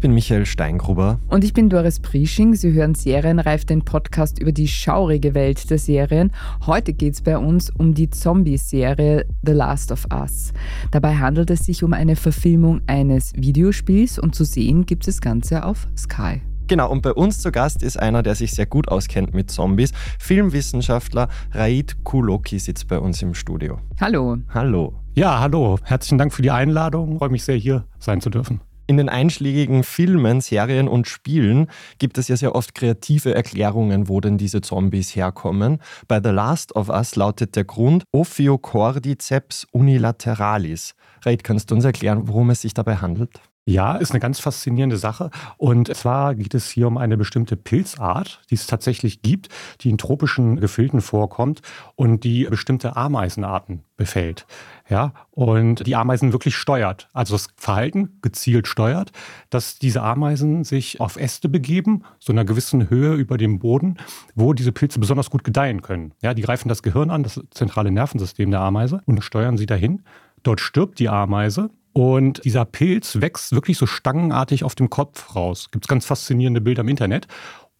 Ich 0.00 0.02
bin 0.02 0.14
Michael 0.14 0.46
Steingruber. 0.46 1.20
Und 1.28 1.44
ich 1.44 1.52
bin 1.52 1.68
Doris 1.68 2.00
Priesching. 2.00 2.54
Sie 2.54 2.72
hören 2.72 2.94
Serienreif, 2.94 3.66
den 3.66 3.84
Podcast 3.84 4.38
über 4.38 4.50
die 4.50 4.66
schaurige 4.66 5.34
Welt 5.34 5.68
der 5.68 5.76
Serien. 5.76 6.32
Heute 6.64 6.94
geht 6.94 7.12
es 7.12 7.20
bei 7.20 7.36
uns 7.36 7.68
um 7.68 7.92
die 7.92 8.08
Zombie-Serie 8.08 9.26
The 9.42 9.52
Last 9.52 9.92
of 9.92 10.06
Us. 10.10 10.54
Dabei 10.90 11.16
handelt 11.16 11.50
es 11.50 11.66
sich 11.66 11.84
um 11.84 11.92
eine 11.92 12.16
Verfilmung 12.16 12.80
eines 12.86 13.34
Videospiels 13.36 14.18
und 14.18 14.34
zu 14.34 14.44
sehen 14.44 14.86
gibt 14.86 15.06
es 15.06 15.16
das 15.16 15.20
Ganze 15.20 15.66
auf 15.66 15.86
Sky. 15.94 16.40
Genau, 16.66 16.90
und 16.90 17.02
bei 17.02 17.12
uns 17.12 17.40
zu 17.40 17.52
Gast 17.52 17.82
ist 17.82 17.98
einer, 17.98 18.22
der 18.22 18.36
sich 18.36 18.52
sehr 18.52 18.64
gut 18.64 18.88
auskennt 18.88 19.34
mit 19.34 19.50
Zombies. 19.50 19.92
Filmwissenschaftler 20.18 21.28
Raid 21.52 22.04
Kuloki 22.04 22.58
sitzt 22.58 22.88
bei 22.88 22.98
uns 22.98 23.20
im 23.20 23.34
Studio. 23.34 23.80
Hallo. 24.00 24.38
Hallo. 24.48 24.94
Ja, 25.14 25.40
hallo. 25.40 25.78
Herzlichen 25.82 26.16
Dank 26.16 26.32
für 26.32 26.40
die 26.40 26.52
Einladung. 26.52 27.12
Ich 27.12 27.18
freue 27.18 27.28
mich 27.28 27.44
sehr, 27.44 27.56
hier 27.56 27.84
sein 27.98 28.22
zu 28.22 28.30
dürfen. 28.30 28.62
In 28.90 28.96
den 28.96 29.08
einschlägigen 29.08 29.84
Filmen, 29.84 30.40
Serien 30.40 30.88
und 30.88 31.06
Spielen 31.06 31.70
gibt 32.00 32.18
es 32.18 32.26
ja 32.26 32.36
sehr 32.36 32.56
oft 32.56 32.74
kreative 32.74 33.32
Erklärungen, 33.32 34.08
wo 34.08 34.20
denn 34.20 34.36
diese 34.36 34.62
Zombies 34.62 35.14
herkommen. 35.14 35.78
Bei 36.08 36.20
The 36.20 36.30
Last 36.30 36.74
of 36.74 36.88
Us 36.88 37.14
lautet 37.14 37.54
der 37.54 37.62
Grund 37.62 38.02
Ophiocordyceps 38.10 39.68
unilateralis. 39.70 40.96
Reid, 41.24 41.44
kannst 41.44 41.70
du 41.70 41.76
uns 41.76 41.84
erklären, 41.84 42.26
worum 42.26 42.50
es 42.50 42.62
sich 42.62 42.74
dabei 42.74 42.96
handelt? 42.96 43.40
Ja, 43.70 43.94
ist 43.94 44.10
eine 44.10 44.18
ganz 44.18 44.40
faszinierende 44.40 44.96
Sache. 44.96 45.30
Und 45.56 45.94
zwar 45.94 46.34
geht 46.34 46.54
es 46.54 46.68
hier 46.68 46.88
um 46.88 46.98
eine 46.98 47.16
bestimmte 47.16 47.56
Pilzart, 47.56 48.42
die 48.50 48.56
es 48.56 48.66
tatsächlich 48.66 49.22
gibt, 49.22 49.48
die 49.82 49.90
in 49.90 49.96
tropischen 49.96 50.58
Gefilden 50.58 51.00
vorkommt 51.00 51.62
und 51.94 52.24
die 52.24 52.46
bestimmte 52.46 52.96
Ameisenarten 52.96 53.84
befällt. 53.96 54.44
Ja, 54.88 55.12
und 55.30 55.86
die 55.86 55.94
Ameisen 55.94 56.32
wirklich 56.32 56.56
steuert. 56.56 57.08
Also 57.12 57.34
das 57.34 57.46
Verhalten 57.56 58.18
gezielt 58.22 58.66
steuert, 58.66 59.12
dass 59.50 59.78
diese 59.78 60.02
Ameisen 60.02 60.64
sich 60.64 61.00
auf 61.00 61.16
Äste 61.16 61.48
begeben, 61.48 62.02
so 62.18 62.32
einer 62.32 62.44
gewissen 62.44 62.90
Höhe 62.90 63.14
über 63.14 63.38
dem 63.38 63.60
Boden, 63.60 63.98
wo 64.34 64.52
diese 64.52 64.72
Pilze 64.72 64.98
besonders 64.98 65.30
gut 65.30 65.44
gedeihen 65.44 65.80
können. 65.80 66.12
Ja, 66.22 66.34
die 66.34 66.42
greifen 66.42 66.68
das 66.68 66.82
Gehirn 66.82 67.10
an, 67.10 67.22
das 67.22 67.40
zentrale 67.52 67.92
Nervensystem 67.92 68.50
der 68.50 68.62
Ameise, 68.62 69.00
und 69.06 69.22
steuern 69.22 69.56
sie 69.56 69.66
dahin. 69.66 70.02
Dort 70.42 70.60
stirbt 70.60 70.98
die 70.98 71.08
Ameise 71.08 71.70
und 71.92 72.44
dieser 72.44 72.64
Pilz 72.64 73.20
wächst 73.20 73.52
wirklich 73.52 73.78
so 73.78 73.86
stangenartig 73.86 74.64
auf 74.64 74.74
dem 74.74 74.90
Kopf 74.90 75.34
raus. 75.34 75.70
Gibt 75.70 75.84
es 75.84 75.88
ganz 75.88 76.06
faszinierende 76.06 76.60
Bilder 76.60 76.82
im 76.82 76.88
Internet. 76.88 77.26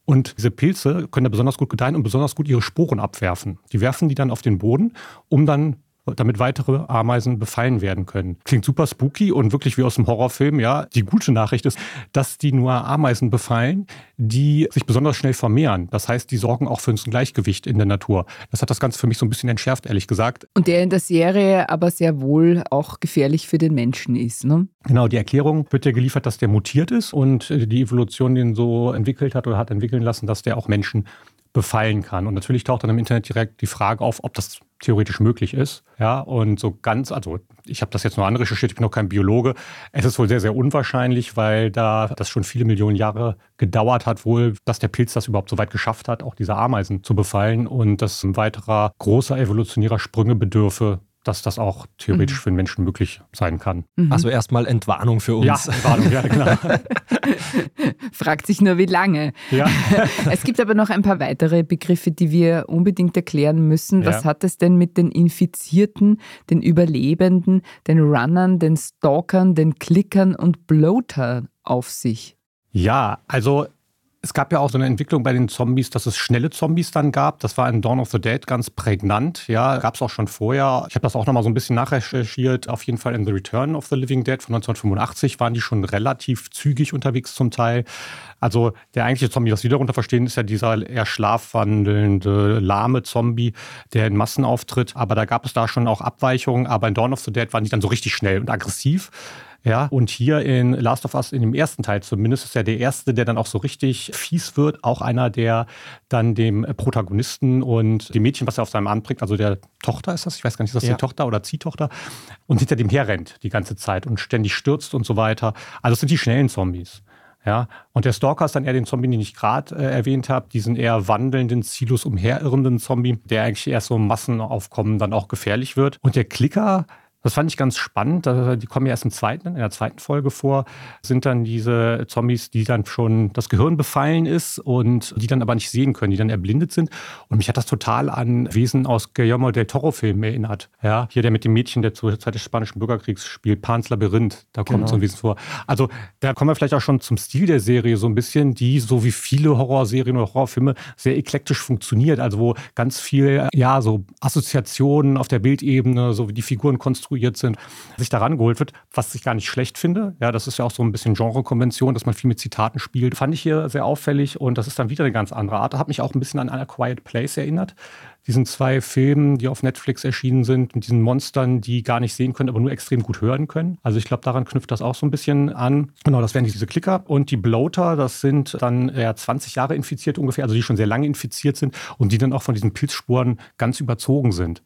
Und 0.05 0.36
diese 0.39 0.50
Pilze 0.50 1.06
können 1.08 1.25
da 1.25 1.30
besonders 1.30 1.56
gut 1.56 1.70
gedeihen 1.70 1.94
und 1.94 2.02
besonders 2.02 2.34
gut 2.34 2.48
ihre 2.48 2.62
Sporen 2.62 2.98
abwerfen. 2.98 3.61
Die 3.72 3.80
werfen 3.80 4.08
die 4.08 4.17
dann 4.17 4.30
auf 4.30 4.42
den 4.42 4.58
Boden, 4.58 4.94
um 5.28 5.47
dann 5.47 5.77
damit 6.17 6.39
weitere 6.39 6.84
Ameisen 6.89 7.39
befallen 7.39 7.81
werden 7.81 8.06
können. 8.06 8.39
Klingt 8.45 8.65
super 8.65 8.87
spooky 8.87 9.33
und 9.33 9.53
wirklich 9.53 9.79
wie 9.79 9.83
aus 9.83 9.98
einem 9.98 10.07
Horrorfilm. 10.07 10.61
Ja, 10.61 10.87
die 10.87 11.03
gute 11.03 11.33
Nachricht 11.33 11.67
ist, 11.67 11.79
dass 12.12 12.39
die 12.39 12.53
nur 12.53 12.73
Ameisen 12.73 13.31
befallen, 13.31 13.87
die 14.17 14.69
sich 14.70 14.87
besonders 14.87 15.17
schnell 15.17 15.34
vermehren. 15.34 15.89
Das 15.91 16.09
heißt, 16.09 16.31
die 16.31 16.37
sorgen 16.37 16.69
auch 16.69 16.81
für 16.81 16.91
ein 16.91 16.97
Gleichgewicht 16.97 17.67
in 17.67 17.77
der 17.77 17.87
Natur. 17.87 18.27
Das 18.51 18.62
hat 18.62 18.70
das 18.70 18.81
Ganze 18.81 18.98
für 18.98 19.07
mich 19.07 19.19
so 19.19 19.27
ein 19.27 19.29
bisschen 19.29 19.48
entschärft, 19.48 19.87
ehrlich 19.87 20.07
gesagt. 20.07 20.47
Und 20.55 20.67
der 20.67 20.83
in 20.83 20.91
der 20.91 21.01
Serie 21.01 21.69
aber 21.69 21.91
sehr 21.91 22.20
wohl 22.20 22.63
auch 22.70 23.01
gefährlich 23.01 23.47
für 23.47 23.58
den 23.58 23.74
Menschen 23.74 24.17
ist, 24.17 24.45
ne? 24.45 24.69
Genau, 24.85 25.08
die 25.08 25.17
Erklärung 25.17 25.67
wird 25.70 25.85
ja 25.85 25.92
geliefert, 25.92 26.27
dass 26.27 26.39
der 26.39 26.48
mutiert 26.48 26.91
ist 26.91 27.13
und 27.13 27.51
die 27.51 27.83
Evolution 27.83 28.35
den 28.35 28.55
so 28.55 28.92
entwickelt 28.92 29.35
hat 29.35 29.47
oder 29.47 29.58
hat 29.58 29.70
entwickeln 29.70 30.03
lassen, 30.03 30.27
dass 30.27 30.42
der 30.42 30.57
auch 30.57 30.69
Menschen 30.69 31.07
befallen 31.52 32.02
kann. 32.02 32.27
Und 32.27 32.34
natürlich 32.34 32.64
taucht 32.64 32.83
dann 32.83 32.90
im 32.90 32.98
Internet 32.98 33.28
direkt 33.28 33.61
die 33.61 33.66
Frage 33.66 34.05
auf, 34.05 34.22
ob 34.22 34.34
das 34.34 34.61
theoretisch 34.80 35.20
möglich 35.20 35.52
ist. 35.55 35.84
Ja, 35.98 36.20
und 36.20 36.58
so 36.58 36.77
ganz, 36.80 37.12
also 37.12 37.38
ich 37.66 37.83
habe 37.83 37.90
das 37.90 38.02
jetzt 38.02 38.16
nur 38.16 38.27
anrecherchiert, 38.27 38.72
ich 38.72 38.77
bin 38.77 38.84
noch 38.84 38.90
kein 38.90 39.08
Biologe. 39.08 39.55
Es 39.92 40.05
ist 40.05 40.18
wohl 40.18 40.28
sehr, 40.28 40.40
sehr 40.40 40.56
unwahrscheinlich, 40.56 41.36
weil 41.36 41.70
da 41.70 42.08
das 42.08 42.28
schon 42.28 42.44
viele 42.44 42.64
Millionen 42.64 42.96
Jahre 42.96 43.36
gedauert 43.58 44.06
hat, 44.06 44.24
wohl, 44.24 44.55
dass 44.64 44.78
der 44.78 44.88
Pilz 44.88 45.12
das 45.12 45.28
überhaupt 45.28 45.50
so 45.50 45.58
weit 45.58 45.70
geschafft 45.70 46.08
hat, 46.08 46.22
auch 46.22 46.34
diese 46.34 46.56
Ameisen 46.56 47.05
zu 47.05 47.14
befallen 47.14 47.67
und 47.67 48.00
dass 48.00 48.22
ein 48.22 48.36
weiterer 48.36 48.92
großer 48.98 49.38
evolutionärer 49.38 49.98
Sprünge 49.98 50.34
bedürfe, 50.34 51.00
dass 51.25 51.42
das 51.42 51.58
auch 51.58 51.86
theoretisch 51.98 52.39
mhm. 52.39 52.42
für 52.42 52.51
den 52.51 52.57
Menschen 52.57 52.85
möglich 52.85 53.20
sein 53.33 53.58
kann. 53.58 53.85
Mhm. 53.97 54.13
Also 54.13 54.29
erstmal 54.29 54.67
Entwarnung 54.67 55.20
für 55.20 55.36
uns. 55.36 55.67
Ja, 55.67 55.73
Entwarnung, 55.73 56.11
ja, 56.11 56.23
genau. 56.29 56.47
Fragt 58.13 58.47
sich 58.47 58.61
nur, 58.61 58.79
wie 58.79 58.86
lange. 58.86 59.33
Ja. 59.51 59.69
es 60.30 60.42
gibt 60.42 60.61
aber 60.61 60.75
noch 60.75 60.91
ein 60.91 61.03
paar 61.03 61.20
weitere 61.20 61.63
Begriffe, 61.63 62.11
die 62.11 62.30
wir 62.30 62.64
unbedingt 62.69 63.17
erklären 63.17 63.69
müssen. 63.69 64.05
Was 64.05 64.25
ja. 64.25 64.30
hat 64.30 64.45
es 64.45 64.57
denn 64.57 64.77
mit 64.77 64.97
den 64.97 65.11
Infizierten, 65.11 66.20
den 66.48 66.63
Überlebenden, 66.63 67.63
den 67.86 68.01
Runnern, 68.01 68.59
den 68.59 68.77
Stalkern, 68.77 69.55
den 69.55 69.75
Klickern 69.75 70.35
und 70.35 70.67
Bloatern 70.67 71.48
auf 71.63 71.91
sich? 71.91 72.36
Ja, 72.73 73.19
also 73.27 73.67
es 74.23 74.35
gab 74.35 74.53
ja 74.53 74.58
auch 74.58 74.69
so 74.69 74.77
eine 74.77 74.85
Entwicklung 74.85 75.23
bei 75.23 75.33
den 75.33 75.48
Zombies, 75.48 75.89
dass 75.89 76.05
es 76.05 76.19
schnelle 76.19 76.51
Zombies 76.51 76.91
dann 76.91 77.11
gab. 77.11 77.41
Das 77.41 77.57
war 77.57 77.70
in 77.70 77.81
Dawn 77.81 78.01
of 78.01 78.11
the 78.11 78.20
Dead 78.20 78.47
ganz 78.47 78.69
prägnant. 78.69 79.48
Ja, 79.48 79.79
gab 79.79 79.95
es 79.95 80.03
auch 80.03 80.11
schon 80.11 80.27
vorher. 80.27 80.85
Ich 80.91 80.95
habe 80.95 81.05
das 81.05 81.17
auch 81.17 81.25
noch 81.25 81.33
mal 81.33 81.42
so 81.42 81.48
ein 81.48 81.55
bisschen 81.55 81.75
nachrecherchiert. 81.75 82.69
Auf 82.69 82.83
jeden 82.83 82.98
Fall 82.98 83.14
in 83.14 83.25
The 83.25 83.33
Return 83.33 83.75
of 83.75 83.86
the 83.86 83.95
Living 83.95 84.23
Dead 84.23 84.42
von 84.42 84.55
1985 84.55 85.41
waren 85.41 85.55
die 85.55 85.63
schon 85.63 85.85
relativ 85.85 86.51
zügig 86.51 86.92
unterwegs 86.92 87.35
zum 87.35 87.51
Teil. 87.51 87.85
Also 88.41 88.73
der 88.95 89.07
eigentliche 89.07 89.30
Zombie, 89.30 89.53
was 89.53 89.63
wir 89.63 89.70
darunter 89.70 89.95
verstehen, 89.95 90.27
ist 90.27 90.36
ja 90.36 90.42
dieser 90.42 90.86
eher 90.86 91.07
schlafwandelnde, 91.07 92.59
lahme 92.59 93.03
Zombie, 93.03 93.55
der 93.95 94.07
in 94.07 94.17
Massen 94.17 94.45
auftritt. 94.45 94.97
Aber 94.97 95.14
da 95.14 95.25
gab 95.25 95.47
es 95.47 95.55
da 95.55 95.67
schon 95.67 95.89
auch 95.89 96.03
Abweichungen. 96.03 96.67
Aber 96.67 96.89
in 96.89 96.95
Dawn 96.95 97.14
of 97.14 97.20
the 97.20 97.33
Dead 97.33 97.51
waren 97.55 97.64
die 97.64 97.70
dann 97.70 97.80
so 97.80 97.89
richtig 97.89 98.14
schnell 98.14 98.41
und 98.41 98.51
aggressiv. 98.51 99.11
Ja, 99.63 99.87
und 99.87 100.09
hier 100.09 100.41
in 100.41 100.73
Last 100.73 101.05
of 101.05 101.15
Us, 101.15 101.33
in 101.33 101.43
dem 101.43 101.53
ersten 101.53 101.83
Teil 101.83 102.03
zumindest, 102.03 102.47
ist 102.47 102.55
ja 102.55 102.63
der 102.63 102.79
erste, 102.79 103.13
der 103.13 103.27
dann 103.27 103.37
auch 103.37 103.47
so 103.47 103.59
richtig 103.59 104.11
fies 104.15 104.57
wird. 104.57 104.83
Auch 104.83 105.03
einer, 105.03 105.29
der 105.29 105.67
dann 106.09 106.35
dem 106.35 106.67
Protagonisten 106.77 107.63
und 107.63 108.15
dem 108.15 108.23
Mädchen, 108.23 108.47
was 108.47 108.59
er 108.59 108.63
auf 108.63 108.71
seinem 108.71 108.87
Arm 108.87 109.03
trägt, 109.03 109.21
also 109.21 109.37
der 109.37 109.59
Tochter 109.83 110.15
ist 110.15 110.25
das, 110.25 110.37
ich 110.37 110.45
weiß 110.45 110.57
gar 110.57 110.63
nicht, 110.63 110.71
ist 110.71 110.77
das 110.77 110.89
ja. 110.89 110.95
die 110.95 111.01
Tochter 111.01 111.27
oder 111.27 111.43
Ziehtochter, 111.43 111.91
und 112.47 112.59
hinter 112.59 112.77
dem 112.77 112.89
herrennt 112.89 113.37
die 113.43 113.51
ganze 113.51 113.77
Zeit 113.77 114.07
und 114.07 114.19
ständig 114.19 114.55
stürzt 114.55 114.95
und 114.95 115.05
so 115.05 115.17
weiter. 115.17 115.53
Also 115.83 115.95
es 115.95 116.01
sind 116.01 116.11
die 116.11 116.19
schnellen 116.19 116.48
Zombies. 116.48 117.03
Ja, 117.45 117.69
und 117.92 118.05
der 118.05 118.13
Stalker 118.13 118.45
ist 118.45 118.55
dann 118.55 118.67
eher 118.67 118.75
den 118.75 118.85
Zombie, 118.85 119.09
den 119.09 119.21
ich 119.21 119.35
gerade 119.35 119.75
äh, 119.75 119.83
erwähnt 119.83 120.29
habe, 120.29 120.48
diesen 120.51 120.77
eher 120.77 121.09
wandelnden, 121.09 121.63
ziellos 121.63 122.05
umherirrenden 122.05 122.79
Zombie, 122.79 123.19
der 123.25 123.45
eigentlich 123.45 123.67
erst 123.67 123.87
so 123.87 123.97
im 123.97 124.07
Massenaufkommen 124.07 124.98
dann 124.98 125.15
auch 125.15 125.27
gefährlich 125.27 125.75
wird. 125.75 125.97
Und 126.03 126.17
der 126.17 126.25
Klicker 126.25 126.87
das 127.23 127.35
fand 127.35 127.51
ich 127.51 127.57
ganz 127.57 127.77
spannend. 127.77 128.26
Die 128.26 128.67
kommen 128.67 128.87
ja 128.87 128.91
erst 128.91 129.05
im 129.05 129.11
zweiten, 129.11 129.49
in 129.49 129.56
der 129.56 129.70
zweiten 129.70 129.99
Folge 129.99 130.31
vor, 130.31 130.64
sind 131.03 131.26
dann 131.26 131.44
diese 131.44 132.06
Zombies, 132.08 132.50
die 132.50 132.64
dann 132.64 132.87
schon 132.87 133.32
das 133.32 133.49
Gehirn 133.49 133.76
befallen 133.76 134.26
ist 134.26 134.58
und 134.58 135.14
die 135.20 135.26
dann 135.26 135.43
aber 135.43 135.55
nicht 135.55 135.70
sehen 135.70 135.93
können, 135.93 136.11
die 136.11 136.17
dann 136.17 136.31
erblindet 136.31 136.73
sind. 136.73 136.91
Und 137.29 137.38
mich 137.38 137.49
hat 137.49 137.56
das 137.56 137.67
total 137.67 138.09
an 138.09 138.53
Wesen 138.55 138.87
aus 138.87 139.12
Guillermo 139.12 139.50
del 139.50 139.67
Toro-Filmen 139.67 140.23
erinnert. 140.23 140.70
Ja, 140.82 141.09
hier 141.11 141.23
der 141.23 141.31
mit 141.31 141.44
dem 141.44 141.53
Mädchen, 141.53 141.82
der 141.82 141.93
zur 141.94 142.19
Zeit 142.19 142.35
des 142.35 142.43
Spanischen 142.43 142.79
Bürgerkriegs 142.79 143.26
spielt, 143.26 143.61
Pans 143.61 143.91
Labyrinth, 143.91 144.47
da 144.53 144.64
kommt 144.64 144.79
genau. 144.79 144.87
so 144.88 144.94
ein 144.94 145.00
Wesen 145.00 145.19
vor. 145.19 145.37
Also 145.67 145.88
da 146.20 146.32
kommen 146.32 146.50
wir 146.50 146.55
vielleicht 146.55 146.75
auch 146.75 146.81
schon 146.81 147.00
zum 147.00 147.19
Stil 147.19 147.47
der 147.47 147.61
Serie 147.61 147.97
so 147.97 148.06
ein 148.06 148.14
bisschen, 148.14 148.55
die 148.55 148.81
so 148.81 149.05
wie 149.05 149.12
viele 149.12 149.59
Horrorserien 149.59 150.17
oder 150.17 150.27
Horrorfilme 150.27 150.75
sehr 150.97 151.17
eklektisch 151.17 151.59
funktioniert. 151.59 152.19
Also 152.19 152.39
wo 152.39 152.55
ganz 152.75 152.99
viel, 152.99 153.49
ja, 153.53 153.83
so 153.83 154.05
Assoziationen 154.21 155.17
auf 155.17 155.29
der 155.29 155.39
Bildebene, 155.39 156.15
so 156.15 156.29
wie 156.29 156.33
die 156.33 156.43
Figuren 156.43 156.79
konstruiert 156.79 157.10
konstruiert 157.11 157.37
sind, 157.37 157.57
sich 157.97 158.09
daran 158.09 158.39
geholt 158.39 158.61
wird, 158.61 158.73
was 158.95 159.15
ich 159.15 159.23
gar 159.23 159.35
nicht 159.35 159.49
schlecht 159.49 159.79
finde. 159.79 160.15
Ja, 160.21 160.31
das 160.31 160.47
ist 160.47 160.59
ja 160.59 160.65
auch 160.65 160.71
so 160.71 160.83
ein 160.83 160.93
bisschen 160.93 161.15
Genrekonvention, 161.15 161.95
dass 161.95 162.07
man 162.07 162.15
viel 162.15 162.29
mit 162.29 162.39
Zitaten 162.39 162.79
spielt. 162.79 163.17
Fand 163.17 163.35
ich 163.35 163.43
hier 163.43 163.69
sehr 163.69 163.85
auffällig 163.85 164.41
und 164.41 164.57
das 164.57 164.69
ist 164.69 164.79
dann 164.79 164.91
wieder 164.91 165.05
eine 165.05 165.12
ganz 165.12 165.33
andere 165.33 165.57
Art. 165.59 165.75
Hat 165.75 165.89
mich 165.89 166.01
auch 166.01 166.15
ein 166.15 166.21
bisschen 166.21 166.39
an 166.41 166.49
A 166.49 166.65
Quiet 166.65 167.03
Place 167.05 167.37
erinnert 167.37 167.75
diesen 168.27 168.45
zwei 168.47 168.81
Filmen, 168.81 169.39
die 169.39 169.49
auf 169.49 169.62
Netflix 169.62 170.05
erschienen 170.05 170.45
sind, 170.45 170.75
mit 170.75 170.85
diesen 170.85 171.01
Monstern, 171.01 171.61
die 171.61 171.83
gar 171.83 172.01
nicht 172.01 172.15
sehen 172.15 172.33
können, 172.33 172.49
aber 172.51 172.61
nur 172.61 172.71
extrem 172.71 173.03
gut 173.03 173.21
hören 173.21 173.49
können. 173.49 173.79
Also 173.83 173.99
ich 173.99 174.05
glaube, 174.05 174.23
daran 174.23 174.45
knüpft 174.45 174.71
das 174.71 174.83
auch 174.83 174.95
so 174.95 175.06
ein 175.06 175.11
bisschen 175.11 175.51
an. 175.51 175.93
Genau, 176.05 176.21
das 176.21 176.35
wären 176.35 176.45
diese 176.45 176.67
Klicker. 176.67 177.03
Und 177.06 177.31
die 177.31 177.37
Bloater, 177.37 177.97
das 177.97 178.21
sind 178.21 178.56
dann 178.61 178.95
ja 178.95 179.15
20 179.15 179.55
Jahre 179.55 179.75
infiziert 179.75 180.19
ungefähr, 180.19 180.45
also 180.45 180.55
die 180.55 180.63
schon 180.63 180.77
sehr 180.77 180.87
lange 180.87 181.06
infiziert 181.06 181.56
sind 181.56 181.75
und 181.97 182.13
die 182.13 182.19
dann 182.19 182.33
auch 182.33 182.43
von 182.43 182.55
diesen 182.55 182.73
Pilzspuren 182.73 183.41
ganz 183.56 183.81
überzogen 183.81 184.33
sind. 184.33 184.63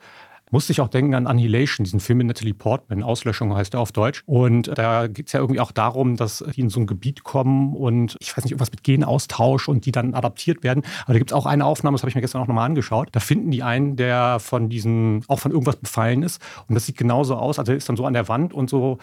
Musste 0.54 0.70
ich 0.70 0.80
auch 0.80 0.88
denken 0.88 1.16
an 1.16 1.26
Annihilation, 1.26 1.82
diesen 1.82 1.98
Film 1.98 2.18
mit 2.18 2.28
Natalie 2.28 2.54
Portman, 2.54 3.02
Auslöschung 3.02 3.56
heißt 3.56 3.74
er 3.74 3.80
auf 3.80 3.90
Deutsch. 3.90 4.22
Und 4.24 4.70
da 4.78 5.08
geht 5.08 5.26
es 5.26 5.32
ja 5.32 5.40
irgendwie 5.40 5.58
auch 5.58 5.72
darum, 5.72 6.14
dass 6.16 6.44
die 6.54 6.60
in 6.60 6.70
so 6.70 6.78
ein 6.78 6.86
Gebiet 6.86 7.24
kommen 7.24 7.74
und 7.74 8.16
ich 8.20 8.36
weiß 8.36 8.44
nicht, 8.44 8.52
irgendwas 8.52 8.70
mit 8.70 8.84
Genaustausch 8.84 9.66
und 9.68 9.84
die 9.84 9.90
dann 9.90 10.14
adaptiert 10.14 10.62
werden. 10.62 10.84
Aber 11.02 11.14
da 11.14 11.18
gibt 11.18 11.32
es 11.32 11.34
auch 11.34 11.46
eine 11.46 11.64
Aufnahme, 11.64 11.96
das 11.96 12.02
habe 12.02 12.10
ich 12.10 12.14
mir 12.14 12.20
gestern 12.20 12.40
auch 12.40 12.46
nochmal 12.46 12.66
angeschaut. 12.66 13.08
Da 13.10 13.18
finden 13.18 13.50
die 13.50 13.64
einen, 13.64 13.96
der 13.96 14.38
von 14.38 14.68
diesen, 14.68 15.24
auch 15.26 15.40
von 15.40 15.50
irgendwas 15.50 15.74
befallen 15.74 16.22
ist. 16.22 16.40
Und 16.68 16.76
das 16.76 16.86
sieht 16.86 16.96
genauso 16.96 17.34
aus. 17.34 17.58
Also 17.58 17.72
er 17.72 17.78
ist 17.78 17.88
dann 17.88 17.96
so 17.96 18.06
an 18.06 18.12
der 18.12 18.28
Wand 18.28 18.54
und 18.54 18.70
so, 18.70 18.98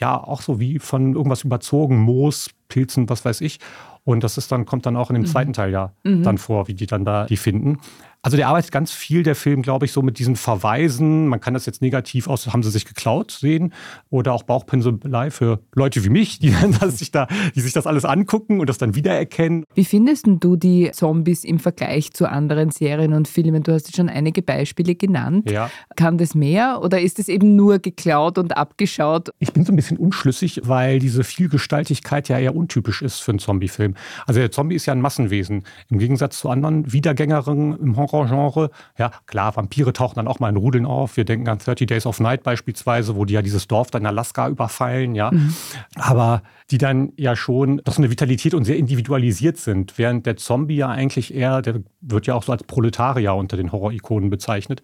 ja, 0.00 0.20
auch 0.20 0.42
so 0.42 0.58
wie 0.58 0.80
von 0.80 1.14
irgendwas 1.14 1.44
überzogen, 1.44 1.98
Moos, 1.98 2.50
Pilzen, 2.66 3.08
was 3.08 3.24
weiß 3.24 3.42
ich. 3.42 3.60
Und 4.06 4.22
das 4.22 4.38
ist 4.38 4.52
dann, 4.52 4.66
kommt 4.66 4.86
dann 4.86 4.96
auch 4.96 5.10
in 5.10 5.14
dem 5.14 5.22
mhm. 5.22 5.26
zweiten 5.26 5.52
Teil 5.52 5.72
ja 5.72 5.92
mhm. 6.04 6.22
dann 6.22 6.38
vor, 6.38 6.68
wie 6.68 6.74
die 6.74 6.86
dann 6.86 7.04
da 7.04 7.26
die 7.26 7.36
finden. 7.36 7.78
Also 8.26 8.36
der 8.36 8.48
arbeitet 8.48 8.72
ganz 8.72 8.90
viel, 8.90 9.22
der 9.22 9.36
Film, 9.36 9.62
glaube 9.62 9.84
ich, 9.84 9.92
so 9.92 10.02
mit 10.02 10.18
diesen 10.18 10.34
Verweisen. 10.34 11.28
Man 11.28 11.38
kann 11.38 11.54
das 11.54 11.64
jetzt 11.64 11.80
negativ 11.80 12.26
aus, 12.26 12.48
haben 12.48 12.64
sie 12.64 12.72
sich 12.72 12.84
geklaut 12.84 13.30
sehen 13.30 13.72
oder 14.10 14.32
auch 14.32 14.42
Bauchpinselei 14.42 15.30
für 15.30 15.60
Leute 15.76 16.02
wie 16.02 16.08
mich, 16.08 16.40
die, 16.40 16.50
sich 16.88 17.12
da, 17.12 17.28
die 17.54 17.60
sich 17.60 17.72
das 17.72 17.86
alles 17.86 18.04
angucken 18.04 18.58
und 18.58 18.68
das 18.68 18.78
dann 18.78 18.96
wiedererkennen. 18.96 19.62
Wie 19.74 19.84
findest 19.84 20.26
du 20.26 20.56
die 20.56 20.90
Zombies 20.92 21.44
im 21.44 21.60
Vergleich 21.60 22.12
zu 22.14 22.28
anderen 22.28 22.72
Serien 22.72 23.12
und 23.12 23.28
Filmen? 23.28 23.62
Du 23.62 23.72
hast 23.72 23.94
schon 23.94 24.08
einige 24.08 24.42
Beispiele 24.42 24.96
genannt. 24.96 25.48
Ja. 25.48 25.70
Kann 25.94 26.18
das 26.18 26.34
mehr 26.34 26.80
oder 26.82 27.00
ist 27.00 27.20
es 27.20 27.28
eben 27.28 27.54
nur 27.54 27.78
geklaut 27.78 28.38
und 28.38 28.56
abgeschaut? 28.56 29.30
Ich 29.38 29.52
bin 29.52 29.64
so 29.64 29.72
ein 29.72 29.76
bisschen 29.76 29.98
unschlüssig, 29.98 30.62
weil 30.64 30.98
diese 30.98 31.22
Vielgestaltigkeit 31.22 32.28
ja 32.28 32.40
eher 32.40 32.56
untypisch 32.56 33.02
ist 33.02 33.20
für 33.20 33.30
einen 33.30 33.38
Zombie-Film. 33.38 33.94
Also 34.26 34.40
der 34.40 34.50
Zombie 34.50 34.74
ist 34.74 34.86
ja 34.86 34.92
ein 34.92 35.00
Massenwesen. 35.00 35.64
Im 35.88 35.98
Gegensatz 35.98 36.38
zu 36.38 36.50
anderen 36.50 36.92
Wiedergängerinnen 36.92 37.78
im 37.78 37.96
Horror 37.96 38.16
Horrorgenre. 38.16 38.70
Ja, 38.98 39.10
klar, 39.26 39.56
Vampire 39.56 39.92
tauchen 39.92 40.16
dann 40.16 40.28
auch 40.28 40.40
mal 40.40 40.48
in 40.48 40.56
Rudeln 40.56 40.86
auf. 40.86 41.16
Wir 41.16 41.24
denken 41.24 41.48
an 41.48 41.58
30 41.58 41.86
Days 41.86 42.06
of 42.06 42.20
Night 42.20 42.42
beispielsweise, 42.42 43.16
wo 43.16 43.24
die 43.24 43.34
ja 43.34 43.42
dieses 43.42 43.68
Dorf 43.68 43.90
da 43.90 43.98
in 43.98 44.06
Alaska 44.06 44.48
überfallen, 44.48 45.14
ja. 45.14 45.30
Mhm. 45.30 45.54
Aber 45.96 46.42
die 46.70 46.78
dann 46.78 47.12
ja 47.16 47.36
schon 47.36 47.80
doch 47.84 47.94
so 47.94 48.00
eine 48.00 48.10
Vitalität 48.10 48.54
und 48.54 48.64
sehr 48.64 48.76
individualisiert 48.76 49.58
sind, 49.58 49.98
während 49.98 50.26
der 50.26 50.36
Zombie 50.36 50.76
ja 50.76 50.88
eigentlich 50.88 51.34
eher, 51.34 51.62
der 51.62 51.80
wird 52.00 52.26
ja 52.26 52.34
auch 52.34 52.42
so 52.42 52.52
als 52.52 52.64
Proletarier 52.64 53.34
unter 53.34 53.56
den 53.56 53.72
Horror-Ikonen 53.72 54.30
bezeichnet, 54.30 54.82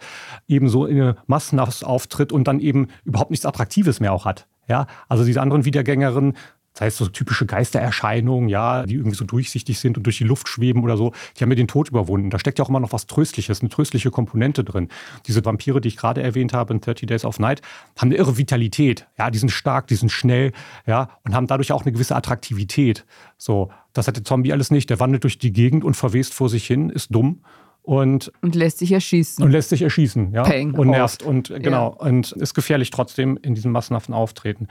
eben 0.49 0.69
so 0.69 0.87
in 0.87 1.15
massenhaft 1.27 1.85
auftritt 1.85 2.33
und 2.33 2.49
dann 2.49 2.61
eben 2.61 2.89
überhaupt 3.05 3.31
nichts 3.31 3.47
Attraktives 3.47 4.01
mehr 4.01 4.13
auch 4.13 4.25
hat. 4.25 4.47
Ja, 4.69 4.87
also 5.09 5.25
diese 5.25 5.41
anderen 5.41 5.65
Wiedergängerinnen 5.65 6.35
das 6.75 6.81
heißt, 6.81 6.97
so 6.99 7.07
typische 7.09 7.47
Geistererscheinungen, 7.47 8.49
ja, 8.49 8.87
die 8.87 8.95
irgendwie 8.95 9.17
so 9.17 9.25
durchsichtig 9.25 9.79
sind 9.79 9.99
und 9.99 10.05
durch 10.05 10.19
die 10.19 10.25
Luft 10.25 10.49
schweben 10.49 10.83
oder 10.83 10.97
so, 10.97 11.13
die 11.37 11.43
haben 11.43 11.51
ja 11.51 11.57
den 11.57 11.69
Tod 11.69 11.89
überwunden. 11.89 12.31
Da 12.31 12.39
steckt 12.39 12.59
ja 12.59 12.65
auch 12.65 12.69
immer 12.69 12.81
noch 12.81 12.93
was 12.93 13.07
Tröstliches, 13.07 13.61
eine 13.61 13.69
tröstliche 13.69 14.11
Komponente 14.11 14.65
drin. 14.65 14.89
Diese 15.27 15.45
Vampire, 15.45 15.81
die 15.81 15.89
ich 15.89 15.97
gerade 15.97 16.23
erwähnt 16.23 16.53
habe 16.53 16.73
in 16.73 16.81
30 16.81 17.07
Days 17.07 17.25
of 17.25 17.39
Night, 17.39 17.61
haben 17.99 18.09
eine 18.09 18.17
irre 18.17 18.39
Vitalität. 18.39 19.07
Ja, 19.19 19.31
die 19.31 19.39
sind 19.39 19.51
stark, 19.51 19.87
die 19.89 19.97
sind 19.97 20.11
schnell, 20.11 20.53
ja, 20.87 21.11
und 21.25 21.35
haben 21.35 21.47
dadurch 21.47 21.73
auch 21.73 21.83
eine 21.83 21.93
gewisse 21.93 22.17
Attraktivität. 22.17 23.05
So, 23.37 23.71
das 23.93 24.09
hat 24.09 24.17
der 24.17 24.25
Zombie 24.25 24.53
alles 24.53 24.71
nicht. 24.71 24.89
Der 24.89 24.99
wandelt 24.99 25.25
durch 25.25 25.39
die 25.39 25.53
Gegend 25.53 25.85
und 25.85 25.95
verwest 25.95 26.33
vor 26.33 26.49
sich 26.49 26.67
hin, 26.67 26.89
ist 26.89 27.15
dumm 27.15 27.41
und, 27.83 28.33
und 28.41 28.55
lässt 28.55 28.79
sich 28.79 28.93
erschießen. 28.93 29.45
Und 29.45 29.51
lässt 29.51 29.71
sich 29.71 29.83
erschießen, 29.83 30.33
ja. 30.33 30.45
Peng 30.45 30.75
und 30.75 30.89
nervt 30.89 31.23
und 31.23 31.49
genau 31.49 31.97
ja. 32.01 32.09
und 32.09 32.33
ist 32.33 32.55
gefährlich 32.55 32.91
trotzdem 32.91 33.39
in 33.43 33.55
diesem 33.55 33.73
massenhaften 33.73 34.15
Auftreten. 34.15 34.69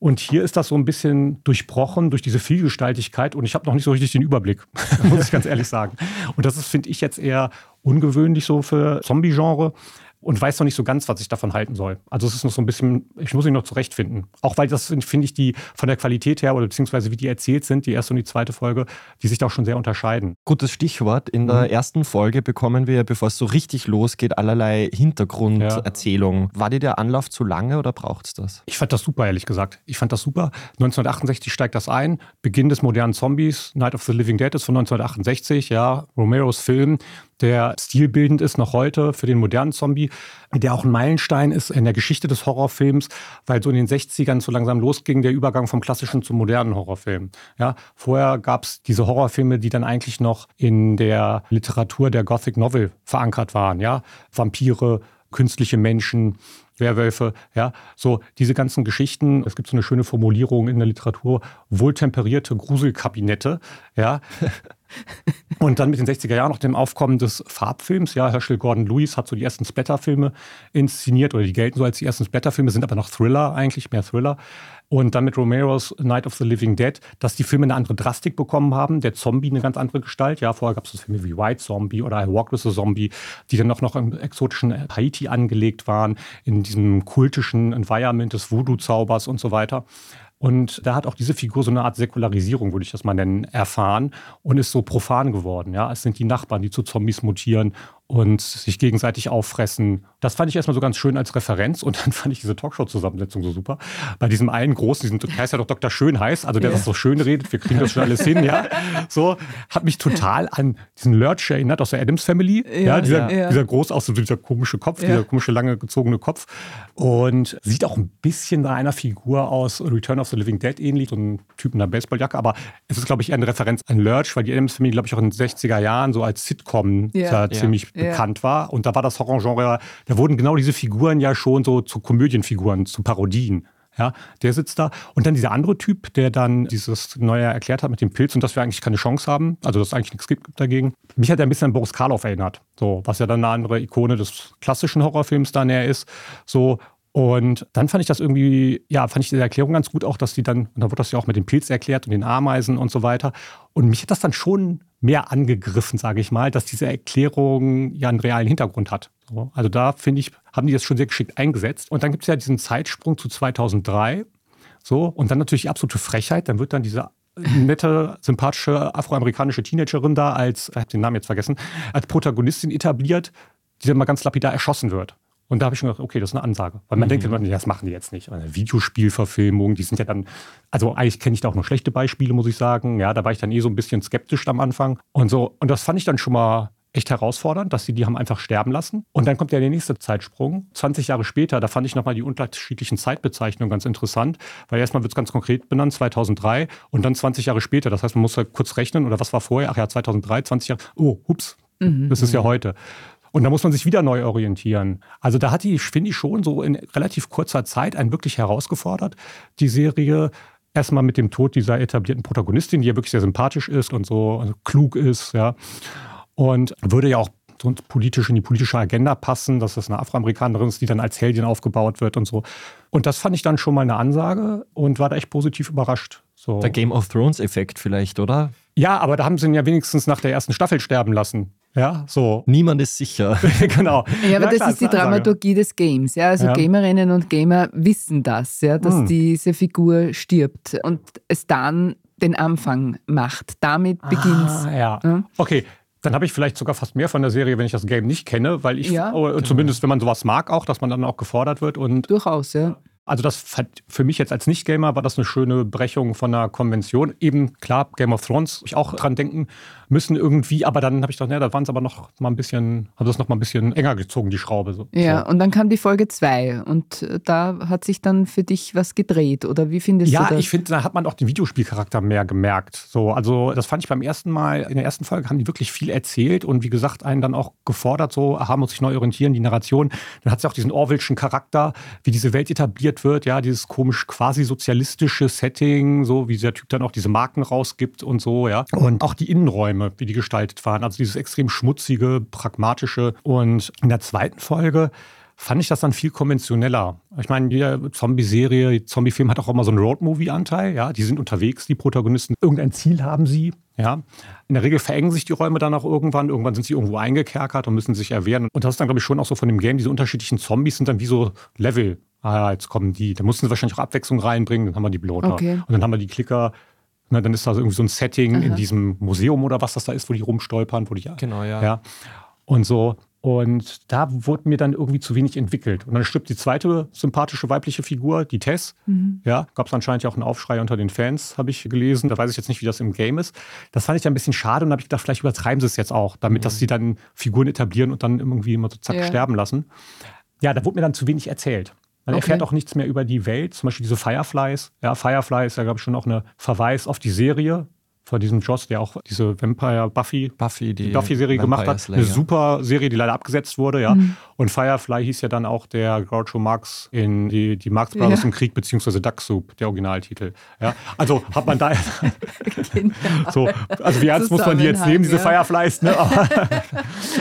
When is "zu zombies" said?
96.70-97.22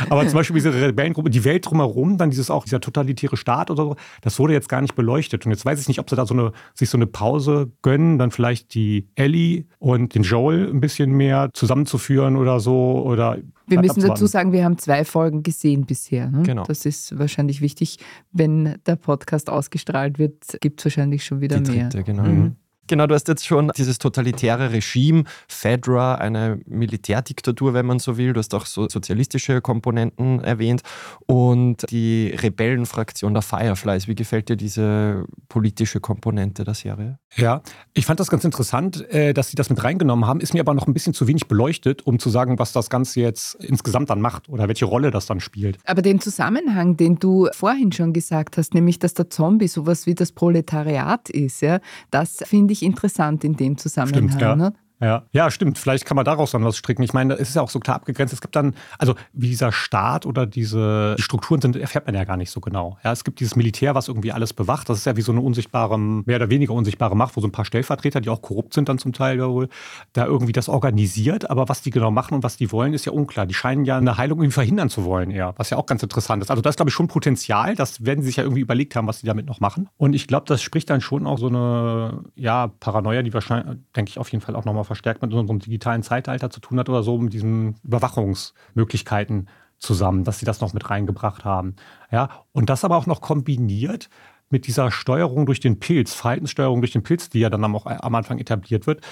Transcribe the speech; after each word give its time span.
aber, 0.09 0.27
zum 0.27 0.36
Beispiel 0.36 0.55
diese 0.55 0.74
Rebellengruppe, 0.74 1.29
die 1.29 1.43
Welt 1.43 1.69
drumherum, 1.69 2.17
dann 2.17 2.29
dieses 2.29 2.50
auch, 2.50 2.63
dieser 2.63 2.79
totalitäre 2.79 3.38
Staat 3.38 3.69
oder 3.69 3.83
so, 3.83 3.95
das 4.21 4.39
wurde 4.39 4.53
jetzt 4.53 4.69
gar 4.69 4.81
nicht 4.81 4.95
beleuchtet. 4.95 5.45
Und 5.45 5.51
jetzt 5.51 5.65
weiß 5.65 5.79
ich 5.81 5.88
nicht, 5.88 6.00
ob 6.00 6.09
sie 6.09 6.15
da 6.15 6.25
so 6.25 6.33
eine, 6.33 6.51
sich 6.74 6.89
so 6.89 6.98
eine 6.98 7.07
Pause 7.07 7.71
gönnen, 7.81 8.17
dann 8.17 8.31
vielleicht 8.31 8.74
die 8.74 9.09
Ellie 9.15 9.65
und 9.79 10.15
den 10.15 10.24
Joel 10.24 10.68
ein 10.69 10.79
bisschen 10.79 11.11
mehr 11.11 11.49
zusammenzuführen 11.53 12.35
oder 12.35 12.59
so. 12.59 13.03
Oder 13.05 13.38
wir 13.67 13.79
müssen 13.79 14.01
dazu 14.01 14.25
sagen, 14.25 14.51
wir 14.51 14.63
haben 14.63 14.77
zwei 14.77 15.05
Folgen 15.05 15.43
gesehen 15.43 15.85
bisher. 15.85 16.29
Ne? 16.29 16.43
Genau. 16.43 16.63
Das 16.63 16.85
ist 16.85 17.17
wahrscheinlich 17.17 17.61
wichtig. 17.61 17.97
Wenn 18.31 18.77
der 18.85 18.95
Podcast 18.95 19.49
ausgestrahlt 19.49 20.19
wird, 20.19 20.57
gibt 20.61 20.79
es 20.79 20.85
wahrscheinlich 20.85 21.23
schon 21.23 21.41
wieder 21.41 21.57
Die 21.57 21.63
dritte, 21.63 21.97
mehr. 21.97 22.03
Genau. 22.03 22.23
Mhm. 22.23 22.55
Genau, 22.89 23.05
du 23.05 23.13
hast 23.13 23.27
jetzt 23.27 23.46
schon 23.46 23.72
dieses 23.77 24.00
totalitäre 24.00 24.72
Regime, 24.72 25.24
Fedra, 25.48 26.15
eine 26.15 26.60
Militärdiktatur, 26.65 27.75
wenn 27.75 27.86
man 27.86 28.00
so 28.00 28.17
will. 28.17 28.34
Du 28.34 28.39
hast 28.39 28.55
auch 28.55 28.65
so 28.65 28.89
sozialistische 28.89 29.62
Komponenten 29.62 30.43
erwähnt 30.43 30.81
und 31.27 31.86
die 31.91 32.36
Rebellenfraktion 32.41 33.36
der 33.36 33.43
Fireflies. 33.43 34.08
Wie 34.08 34.15
gefällt 34.15 34.50
dir 34.50 34.55
diese 34.55 35.25
politische 35.50 36.00
Komponente 36.00 36.63
der 36.63 36.74
Serie? 36.74 37.19
Ja, 37.36 37.62
ich 37.93 38.08
fand 38.08 38.19
das 38.19 38.31
ganz 38.31 38.43
interessant, 38.43 39.08
äh, 39.12 39.36
dass 39.36 39.51
sie 39.51 39.55
das 39.55 39.69
mit 39.69 39.84
reingenommen 39.84 40.25
haben. 40.25 40.41
Ist 40.41 40.55
mir 40.55 40.62
aber 40.62 40.74
noch 40.74 40.88
ein 40.88 40.93
bisschen 40.96 41.13
zu 41.13 41.27
wenig 41.27 41.48
beleuchtet, 41.48 42.08
um 42.08 42.17
zu 42.17 42.31
sagen, 42.31 42.58
was 42.58 42.72
das 42.72 42.89
Ganze 42.89 43.22
jetzt 43.22 43.53
insgesamt 43.63 44.10
dann 44.10 44.19
macht 44.19 44.50
oder 44.50 44.67
welche 44.67 44.86
Rolle 44.86 45.12
das 45.12 45.27
dann 45.27 45.41
spielt. 45.41 45.77
Aber 45.86 46.01
den 46.01 46.19
Zusammenhang, 46.19 46.98
den 46.98 47.17
du 47.19 47.50
vorhin 47.51 47.91
schon 47.91 48.13
gesagt 48.13 48.58
hast, 48.58 48.74
nämlich, 48.74 48.98
dass 48.98 49.13
der 49.13 49.29
Zombie 49.29 49.67
sowas 49.67 50.08
wie 50.08 50.15
das 50.15 50.31
Proletariat 50.31 51.29
ist, 51.29 51.62
ja, 51.62 51.81
das 52.10 52.38
finde 52.48 52.74
ich 52.74 52.78
ich 52.79 52.83
interessant 52.83 53.43
in 53.43 53.55
dem 53.55 53.77
Zusammenhang. 53.77 54.29
Stimmt, 54.29 54.41
ja. 54.41 54.55
Ne? 54.55 54.74
Ja, 55.01 55.24
ja, 55.32 55.50
stimmt. 55.50 55.77
Vielleicht 55.77 56.06
kann 56.06 56.15
man 56.15 56.25
daraus 56.25 56.51
dann 56.51 56.63
was 56.65 56.77
stricken. 56.77 57.03
Ich 57.03 57.13
meine, 57.13 57.36
es 57.36 57.50
ist 57.50 57.56
ja 57.56 57.62
auch 57.62 57.70
so 57.70 57.79
klar 57.79 57.96
abgegrenzt. 57.96 58.34
Es 58.34 58.41
gibt 58.41 58.56
dann, 58.56 58.75
also 58.98 59.15
wie 59.34 59.48
dieser 59.48 59.72
Staat 59.72 60.25
oder 60.25 60.46
diese 60.46 61.15
die 61.18 61.22
Strukturen 61.22 61.62
sind, 61.62 61.75
erfährt 61.77 62.06
man 62.06 62.15
ja 62.15 62.25
gar 62.25 62.38
nicht 62.38 62.51
so 62.51 62.60
genau. 62.60 62.98
Ja, 63.03 63.12
es 63.12 63.24
gibt 63.24 63.39
dieses 63.39 63.56
Militär, 63.56 63.96
was 63.96 64.08
irgendwie 64.10 64.32
alles 64.32 64.53
bewacht. 64.53 64.89
Das 64.89 64.98
ist 64.98 65.06
ja 65.06 65.15
wie 65.15 65.22
so 65.22 65.32
eine 65.32 65.41
unsichtbare, 65.41 65.98
mehr 65.98 66.36
oder 66.36 66.50
weniger 66.50 66.74
unsichtbare 66.74 67.15
Macht, 67.15 67.38
wo 67.38 67.41
so 67.41 67.48
ein 67.48 67.51
paar 67.51 67.65
Stellvertreter, 67.65 68.20
die 68.20 68.29
auch 68.29 68.41
korrupt 68.41 68.74
sind 68.74 68.89
dann 68.89 68.98
zum 68.98 69.13
Teil 69.13 69.38
ja 69.38 69.50
wohl, 69.50 69.70
da 70.13 70.25
irgendwie 70.25 70.51
das 70.51 70.68
organisiert. 70.68 71.50
Aber 71.50 71.70
was 71.70 71.82
die 71.82 71.91
genau 71.91 72.12
machen 72.12 72.34
und 72.34 72.44
was 72.44 72.58
die 72.58 72.72
wollen, 72.72 72.94
ist 72.94 73.06
ja 73.06 73.13
unklar. 73.13 73.46
Die 73.46 73.53
scheinen 73.53 73.86
ja 73.86 73.98
eine 73.98 74.18
Heilung 74.18 74.39
irgendwie 74.39 74.53
verhindern 74.53 74.89
zu 74.89 75.06
wollen 75.06 75.32
eher, 75.32 75.53
was 75.58 75.70
ja 75.70 75.77
auch 75.77 75.86
ganz 75.86 76.03
interessant 76.03 76.44
ist. 76.44 76.50
Also 76.50 76.62
da 76.62 76.70
ist, 76.70 76.75
glaube 76.75 76.89
ich, 76.89 76.96
schon 76.96 77.08
Potenzial. 77.08 77.75
Das 77.75 78.06
werden 78.06 78.22
sie 78.22 78.27
sich 78.27 78.36
ja 78.36 78.44
irgendwie 78.44 78.62
überlegt 78.62 78.96
haben, 78.96 79.08
was 79.08 79.20
sie 79.20 79.27
damit 79.27 79.46
noch 79.46 79.60
machen. 79.60 79.88
Und 79.98 80.13
ich 80.13 80.27
glaube, 80.27 80.46
das 80.48 80.62
spricht 80.62 80.89
dann 80.89 81.01
schon 81.01 81.25
auch 81.25 81.38
so 81.38 81.48
eine, 81.48 82.24
ja, 82.36 82.68
Paranoia, 82.79 83.22
die 83.22 83.34
wahrscheinlich, 83.34 83.77
denke 83.96 84.10
ich, 84.10 84.20
auf 84.20 84.29
jeden 84.32 84.44
Fall 84.44 84.56
auch 84.56 84.65
nochmal 84.65 84.84
verstärkt 84.89 85.22
mit 85.22 85.31
unserem 85.31 85.60
digitalen 85.60 86.01
Zeitalter 86.01 86.50
zu 86.50 86.60
tun 86.60 86.79
hat 86.79 86.89
oder 86.89 87.03
so, 87.03 87.19
mit 87.19 87.31
diesen 87.31 87.75
Überwachungsmöglichkeiten 87.84 89.48
zusammen, 89.77 90.24
dass 90.24 90.39
sie 90.39 90.48
das 90.48 90.62
noch 90.62 90.74
mit 90.74 90.89
reingebracht 90.89 91.46
haben. 91.46 91.75
Ja, 92.12 92.29
und 92.51 92.72
das 92.72 92.84
aber 92.84 92.98
auch 92.98 93.05
noch 93.05 93.22
kombiniert 93.22 94.10
mit 94.50 94.65
dieser 94.65 94.89
Steuerung 94.89 95.46
durch 95.46 95.60
den 95.60 95.79
Pilz, 95.79 96.15
Verhaltenssteuerung 96.15 96.81
durch 96.81 96.91
den 96.91 97.03
Pilz, 97.03 97.29
die 97.29 97.39
ja 97.39 97.51
dann 97.51 97.63
auch 97.63 97.86
am 97.86 98.15
Anfang 98.15 98.39
etabliert 98.39 98.88
wird, 98.88 99.05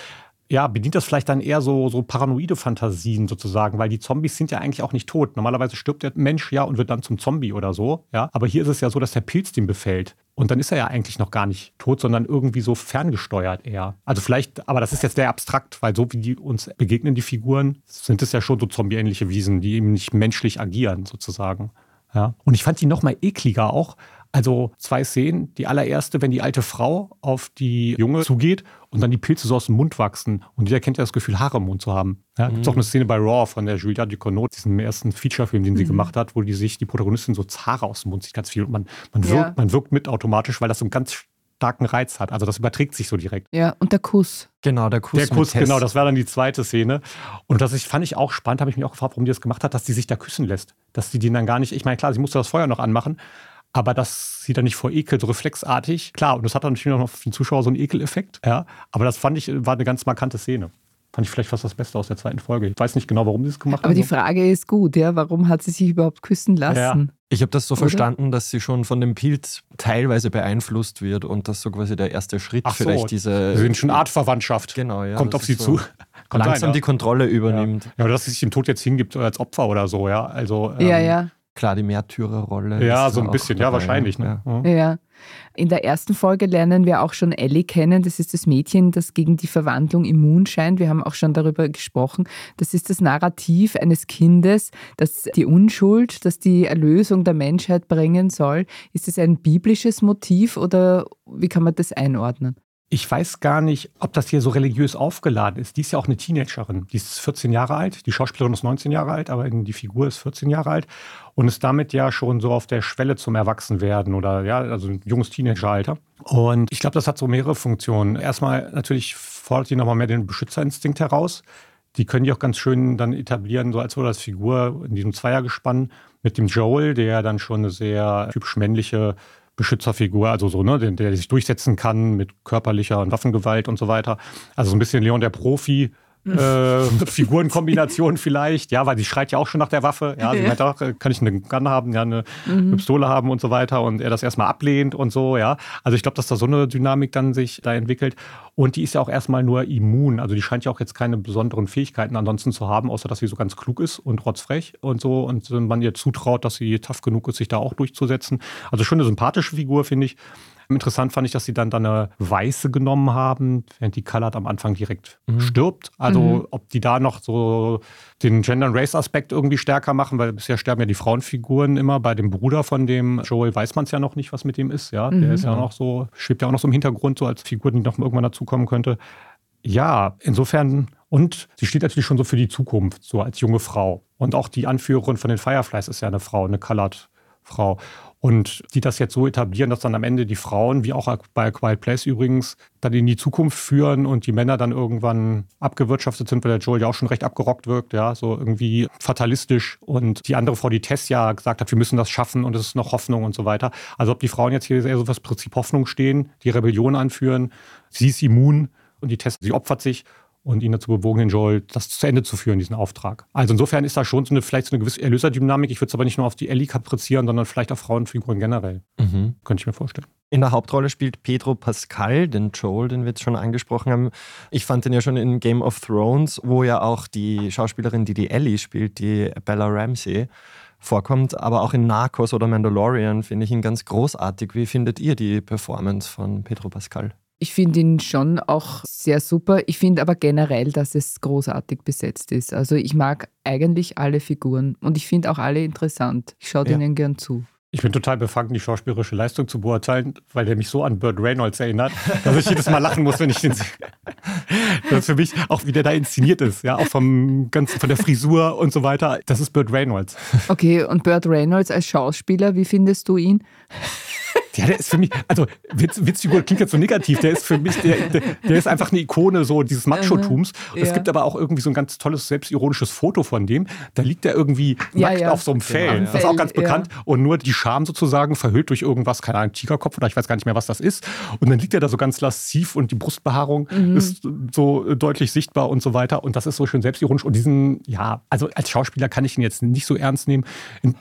ja, 0.49 0.65
bedient 0.67 0.95
das 0.95 1.05
vielleicht 1.05 1.29
dann 1.29 1.41
eher 1.41 1.61
so, 1.61 1.89
so 1.89 2.01
paranoide 2.01 2.55
Fantasien 2.55 3.27
sozusagen, 3.27 3.77
weil 3.77 3.89
die 3.89 3.99
Zombies 3.99 4.35
sind 4.35 4.49
ja 4.49 4.57
eigentlich 4.57 4.81
auch 4.81 4.93
nicht 4.93 5.07
tot. 5.07 5.35
Normalerweise 5.35 5.75
stirbt 5.75 6.01
der 6.01 6.13
Mensch 6.15 6.51
ja 6.51 6.63
und 6.63 6.79
wird 6.79 6.89
dann 6.89 7.03
zum 7.03 7.19
Zombie 7.19 7.53
oder 7.53 7.73
so, 7.73 8.05
ja. 8.13 8.29
Aber 8.31 8.47
hier 8.47 8.63
ist 8.63 8.69
es 8.69 8.81
ja 8.81 8.89
so, 8.89 8.99
dass 8.99 9.11
der 9.11 9.21
Pilz 9.21 9.51
den 9.51 9.67
befällt 9.67 10.15
Und 10.37 10.51
dann 10.51 10.59
ist 10.59 10.71
er 10.71 10.77
ja 10.77 10.85
eigentlich 10.85 11.17
noch 11.17 11.31
gar 11.31 11.47
nicht 11.47 11.73
tot, 11.79 11.99
sondern 11.99 12.23
irgendwie 12.25 12.61
so 12.61 12.75
ferngesteuert 12.75 13.65
eher. 13.65 13.95
Also 14.05 14.21
vielleicht, 14.21 14.69
aber 14.69 14.79
das 14.79 14.93
ist 14.93 15.01
jetzt 15.01 15.15
sehr 15.15 15.29
abstrakt, 15.29 15.81
weil 15.81 15.95
so 15.95 16.05
wie 16.11 16.17
die 16.17 16.35
uns 16.35 16.69
begegnen, 16.77 17.15
die 17.15 17.23
Figuren, 17.23 17.81
sind 17.85 18.21
es 18.21 18.33
ja 18.33 18.39
schon 18.39 18.59
so 18.59 18.67
zombie-ähnliche 18.67 19.29
Wiesen, 19.29 19.61
die 19.61 19.73
eben 19.73 19.93
nicht 19.93 20.13
menschlich 20.13 20.61
agieren, 20.61 21.07
sozusagen. 21.07 21.71
Ja. 22.13 22.35
Und 22.43 22.53
ich 22.53 22.61
fand 22.63 22.79
die 22.79 22.85
noch 22.85 23.01
mal 23.01 23.17
ekliger 23.19 23.73
auch, 23.73 23.97
also 24.31 24.73
zwei 24.77 25.03
Szenen. 25.03 25.55
Die 25.55 25.65
allererste, 25.65 26.21
wenn 26.21 26.29
die 26.29 26.43
alte 26.43 26.61
Frau 26.61 27.17
auf 27.21 27.49
die 27.57 27.95
Junge 27.97 28.21
zugeht 28.21 28.63
und 28.89 29.01
dann 29.01 29.11
die 29.11 29.17
Pilze 29.17 29.47
so 29.47 29.55
aus 29.55 29.65
dem 29.65 29.75
Mund 29.75 29.99
wachsen. 29.99 30.43
Und 30.55 30.69
jeder 30.69 30.79
kennt 30.79 30.97
ja 30.97 31.03
das 31.03 31.13
Gefühl, 31.13 31.39
Haare 31.39 31.57
im 31.57 31.63
Mund 31.63 31.81
zu 31.81 31.93
haben. 31.93 32.23
Ja, 32.37 32.49
mhm. 32.49 32.55
Gibt 32.55 32.67
auch 32.67 32.73
eine 32.73 32.83
Szene 32.83 33.05
bei 33.05 33.17
Raw 33.17 33.45
von 33.45 33.65
der 33.65 33.75
Julia 33.75 34.05
Ducournau, 34.05 34.47
diesem 34.47 34.79
ersten 34.79 35.11
Featurefilm, 35.11 35.63
den 35.63 35.75
sie 35.75 35.83
mhm. 35.83 35.89
gemacht 35.89 36.15
hat, 36.15 36.35
wo 36.35 36.41
die 36.41 36.53
sich, 36.53 36.77
die 36.77 36.85
Protagonistin 36.85 37.35
so 37.35 37.43
Haare 37.43 37.85
aus 37.85 38.03
dem 38.03 38.11
Mund 38.11 38.23
sieht, 38.23 38.33
ganz 38.33 38.49
viel. 38.49 38.63
Und 38.63 38.71
man, 38.71 38.87
man, 39.13 39.23
wirkt, 39.23 39.35
ja. 39.35 39.53
man 39.55 39.71
wirkt 39.71 39.91
mit 39.91 40.07
automatisch, 40.07 40.61
weil 40.61 40.69
das 40.69 40.79
so 40.79 40.85
einen 40.85 40.91
ganz 40.91 41.25
starken 41.57 41.85
Reiz 41.85 42.19
hat. 42.19 42.31
Also 42.31 42.45
das 42.45 42.59
überträgt 42.59 42.95
sich 42.95 43.07
so 43.07 43.17
direkt. 43.17 43.47
Ja, 43.51 43.75
und 43.79 43.91
der 43.91 43.99
Kuss. 43.99 44.49
Genau, 44.61 44.89
der 44.89 45.01
Kuss. 45.01 45.17
Der 45.17 45.27
Kuss, 45.27 45.53
genau, 45.53 45.79
das 45.79 45.95
war 45.95 46.05
dann 46.05 46.15
die 46.15 46.25
zweite 46.25 46.63
Szene. 46.63 47.01
Und 47.47 47.61
das 47.61 47.83
fand 47.83 48.03
ich 48.03 48.15
auch 48.15 48.31
spannend, 48.31 48.61
habe 48.61 48.69
ich 48.69 48.77
mich 48.77 48.85
auch 48.85 48.91
gefragt, 48.91 49.13
warum 49.13 49.25
die 49.25 49.31
das 49.31 49.41
gemacht 49.41 49.63
hat, 49.63 49.73
dass 49.73 49.85
sie 49.85 49.93
sich 49.93 50.07
da 50.07 50.15
küssen 50.15 50.45
lässt. 50.45 50.75
Dass 50.93 51.11
sie 51.11 51.19
den 51.19 51.33
dann 51.33 51.45
gar 51.45 51.59
nicht, 51.59 51.71
ich 51.71 51.83
meine, 51.83 51.97
klar, 51.97 52.13
sie 52.13 52.19
musste 52.19 52.37
das 52.37 52.47
Feuer 52.47 52.67
noch 52.67 52.79
anmachen, 52.79 53.19
aber 53.73 53.93
dass 53.93 54.41
sie 54.41 54.53
dann 54.53 54.63
nicht 54.63 54.75
vor 54.75 54.91
Ekel 54.91 55.19
so 55.19 55.27
reflexartig, 55.27 56.13
klar, 56.13 56.37
und 56.37 56.43
das 56.43 56.55
hat 56.55 56.63
dann 56.63 56.73
natürlich 56.73 56.97
noch 56.97 57.09
für 57.09 57.23
den 57.23 57.33
Zuschauer 57.33 57.63
so 57.63 57.69
einen 57.69 57.77
Ekeleffekt, 57.77 58.39
ja, 58.45 58.65
aber 58.91 59.05
das 59.05 59.17
fand 59.17 59.37
ich, 59.37 59.51
war 59.65 59.73
eine 59.73 59.83
ganz 59.83 60.05
markante 60.05 60.37
Szene. 60.37 60.71
Fand 61.13 61.25
ich 61.25 61.31
vielleicht 61.31 61.49
fast 61.49 61.63
das 61.63 61.73
Beste 61.73 61.97
aus 61.97 62.09
der 62.09 62.17
zweiten 62.17 62.37
Folge. 62.37 62.67
Ich 62.67 62.73
weiß 62.77 62.93
nicht 62.93 63.07
genau, 63.07 63.25
warum 63.25 63.43
sie 63.43 63.49
es 63.49 63.59
gemacht 63.59 63.79
aber 63.79 63.89
haben. 63.89 63.97
Aber 63.97 64.01
die 64.01 64.07
Frage 64.07 64.51
ist 64.51 64.67
gut, 64.67 64.95
ja, 64.95 65.15
warum 65.15 65.47
hat 65.47 65.63
sie 65.63 65.71
sich 65.71 65.89
überhaupt 65.89 66.21
küssen 66.21 66.55
lassen? 66.55 66.77
Ja. 66.77 67.13
Ich 67.29 67.41
habe 67.41 67.49
das 67.49 67.67
so 67.67 67.73
Oder? 67.73 67.79
verstanden, 67.79 68.31
dass 68.31 68.51
sie 68.51 68.61
schon 68.61 68.85
von 68.85 69.01
dem 69.01 69.15
Pilz 69.15 69.63
teilweise 69.77 70.29
beeinflusst 70.29 71.01
wird 71.01 71.25
und 71.25 71.47
das 71.47 71.61
so 71.61 71.71
quasi 71.71 71.95
der 71.95 72.11
erste 72.11 72.39
Schritt 72.39 72.65
Ach 72.67 72.75
vielleicht 72.75 73.01
so, 73.01 73.07
diese. 73.07 73.55
Sie 73.55 73.63
sind 73.63 73.75
schon 73.75 73.89
Artverwandtschaft. 73.89 74.75
Genau, 74.75 75.03
ja. 75.05 75.15
Kommt 75.15 75.33
auf 75.33 75.43
sie 75.43 75.55
so 75.55 75.77
zu. 75.77 75.83
Kommt 76.29 76.45
langsam 76.45 76.67
rein, 76.67 76.69
ja. 76.69 76.73
die 76.73 76.81
Kontrolle 76.81 77.25
übernimmt. 77.25 77.85
Ja. 77.97 78.05
ja, 78.05 78.07
dass 78.07 78.25
sie 78.25 78.31
sich 78.31 78.41
dem 78.41 78.51
Tod 78.51 78.67
jetzt 78.67 78.81
hingibt 78.81 79.15
als 79.17 79.39
Opfer 79.39 79.67
oder 79.67 79.87
so, 79.87 80.07
ja. 80.07 80.25
Also, 80.25 80.73
ja, 80.77 80.99
ähm, 80.99 81.05
ja 81.05 81.31
klar 81.57 81.75
die 81.75 81.83
Märtyrerrolle. 81.83 82.85
Ja, 82.85 83.09
so 83.09 83.19
ein 83.21 83.29
bisschen, 83.31 83.57
ja, 83.57 83.73
wahrscheinlich. 83.73 84.17
Ne? 84.17 84.41
Ja. 84.45 84.69
ja. 84.69 84.97
In 85.55 85.67
der 85.67 85.83
ersten 85.83 86.13
Folge 86.13 86.45
lernen 86.45 86.85
wir 86.85 87.01
auch 87.01 87.13
schon 87.13 87.31
Ellie 87.31 87.63
kennen. 87.63 88.03
Das 88.03 88.19
ist 88.19 88.33
das 88.33 88.45
Mädchen, 88.45 88.91
das 88.91 89.13
gegen 89.13 89.35
die 89.35 89.47
Verwandlung 89.47 90.05
immun 90.05 90.45
scheint. 90.45 90.79
Wir 90.79 90.87
haben 90.87 91.03
auch 91.03 91.15
schon 91.15 91.33
darüber 91.33 91.67
gesprochen. 91.67 92.29
Das 92.57 92.73
ist 92.73 92.89
das 92.89 93.01
Narrativ 93.01 93.75
eines 93.75 94.07
Kindes, 94.07 94.69
das 94.97 95.23
die 95.35 95.45
Unschuld, 95.45 96.23
das 96.23 96.39
die 96.39 96.65
Erlösung 96.65 97.23
der 97.23 97.33
Menschheit 97.33 97.87
bringen 97.87 98.29
soll. 98.29 98.65
Ist 98.93 99.07
es 99.07 99.17
ein 99.17 99.37
biblisches 99.37 100.01
Motiv 100.01 100.55
oder 100.55 101.05
wie 101.25 101.49
kann 101.49 101.63
man 101.63 101.75
das 101.75 101.91
einordnen? 101.91 102.55
Ich 102.89 103.09
weiß 103.09 103.41
gar 103.41 103.59
nicht, 103.59 103.91
ob 103.99 104.13
das 104.13 104.29
hier 104.29 104.39
so 104.39 104.49
religiös 104.49 104.95
aufgeladen 104.95 105.61
ist. 105.61 105.75
Die 105.75 105.81
ist 105.81 105.91
ja 105.91 105.99
auch 105.99 106.05
eine 106.05 106.15
Teenagerin. 106.15 106.87
Die 106.87 106.95
ist 106.95 107.19
14 107.19 107.51
Jahre 107.51 107.75
alt. 107.75 108.05
Die 108.05 108.13
Schauspielerin 108.13 108.53
ist 108.53 108.63
19 108.63 108.93
Jahre 108.93 109.11
alt, 109.11 109.29
aber 109.29 109.49
die 109.49 109.73
Figur 109.73 110.07
ist 110.07 110.19
14 110.19 110.49
Jahre 110.49 110.69
alt 110.69 110.87
und 111.35 111.49
ist 111.49 111.61
damit 111.65 111.91
ja 111.91 112.13
schon 112.13 112.39
so 112.39 112.53
auf 112.53 112.65
der 112.65 112.81
Schwelle 112.81 113.17
zum 113.17 113.35
Erwachsenwerden 113.35 114.13
oder 114.13 114.45
ja, 114.45 114.59
also 114.59 114.87
ein 114.87 115.01
junges 115.03 115.31
Teenageralter. 115.31 115.97
Und 116.23 116.71
ich 116.71 116.79
glaube, 116.79 116.93
das 116.93 117.07
hat 117.07 117.17
so 117.17 117.27
mehrere 117.27 117.55
Funktionen. 117.55 118.15
Erstmal 118.15 118.71
natürlich 118.71 119.15
fordert 119.15 119.69
die 119.69 119.75
nochmal 119.75 119.95
mehr 119.95 120.07
den 120.07 120.25
Beschützerinstinkt 120.25 121.01
heraus. 121.01 121.43
Die 121.97 122.05
können 122.05 122.23
die 122.23 122.31
auch 122.31 122.39
ganz 122.39 122.57
schön 122.57 122.95
dann 122.95 123.11
etablieren, 123.11 123.73
so 123.73 123.79
als 123.79 123.97
oder 123.97 124.07
als 124.07 124.19
Figur 124.19 124.85
in 124.87 124.95
diesem 124.95 125.13
Zweiergespann 125.13 125.91
mit 126.23 126.37
dem 126.37 126.47
Joel, 126.47 126.93
der 126.93 127.21
dann 127.21 127.39
schon 127.39 127.61
eine 127.61 127.69
sehr 127.69 128.29
typisch 128.31 128.55
männliche 128.55 129.15
Beschützerfigur, 129.57 130.29
also 130.29 130.47
so, 130.47 130.63
ne, 130.63 130.79
der, 130.79 130.91
der 130.91 131.17
sich 131.17 131.27
durchsetzen 131.27 131.75
kann 131.75 132.13
mit 132.13 132.45
körperlicher 132.45 132.99
und 133.01 133.11
Waffengewalt 133.11 133.67
und 133.67 133.77
so 133.77 133.89
weiter. 133.89 134.17
Also 134.55 134.69
so 134.69 134.75
ein 134.77 134.79
bisschen 134.79 135.03
Leon 135.03 135.19
der 135.19 135.31
Profi, 135.31 135.91
äh, 136.27 136.83
Figurenkombination 137.05 138.17
vielleicht, 138.17 138.71
ja, 138.71 138.85
weil 138.85 138.97
sie 138.97 139.05
schreit 139.05 139.31
ja 139.31 139.37
auch 139.37 139.47
schon 139.47 139.59
nach 139.59 139.69
der 139.69 139.83
Waffe. 139.83 140.15
Ja, 140.19 140.33
sie 140.33 140.41
meint 140.41 140.61
auch, 140.61 140.79
äh, 140.81 140.93
kann 140.97 141.11
ich 141.11 141.21
eine 141.21 141.39
Gun 141.41 141.67
haben, 141.67 141.93
ja, 141.93 142.01
eine, 142.01 142.23
mhm. 142.45 142.77
Pistole 142.77 143.07
haben 143.07 143.29
und 143.29 143.41
so 143.41 143.49
weiter 143.49 143.81
und 143.81 144.01
er 144.01 144.09
das 144.09 144.23
erstmal 144.23 144.47
ablehnt 144.47 144.95
und 144.95 145.11
so, 145.11 145.37
ja. 145.37 145.57
Also 145.83 145.95
ich 145.95 146.03
glaube, 146.03 146.15
dass 146.15 146.27
da 146.27 146.35
so 146.35 146.45
eine 146.45 146.67
Dynamik 146.67 147.11
dann 147.11 147.33
sich 147.33 147.61
da 147.63 147.73
entwickelt. 147.73 148.15
Und 148.55 148.75
die 148.75 148.81
ist 148.81 148.95
ja 148.95 149.01
auch 149.01 149.09
erstmal 149.09 149.43
nur 149.43 149.65
immun. 149.65 150.19
Also 150.19 150.33
die 150.33 150.41
scheint 150.41 150.65
ja 150.65 150.71
auch 150.71 150.79
jetzt 150.79 150.95
keine 150.95 151.17
besonderen 151.17 151.67
Fähigkeiten 151.67 152.15
ansonsten 152.15 152.51
zu 152.51 152.67
haben, 152.67 152.89
außer 152.89 153.07
dass 153.07 153.19
sie 153.19 153.27
so 153.27 153.35
ganz 153.35 153.55
klug 153.55 153.79
ist 153.79 153.99
und 153.99 154.25
rotzfrech 154.25 154.73
und 154.81 154.99
so. 154.99 155.25
Und 155.25 155.51
man 155.51 155.79
ihr 155.83 155.93
zutraut, 155.93 156.43
dass 156.43 156.55
sie 156.55 156.79
tough 156.79 157.01
genug 157.01 157.27
ist, 157.27 157.37
sich 157.37 157.47
da 157.47 157.57
auch 157.57 157.75
durchzusetzen. 157.75 158.41
Also 158.71 158.83
schon 158.83 158.97
eine 158.97 159.05
sympathische 159.05 159.55
Figur, 159.55 159.85
finde 159.85 160.07
ich. 160.07 160.17
Interessant 160.69 161.13
fand 161.13 161.25
ich, 161.25 161.31
dass 161.31 161.45
sie 161.45 161.53
dann, 161.53 161.69
dann 161.69 161.85
eine 161.85 162.09
weiße 162.19 162.69
genommen 162.71 163.13
haben, 163.13 163.63
während 163.79 163.95
die 163.95 164.03
Colored 164.03 164.35
am 164.35 164.47
Anfang 164.47 164.73
direkt 164.73 165.19
mhm. 165.27 165.39
stirbt. 165.39 165.91
Also 165.97 166.19
mhm. 166.19 166.47
ob 166.51 166.69
die 166.69 166.81
da 166.81 166.99
noch 166.99 167.21
so 167.21 167.79
den 168.21 168.41
Gender- 168.41 168.67
and 168.67 168.75
Race-Aspekt 168.75 169.31
irgendwie 169.31 169.57
stärker 169.57 169.93
machen, 169.93 170.19
weil 170.19 170.33
bisher 170.33 170.57
sterben 170.57 170.81
ja 170.81 170.85
die 170.85 170.93
Frauenfiguren 170.93 171.77
immer. 171.77 171.99
Bei 171.99 172.15
dem 172.15 172.29
Bruder 172.29 172.63
von 172.63 172.85
dem 172.85 173.21
Joel 173.23 173.55
weiß 173.55 173.75
man 173.75 173.85
es 173.85 173.91
ja 173.91 173.99
noch 173.99 174.15
nicht, 174.15 174.33
was 174.33 174.43
mit 174.43 174.57
dem 174.57 174.71
ist. 174.71 174.91
Ja, 174.91 175.09
mhm. 175.09 175.21
der 175.21 175.33
ist 175.33 175.45
ja 175.45 175.55
noch 175.55 175.71
so, 175.71 176.07
schwebt 176.13 176.41
ja 176.41 176.49
auch 176.49 176.51
noch 176.51 176.59
so 176.59 176.67
im 176.67 176.73
Hintergrund, 176.73 177.17
so 177.17 177.25
als 177.25 177.41
Figur, 177.43 177.71
die 177.71 177.79
noch 177.79 177.97
irgendwann 177.97 178.23
dazukommen 178.23 178.67
könnte. 178.67 178.97
Ja, 179.63 180.15
insofern, 180.19 180.87
und 181.09 181.47
sie 181.55 181.65
steht 181.65 181.81
natürlich 181.81 182.05
schon 182.05 182.17
so 182.17 182.23
für 182.23 182.37
die 182.37 182.47
Zukunft, 182.47 183.03
so 183.03 183.21
als 183.21 183.39
junge 183.39 183.59
Frau. 183.59 184.03
Und 184.17 184.35
auch 184.35 184.47
die 184.47 184.67
Anführerin 184.67 185.17
von 185.17 185.29
den 185.29 185.37
Fireflies 185.37 185.87
ist 185.87 186.01
ja 186.01 186.07
eine 186.07 186.19
Frau, 186.19 186.45
eine 186.45 186.57
Colored 186.57 187.09
Frau. 187.43 187.77
Und 188.19 188.63
die 188.73 188.81
das 188.81 188.97
jetzt 188.97 189.13
so 189.13 189.27
etablieren, 189.27 189.69
dass 189.69 189.81
dann 189.81 189.93
am 189.93 190.03
Ende 190.03 190.25
die 190.25 190.35
Frauen, 190.35 190.83
wie 190.83 190.91
auch 190.91 191.07
bei 191.35 191.51
Quiet 191.51 191.79
Place 191.79 192.07
übrigens, 192.07 192.57
dann 192.81 192.93
in 192.93 193.05
die 193.05 193.15
Zukunft 193.15 193.57
führen 193.57 194.07
und 194.07 194.25
die 194.25 194.31
Männer 194.31 194.57
dann 194.57 194.71
irgendwann 194.71 195.45
abgewirtschaftet 195.59 196.27
sind, 196.27 196.43
weil 196.43 196.51
der 196.51 196.59
Joel 196.59 196.81
ja 196.81 196.87
auch 196.87 196.95
schon 196.95 197.07
recht 197.07 197.23
abgerockt 197.23 197.67
wirkt, 197.67 197.93
ja, 197.93 198.15
so 198.15 198.35
irgendwie 198.35 198.87
fatalistisch. 198.99 199.77
Und 199.81 200.27
die 200.27 200.35
andere 200.35 200.55
Frau, 200.55 200.69
die 200.69 200.81
Tess 200.81 201.09
ja 201.09 201.31
gesagt 201.33 201.61
hat, 201.61 201.69
wir 201.69 201.77
müssen 201.77 201.95
das 201.95 202.09
schaffen 202.09 202.43
und 202.43 202.55
es 202.55 202.67
ist 202.67 202.75
noch 202.75 202.91
Hoffnung 202.91 203.23
und 203.23 203.35
so 203.35 203.45
weiter. 203.45 203.71
Also 203.99 204.13
ob 204.13 204.19
die 204.19 204.27
Frauen 204.27 204.51
jetzt 204.51 204.65
hier 204.65 204.83
eher 204.83 204.97
so 204.97 205.03
das 205.03 205.19
Prinzip 205.19 205.55
Hoffnung 205.55 205.85
stehen, 205.85 206.31
die 206.43 206.49
Rebellion 206.49 206.95
anführen, 206.95 207.53
sie 207.89 208.07
ist 208.07 208.23
immun 208.23 208.69
und 208.99 209.09
die 209.09 209.17
Tess, 209.17 209.37
sie 209.39 209.51
opfert 209.51 209.81
sich 209.81 210.05
und 210.47 210.63
ihn 210.63 210.71
dazu 210.71 210.87
bewogen, 210.87 211.19
den 211.19 211.29
Joel 211.29 211.61
das 211.61 211.89
zu 211.89 212.07
Ende 212.07 212.23
zu 212.23 212.37
führen, 212.37 212.57
diesen 212.57 212.73
Auftrag. 212.73 213.25
Also 213.33 213.53
insofern 213.53 213.83
ist 213.83 213.97
da 213.97 214.05
schon 214.05 214.23
so 214.23 214.33
eine, 214.33 214.41
vielleicht 214.41 214.67
so 214.67 214.75
eine 214.75 214.79
gewisse 214.79 215.01
Erlöserdynamik. 215.01 215.69
Ich 215.69 215.81
würde 215.81 215.89
es 215.89 215.93
aber 215.93 216.05
nicht 216.05 216.17
nur 216.17 216.25
auf 216.25 216.35
die 216.35 216.47
Ellie 216.47 216.67
kaprizieren, 216.67 217.27
sondern 217.27 217.45
vielleicht 217.45 217.71
auf 217.73 217.79
Frauenfiguren 217.79 218.39
generell. 218.39 218.81
Mhm. 218.97 219.35
Könnte 219.43 219.61
ich 219.61 219.67
mir 219.67 219.73
vorstellen. 219.73 220.07
In 220.29 220.39
der 220.39 220.51
Hauptrolle 220.51 220.89
spielt 220.89 221.21
Pedro 221.21 221.55
Pascal, 221.55 222.29
den 222.29 222.51
Joel, 222.51 222.87
den 222.87 223.01
wir 223.01 223.09
jetzt 223.09 223.23
schon 223.23 223.35
angesprochen 223.35 223.91
haben. 223.91 224.09
Ich 224.49 224.65
fand 224.65 224.85
den 224.85 224.93
ja 224.93 225.01
schon 225.01 225.17
in 225.17 225.41
Game 225.41 225.61
of 225.61 225.81
Thrones, 225.81 226.39
wo 226.43 226.63
ja 226.63 226.81
auch 226.81 227.07
die 227.07 227.51
Schauspielerin, 227.51 228.05
die 228.05 228.13
die 228.13 228.29
Ellie 228.29 228.57
spielt, 228.57 228.99
die 228.99 229.31
Bella 229.43 229.67
Ramsey, 229.67 230.27
vorkommt. 230.79 231.37
Aber 231.37 231.61
auch 231.61 231.73
in 231.73 231.87
Narcos 231.87 232.33
oder 232.33 232.47
Mandalorian 232.47 233.23
finde 233.23 233.43
ich 233.43 233.51
ihn 233.51 233.61
ganz 233.61 233.83
großartig. 233.83 234.55
Wie 234.55 234.65
findet 234.65 235.01
ihr 235.01 235.17
die 235.17 235.41
Performance 235.41 236.09
von 236.09 236.43
Pedro 236.43 236.69
Pascal? 236.69 237.13
Ich 237.39 237.53
finde 237.53 237.79
ihn 237.79 237.99
schon 237.99 238.39
auch 238.39 238.83
sehr 238.85 239.19
super. 239.19 239.61
Ich 239.67 239.77
finde 239.77 240.01
aber 240.01 240.15
generell, 240.15 240.71
dass 240.71 240.95
es 240.95 241.21
großartig 241.21 241.81
besetzt 241.83 242.31
ist. 242.31 242.53
Also 242.53 242.75
ich 242.75 242.95
mag 242.95 243.29
eigentlich 243.43 243.97
alle 243.97 244.19
Figuren 244.19 244.75
und 244.81 244.97
ich 244.97 245.07
finde 245.07 245.29
auch 245.29 245.37
alle 245.37 245.63
interessant. 245.63 246.35
Ich 246.39 246.49
schaue 246.49 246.65
ja. 246.67 246.77
denen 246.77 246.95
gern 246.95 247.17
zu. 247.17 247.45
Ich 247.69 247.81
bin 247.81 247.91
total 247.91 248.15
befangen, 248.15 248.53
die 248.53 248.61
schauspielerische 248.61 249.15
Leistung 249.15 249.47
zu 249.47 249.59
beurteilen, 249.59 250.13
weil 250.33 250.45
der 250.45 250.55
mich 250.55 250.69
so 250.69 250.83
an 250.83 250.99
Burt 250.99 251.19
Reynolds 251.19 251.59
erinnert, 251.59 251.91
dass 252.23 252.37
ich 252.37 252.49
jedes 252.49 252.69
Mal 252.69 252.77
lachen 252.79 253.03
muss, 253.03 253.19
wenn 253.19 253.29
ich 253.29 253.41
den 253.41 253.53
sehe. 253.53 253.67
Das 254.89 254.99
ist 254.99 255.05
für 255.07 255.15
mich 255.15 255.33
auch, 255.49 255.65
wie 255.65 255.73
der 255.73 255.83
da 255.83 255.91
inszeniert 255.91 256.39
ist, 256.39 256.63
ja, 256.63 256.77
auch 256.77 256.87
vom 256.87 257.51
ganzen, 257.51 257.77
von 257.79 257.89
der 257.89 257.97
Frisur 257.97 258.57
und 258.57 258.71
so 258.71 258.83
weiter. 258.83 259.19
Das 259.25 259.41
ist 259.41 259.51
Burt 259.51 259.71
Reynolds. 259.71 260.15
Okay, 260.47 260.83
und 260.83 261.03
Burt 261.03 261.27
Reynolds 261.27 261.69
als 261.69 261.85
Schauspieler, 261.85 262.55
wie 262.55 262.65
findest 262.65 263.09
du 263.09 263.17
ihn? 263.17 263.43
Ja, 264.57 264.65
der 264.65 264.79
ist 264.79 264.89
für 264.89 264.97
mich, 264.97 265.11
also 265.27 265.45
Witz, 265.71 265.99
Witzfigur 266.03 266.41
klingt 266.41 266.59
jetzt 266.59 266.71
so 266.71 266.77
negativ, 266.77 267.19
der 267.19 267.31
ist 267.31 267.45
für 267.45 267.59
mich, 267.59 267.75
der, 267.81 268.09
der, 268.09 268.21
der 268.43 268.57
ist 268.57 268.67
einfach 268.67 268.91
eine 268.91 269.01
Ikone 269.01 269.45
so 269.45 269.61
dieses 269.61 269.85
Macho-Tums. 269.85 270.51
Ja. 270.75 270.81
Es 270.81 270.93
gibt 270.93 271.07
aber 271.07 271.25
auch 271.25 271.35
irgendwie 271.35 271.61
so 271.61 271.69
ein 271.69 271.75
ganz 271.75 271.99
tolles, 271.99 272.27
selbstironisches 272.27 272.89
Foto 272.89 273.21
von 273.21 273.45
dem. 273.45 273.67
Da 273.93 274.01
liegt 274.01 274.25
er 274.25 274.33
irgendwie 274.33 274.77
ja, 274.93 275.09
nackt 275.09 275.21
ja. 275.21 275.31
auf 275.31 275.43
so 275.43 275.51
einem 275.51 275.61
Fell. 275.61 275.99
Genau, 275.99 276.11
das 276.11 276.15
ist 276.15 276.25
auch 276.25 276.35
ganz 276.35 276.53
bekannt. 276.53 276.87
Und 277.05 277.21
nur 277.21 277.37
die 277.37 277.53
Scham 277.53 277.85
sozusagen 277.85 278.35
verhüllt 278.35 278.69
durch 278.69 278.81
irgendwas, 278.81 279.21
keine 279.21 279.37
Ahnung, 279.37 279.53
Tigerkopf 279.53 279.97
oder 279.97 280.07
ich 280.07 280.15
weiß 280.15 280.27
gar 280.27 280.35
nicht 280.35 280.45
mehr, 280.45 280.55
was 280.55 280.65
das 280.65 280.79
ist. 280.79 281.07
Und 281.39 281.49
dann 281.49 281.59
liegt 281.59 281.73
er 281.75 281.79
da 281.79 281.87
so 281.87 281.97
ganz 281.97 282.19
lassiv 282.21 282.75
und 282.75 282.89
die 282.91 282.95
Brustbehaarung 282.95 283.69
mhm. 283.71 283.95
ist 283.95 284.27
so 284.53 284.95
deutlich 284.95 285.31
sichtbar 285.31 285.69
und 285.69 285.83
so 285.83 285.93
weiter. 285.93 286.23
Und 286.23 286.35
das 286.35 286.47
ist 286.47 286.55
so 286.55 286.65
schön 286.65 286.81
selbstironisch. 286.81 287.23
Und 287.23 287.35
diesen, 287.35 287.81
ja, 287.85 288.23
also 288.29 288.49
als 288.55 288.69
Schauspieler 288.69 289.07
kann 289.07 289.23
ich 289.23 289.37
ihn 289.37 289.41
jetzt 289.41 289.61
nicht 289.61 289.85
so 289.85 289.95
ernst 289.95 290.27
nehmen. 290.27 290.45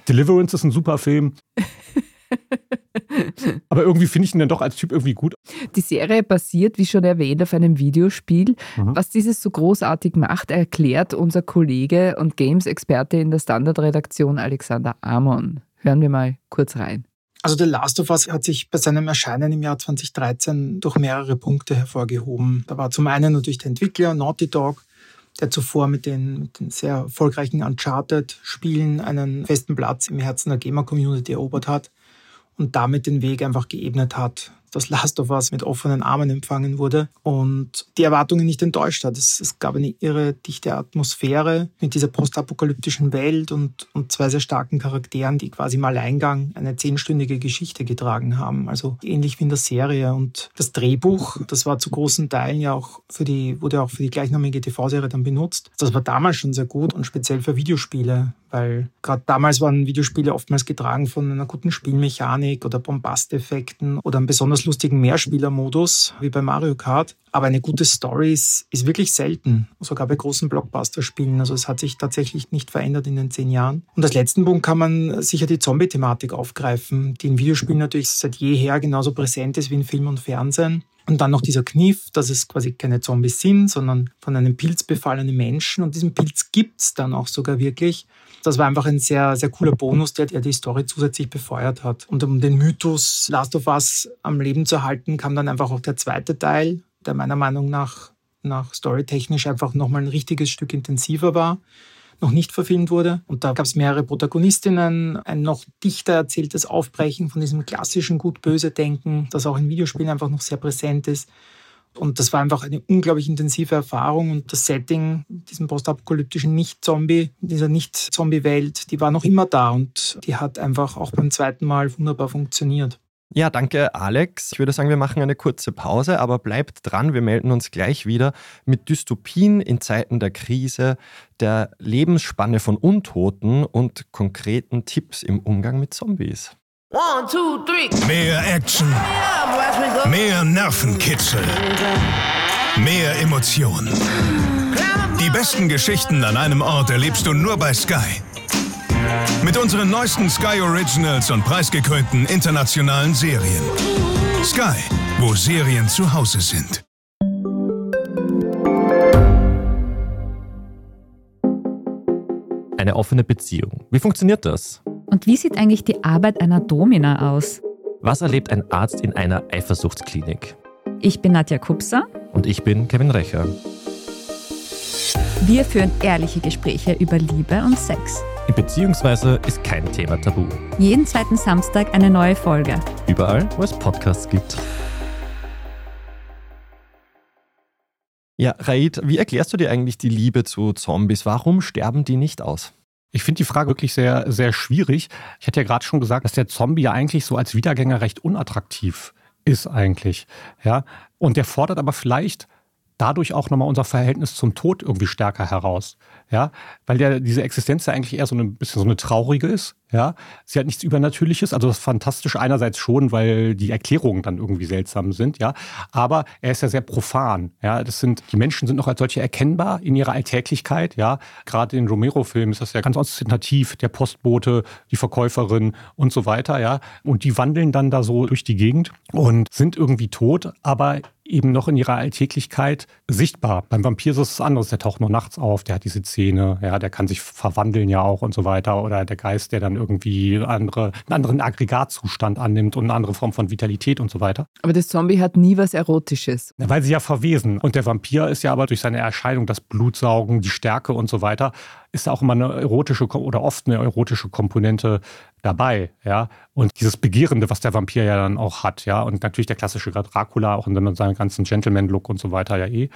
Deliverance 0.08 0.54
ist 0.54 0.64
ein 0.64 0.70
super 0.70 0.98
Film. 0.98 1.32
Aber 3.68 3.82
irgendwie 3.82 4.06
finde 4.06 4.26
ich 4.26 4.34
ihn 4.34 4.38
dann 4.38 4.48
doch 4.48 4.60
als 4.60 4.76
Typ 4.76 4.92
irgendwie 4.92 5.14
gut. 5.14 5.34
Die 5.74 5.80
Serie 5.80 6.22
basiert, 6.22 6.78
wie 6.78 6.86
schon 6.86 7.04
erwähnt, 7.04 7.42
auf 7.42 7.54
einem 7.54 7.78
Videospiel. 7.78 8.56
Mhm. 8.76 8.96
Was 8.96 9.10
dieses 9.10 9.40
so 9.40 9.50
großartig 9.50 10.16
macht, 10.16 10.50
erklärt 10.50 11.14
unser 11.14 11.42
Kollege 11.42 12.16
und 12.18 12.36
Games-Experte 12.36 13.16
in 13.18 13.30
der 13.30 13.38
Standardredaktion 13.38 14.38
Alexander 14.38 14.96
Amon. 15.00 15.60
Hören 15.76 16.00
wir 16.00 16.08
mal 16.08 16.36
kurz 16.48 16.76
rein. 16.76 17.04
Also 17.42 17.56
The 17.56 17.64
Last 17.64 18.00
of 18.00 18.10
Us 18.10 18.28
hat 18.28 18.42
sich 18.42 18.70
bei 18.70 18.78
seinem 18.78 19.06
Erscheinen 19.06 19.52
im 19.52 19.62
Jahr 19.62 19.78
2013 19.78 20.80
durch 20.80 20.96
mehrere 20.96 21.36
Punkte 21.36 21.76
hervorgehoben. 21.76 22.64
Da 22.66 22.76
war 22.76 22.90
zum 22.90 23.06
einen 23.06 23.34
natürlich 23.34 23.58
der 23.58 23.68
Entwickler 23.68 24.14
Naughty 24.14 24.48
Dog, 24.48 24.82
der 25.40 25.50
zuvor 25.50 25.86
mit 25.86 26.06
den, 26.06 26.40
mit 26.40 26.58
den 26.58 26.70
sehr 26.70 26.94
erfolgreichen 26.94 27.62
Uncharted-Spielen 27.62 29.00
einen 29.00 29.46
festen 29.46 29.76
Platz 29.76 30.08
im 30.08 30.18
Herzen 30.18 30.48
der 30.48 30.58
Gamer-Community 30.58 31.32
erobert 31.32 31.68
hat 31.68 31.90
und 32.56 32.76
damit 32.76 33.06
den 33.06 33.22
Weg 33.22 33.42
einfach 33.42 33.68
geebnet 33.68 34.16
hat 34.16 34.52
dass 34.70 34.88
Last 34.88 35.20
of 35.20 35.30
Us 35.30 35.52
mit 35.52 35.62
offenen 35.62 36.02
Armen 36.02 36.30
empfangen 36.30 36.78
wurde 36.78 37.08
und 37.22 37.86
die 37.98 38.04
Erwartungen 38.04 38.46
nicht 38.46 38.62
enttäuscht 38.62 39.04
hat. 39.04 39.16
Es, 39.18 39.40
es 39.40 39.58
gab 39.58 39.76
eine 39.76 39.94
irre 40.00 40.34
dichte 40.34 40.74
Atmosphäre 40.74 41.68
mit 41.80 41.94
dieser 41.94 42.08
postapokalyptischen 42.08 43.12
Welt 43.12 43.52
und, 43.52 43.88
und 43.92 44.12
zwei 44.12 44.28
sehr 44.28 44.40
starken 44.40 44.78
Charakteren, 44.78 45.38
die 45.38 45.50
quasi 45.50 45.76
im 45.76 45.84
Alleingang 45.84 46.52
eine 46.54 46.76
zehnstündige 46.76 47.38
Geschichte 47.38 47.84
getragen 47.84 48.38
haben. 48.38 48.68
Also 48.68 48.98
ähnlich 49.02 49.38
wie 49.38 49.44
in 49.44 49.48
der 49.48 49.58
Serie. 49.58 50.14
Und 50.14 50.50
das 50.56 50.72
Drehbuch, 50.72 51.38
das 51.46 51.66
war 51.66 51.78
zu 51.78 51.90
großen 51.90 52.28
Teilen 52.28 52.60
ja 52.60 52.72
auch 52.72 53.00
für 53.10 53.24
die, 53.24 53.60
wurde 53.60 53.82
auch 53.82 53.90
für 53.90 54.02
die 54.02 54.10
gleichnamige 54.10 54.60
TV-Serie 54.60 55.08
dann 55.08 55.22
benutzt. 55.22 55.70
Das 55.78 55.94
war 55.94 56.00
damals 56.00 56.36
schon 56.36 56.52
sehr 56.52 56.66
gut 56.66 56.94
und 56.94 57.04
speziell 57.04 57.40
für 57.42 57.56
Videospiele, 57.56 58.32
weil 58.50 58.88
gerade 59.02 59.22
damals 59.26 59.60
waren 59.60 59.86
Videospiele 59.86 60.32
oftmals 60.32 60.64
getragen 60.64 61.06
von 61.06 61.30
einer 61.30 61.46
guten 61.46 61.70
Spielmechanik 61.70 62.64
oder 62.64 62.78
Bombasteffekten 62.78 63.98
oder 63.98 64.18
einem 64.18 64.26
besonders 64.26 64.55
lustigen 64.64 65.00
Mehrspielermodus 65.00 66.14
wie 66.20 66.30
bei 66.30 66.42
Mario 66.42 66.74
Kart. 66.74 67.16
Aber 67.32 67.46
eine 67.46 67.60
gute 67.60 67.84
Story 67.84 68.32
ist, 68.32 68.66
ist 68.70 68.86
wirklich 68.86 69.12
selten, 69.12 69.68
sogar 69.80 70.06
bei 70.06 70.16
großen 70.16 70.48
Blockbuster-Spielen. 70.48 71.38
Also 71.40 71.52
es 71.52 71.68
hat 71.68 71.80
sich 71.80 71.98
tatsächlich 71.98 72.50
nicht 72.50 72.70
verändert 72.70 73.06
in 73.06 73.16
den 73.16 73.30
zehn 73.30 73.50
Jahren. 73.50 73.82
Und 73.94 74.04
als 74.04 74.14
letzten 74.14 74.44
Punkt 74.44 74.64
kann 74.64 74.78
man 74.78 75.20
sicher 75.22 75.46
die 75.46 75.58
Zombie-Thematik 75.58 76.32
aufgreifen, 76.32 77.14
die 77.14 77.26
in 77.26 77.38
Videospielen 77.38 77.78
natürlich 77.78 78.08
seit 78.08 78.36
jeher 78.36 78.80
genauso 78.80 79.12
präsent 79.12 79.58
ist 79.58 79.70
wie 79.70 79.74
in 79.74 79.84
Film 79.84 80.06
und 80.06 80.20
Fernsehen. 80.20 80.84
Und 81.08 81.20
dann 81.20 81.30
noch 81.30 81.40
dieser 81.40 81.62
Kniff, 81.62 82.10
dass 82.10 82.30
es 82.30 82.48
quasi 82.48 82.72
keine 82.72 83.00
Zombies 83.00 83.40
sind, 83.40 83.68
sondern 83.68 84.10
von 84.20 84.34
einem 84.34 84.56
Pilz 84.56 84.82
befallene 84.82 85.32
Menschen. 85.32 85.84
Und 85.84 85.94
diesen 85.94 86.14
Pilz 86.14 86.50
gibt's 86.50 86.94
dann 86.94 87.14
auch 87.14 87.28
sogar 87.28 87.58
wirklich. 87.58 88.06
Das 88.42 88.58
war 88.58 88.66
einfach 88.66 88.86
ein 88.86 88.98
sehr, 88.98 89.36
sehr 89.36 89.50
cooler 89.50 89.72
Bonus, 89.76 90.14
der, 90.14 90.26
der 90.26 90.40
die 90.40 90.52
Story 90.52 90.84
zusätzlich 90.84 91.30
befeuert 91.30 91.84
hat. 91.84 92.08
Und 92.08 92.24
um 92.24 92.40
den 92.40 92.56
Mythos 92.56 93.28
Last 93.30 93.54
of 93.54 93.66
Us 93.68 94.08
am 94.22 94.40
Leben 94.40 94.66
zu 94.66 94.82
halten, 94.82 95.16
kam 95.16 95.36
dann 95.36 95.48
einfach 95.48 95.70
auch 95.70 95.80
der 95.80 95.96
zweite 95.96 96.38
Teil, 96.38 96.82
der 97.04 97.14
meiner 97.14 97.36
Meinung 97.36 97.70
nach, 97.70 98.12
nach 98.42 98.74
storytechnisch 98.74 99.46
einfach 99.46 99.74
nochmal 99.74 100.02
ein 100.02 100.08
richtiges 100.08 100.50
Stück 100.50 100.72
intensiver 100.72 101.34
war 101.34 101.58
noch 102.20 102.30
nicht 102.30 102.52
verfilmt 102.52 102.90
wurde. 102.90 103.22
Und 103.26 103.44
da 103.44 103.52
gab 103.52 103.66
es 103.66 103.74
mehrere 103.74 104.02
Protagonistinnen, 104.02 105.16
ein 105.18 105.42
noch 105.42 105.64
dichter 105.82 106.14
erzähltes 106.14 106.66
Aufbrechen 106.66 107.28
von 107.28 107.40
diesem 107.40 107.66
klassischen 107.66 108.18
Gut-Böse-Denken, 108.18 109.28
das 109.30 109.46
auch 109.46 109.58
in 109.58 109.68
Videospielen 109.68 110.08
einfach 110.08 110.28
noch 110.28 110.40
sehr 110.40 110.58
präsent 110.58 111.08
ist. 111.08 111.28
Und 111.96 112.18
das 112.18 112.32
war 112.32 112.40
einfach 112.40 112.62
eine 112.62 112.80
unglaublich 112.88 113.28
intensive 113.28 113.74
Erfahrung 113.74 114.30
und 114.30 114.52
das 114.52 114.66
Setting, 114.66 115.24
diesem 115.28 115.66
postapokalyptischen 115.66 116.54
Nicht-Zombie, 116.54 117.30
dieser 117.40 117.68
Nicht-Zombie-Welt, 117.68 118.90
die 118.90 119.00
war 119.00 119.10
noch 119.10 119.24
immer 119.24 119.46
da 119.46 119.70
und 119.70 120.18
die 120.24 120.36
hat 120.36 120.58
einfach 120.58 120.96
auch 120.96 121.10
beim 121.10 121.30
zweiten 121.30 121.64
Mal 121.64 121.96
wunderbar 121.98 122.28
funktioniert. 122.28 123.00
Ja, 123.34 123.50
danke 123.50 123.94
Alex. 123.94 124.52
Ich 124.52 124.58
würde 124.58 124.72
sagen, 124.72 124.88
wir 124.88 124.96
machen 124.96 125.20
eine 125.20 125.34
kurze 125.34 125.72
Pause, 125.72 126.20
aber 126.20 126.38
bleibt 126.38 126.78
dran, 126.82 127.12
wir 127.12 127.22
melden 127.22 127.50
uns 127.50 127.70
gleich 127.70 128.06
wieder 128.06 128.32
mit 128.64 128.88
Dystopien 128.88 129.60
in 129.60 129.80
Zeiten 129.80 130.20
der 130.20 130.30
Krise, 130.30 130.96
der 131.40 131.70
Lebensspanne 131.78 132.60
von 132.60 132.76
Untoten 132.76 133.64
und 133.64 134.12
konkreten 134.12 134.84
Tipps 134.84 135.22
im 135.22 135.40
Umgang 135.40 135.80
mit 135.80 135.92
Zombies. 135.92 136.56
One, 136.90 137.26
two, 137.30 137.64
three. 137.66 137.90
Mehr 138.06 138.46
Action. 138.54 138.88
Mehr 140.08 140.44
Nervenkitzel. 140.44 141.42
Mehr 142.76 143.20
Emotionen. 143.20 143.92
Die 145.20 145.30
besten 145.30 145.68
Geschichten 145.68 146.22
an 146.22 146.36
einem 146.36 146.62
Ort 146.62 146.90
erlebst 146.90 147.26
du 147.26 147.32
nur 147.32 147.56
bei 147.56 147.74
Sky. 147.74 148.22
Mit 149.44 149.56
unseren 149.56 149.90
neuesten 149.90 150.28
Sky 150.28 150.60
Originals 150.60 151.30
und 151.30 151.44
preisgekrönten 151.44 152.26
internationalen 152.26 153.14
Serien. 153.14 153.62
Sky, 154.42 154.76
wo 155.18 155.34
Serien 155.34 155.88
zu 155.88 156.12
Hause 156.12 156.40
sind. 156.40 156.84
Eine 162.78 162.96
offene 162.96 163.24
Beziehung. 163.24 163.86
Wie 163.90 163.98
funktioniert 163.98 164.44
das? 164.44 164.82
Und 165.06 165.26
wie 165.26 165.36
sieht 165.36 165.56
eigentlich 165.56 165.84
die 165.84 166.04
Arbeit 166.04 166.40
einer 166.40 166.60
Domina 166.60 167.32
aus? 167.32 167.62
Was 168.00 168.20
erlebt 168.20 168.52
ein 168.52 168.70
Arzt 168.70 169.00
in 169.00 169.14
einer 169.14 169.42
Eifersuchtsklinik? 169.50 170.56
Ich 171.00 171.20
bin 171.20 171.32
Nadja 171.32 171.58
Kupser. 171.58 172.06
Und 172.32 172.46
ich 172.46 172.62
bin 172.62 172.86
Kevin 172.88 173.10
Recher. 173.10 173.46
Wir 175.42 175.64
führen 175.64 175.90
ehrliche 176.02 176.40
Gespräche 176.40 176.92
über 176.92 177.18
Liebe 177.18 177.62
und 177.64 177.78
Sex. 177.78 178.22
Beziehungsweise 178.56 179.38
ist 179.46 179.62
kein 179.62 179.84
Thema 179.92 180.18
tabu. 180.18 180.46
Jeden 180.78 181.04
zweiten 181.06 181.36
Samstag 181.36 181.94
eine 181.94 182.08
neue 182.08 182.34
Folge. 182.34 182.80
Überall, 183.06 183.46
wo 183.58 183.62
es 183.62 183.78
Podcasts 183.78 184.26
gibt. 184.30 184.56
Ja, 188.38 188.54
Raid, 188.58 189.02
wie 189.04 189.18
erklärst 189.18 189.52
du 189.52 189.58
dir 189.58 189.70
eigentlich 189.70 189.98
die 189.98 190.08
Liebe 190.08 190.42
zu 190.44 190.72
Zombies? 190.72 191.26
Warum 191.26 191.60
sterben 191.60 192.04
die 192.04 192.16
nicht 192.16 192.40
aus? 192.40 192.72
Ich 193.12 193.24
finde 193.24 193.36
die 193.36 193.44
Frage 193.44 193.68
wirklich 193.68 193.92
sehr, 193.92 194.32
sehr 194.32 194.54
schwierig. 194.54 195.08
Ich 195.38 195.46
hatte 195.46 195.60
ja 195.60 195.66
gerade 195.66 195.84
schon 195.84 196.00
gesagt, 196.00 196.24
dass 196.24 196.32
der 196.32 196.48
Zombie 196.48 196.82
ja 196.82 196.92
eigentlich 196.92 197.26
so 197.26 197.36
als 197.36 197.54
Wiedergänger 197.54 198.00
recht 198.00 198.20
unattraktiv 198.20 199.12
ist 199.44 199.66
eigentlich. 199.66 200.26
Ja? 200.64 200.84
Und 201.18 201.36
der 201.36 201.44
fordert 201.44 201.78
aber 201.78 201.92
vielleicht 201.92 202.48
dadurch 202.98 203.32
auch 203.34 203.50
nochmal 203.50 203.68
unser 203.68 203.84
Verhältnis 203.84 204.34
zum 204.34 204.54
Tod 204.54 204.82
irgendwie 204.82 205.06
stärker 205.06 205.50
heraus. 205.50 205.96
Ja, 206.30 206.50
weil 206.86 207.00
ja 207.00 207.20
diese 207.20 207.42
Existenz 207.42 207.86
ja 207.86 207.92
eigentlich 207.92 208.18
eher 208.18 208.26
so 208.26 208.34
ein 208.34 208.56
bisschen 208.56 208.80
so 208.80 208.86
eine 208.86 208.96
traurige 208.96 209.46
ist. 209.46 209.76
Ja, 209.92 210.16
sie 210.44 210.58
hat 210.58 210.66
nichts 210.66 210.82
Übernatürliches, 210.82 211.54
also 211.54 211.68
das 211.68 211.78
ist 211.78 211.84
fantastisch 211.84 212.34
einerseits 212.34 212.76
schon, 212.76 213.12
weil 213.12 213.54
die 213.54 213.70
Erklärungen 213.70 214.22
dann 214.22 214.38
irgendwie 214.38 214.64
seltsam 214.64 215.12
sind. 215.12 215.38
Ja, 215.38 215.54
aber 215.92 216.24
er 216.40 216.50
ist 216.50 216.62
ja 216.62 216.68
sehr 216.68 216.80
profan. 216.80 217.52
Ja, 217.62 217.84
das 217.84 218.00
sind, 218.00 218.24
die 218.32 218.36
Menschen 218.36 218.66
sind 218.66 218.76
noch 218.76 218.88
als 218.88 218.98
solche 218.98 219.20
erkennbar 219.20 219.80
in 219.82 219.94
ihrer 219.94 220.10
Alltäglichkeit. 220.12 220.96
Ja, 220.96 221.20
gerade 221.44 221.76
in 221.76 221.86
Romero-Filmen 221.86 222.50
ist 222.50 222.60
das 222.60 222.72
ja 222.72 222.80
ganz 222.80 222.96
ostentativ. 222.96 223.76
Der 223.76 223.88
Postbote, 223.88 224.64
die 224.90 224.96
Verkäuferin 224.96 225.76
und 225.94 226.12
so 226.12 226.26
weiter. 226.26 226.58
Ja, 226.58 226.80
und 227.04 227.22
die 227.22 227.38
wandeln 227.38 227.70
dann 227.70 227.92
da 227.92 228.02
so 228.02 228.26
durch 228.26 228.42
die 228.42 228.56
Gegend 228.56 228.90
und 229.12 229.52
sind 229.52 229.76
irgendwie 229.76 230.08
tot, 230.08 230.52
aber 230.64 231.00
eben 231.30 231.52
noch 231.52 231.68
in 231.68 231.76
ihrer 231.76 231.94
Alltäglichkeit 231.94 232.86
sichtbar. 233.08 233.64
Beim 233.68 233.84
Vampir 233.84 234.12
ist 234.12 234.18
es 234.18 234.40
anderes, 234.40 234.68
der 234.68 234.78
taucht 234.78 235.00
nur 235.00 235.10
nachts 235.10 235.38
auf, 235.38 235.64
der 235.64 235.76
hat 235.76 235.84
diese 235.84 236.02
Zähne, 236.02 236.58
ja, 236.62 236.78
der 236.78 236.90
kann 236.90 237.08
sich 237.08 237.20
verwandeln 237.20 237.88
ja 237.88 238.02
auch 238.02 238.22
und 238.22 238.34
so 238.34 238.44
weiter. 238.44 238.82
Oder 238.82 239.04
der 239.04 239.16
Geist, 239.16 239.52
der 239.52 239.60
dann 239.60 239.76
irgendwie 239.76 240.38
andere, 240.38 240.92
einen 241.06 241.14
anderen 241.14 241.40
Aggregatzustand 241.40 242.38
annimmt 242.38 242.76
und 242.76 242.84
eine 242.84 242.94
andere 242.94 243.14
Form 243.14 243.32
von 243.32 243.50
Vitalität 243.50 244.00
und 244.00 244.10
so 244.10 244.20
weiter. 244.20 244.46
Aber 244.62 244.72
das 244.72 244.88
Zombie 244.88 245.20
hat 245.20 245.36
nie 245.36 245.56
was 245.56 245.74
Erotisches. 245.74 246.54
Weil 246.58 246.82
sie 246.82 246.92
ja 246.92 247.00
verwesen. 247.00 247.58
Und 247.58 247.74
der 247.74 247.86
Vampir 247.86 248.28
ist 248.28 248.42
ja 248.42 248.52
aber 248.52 248.66
durch 248.66 248.80
seine 248.80 248.98
Erscheinung, 248.98 249.46
das 249.46 249.60
Blutsaugen, 249.60 250.40
die 250.40 250.48
Stärke 250.48 250.92
und 250.92 251.08
so 251.08 251.22
weiter, 251.22 251.52
ist 251.96 252.08
auch 252.08 252.22
immer 252.22 252.34
eine 252.34 252.52
erotische 252.52 253.06
oder 253.06 253.42
oft 253.42 253.66
eine 253.66 253.76
erotische 253.76 254.28
Komponente 254.28 255.00
dabei, 255.42 255.90
ja. 256.04 256.28
Und 256.54 256.72
dieses 256.78 256.96
Begehrende, 256.96 257.50
was 257.50 257.60
der 257.60 257.74
Vampir 257.74 258.04
ja 258.04 258.16
dann 258.16 258.38
auch 258.38 258.62
hat, 258.62 258.84
ja. 258.84 259.02
Und 259.02 259.22
natürlich 259.22 259.46
der 259.46 259.56
klassische 259.56 259.90
Dracula, 259.90 260.54
auch 260.54 260.66
in 260.66 260.94
seinem 260.94 261.14
ganzen 261.14 261.44
Gentleman-Look 261.44 262.08
und 262.08 262.20
so 262.20 262.30
weiter, 262.30 262.56
ja 262.56 262.66
eh. 262.66 262.88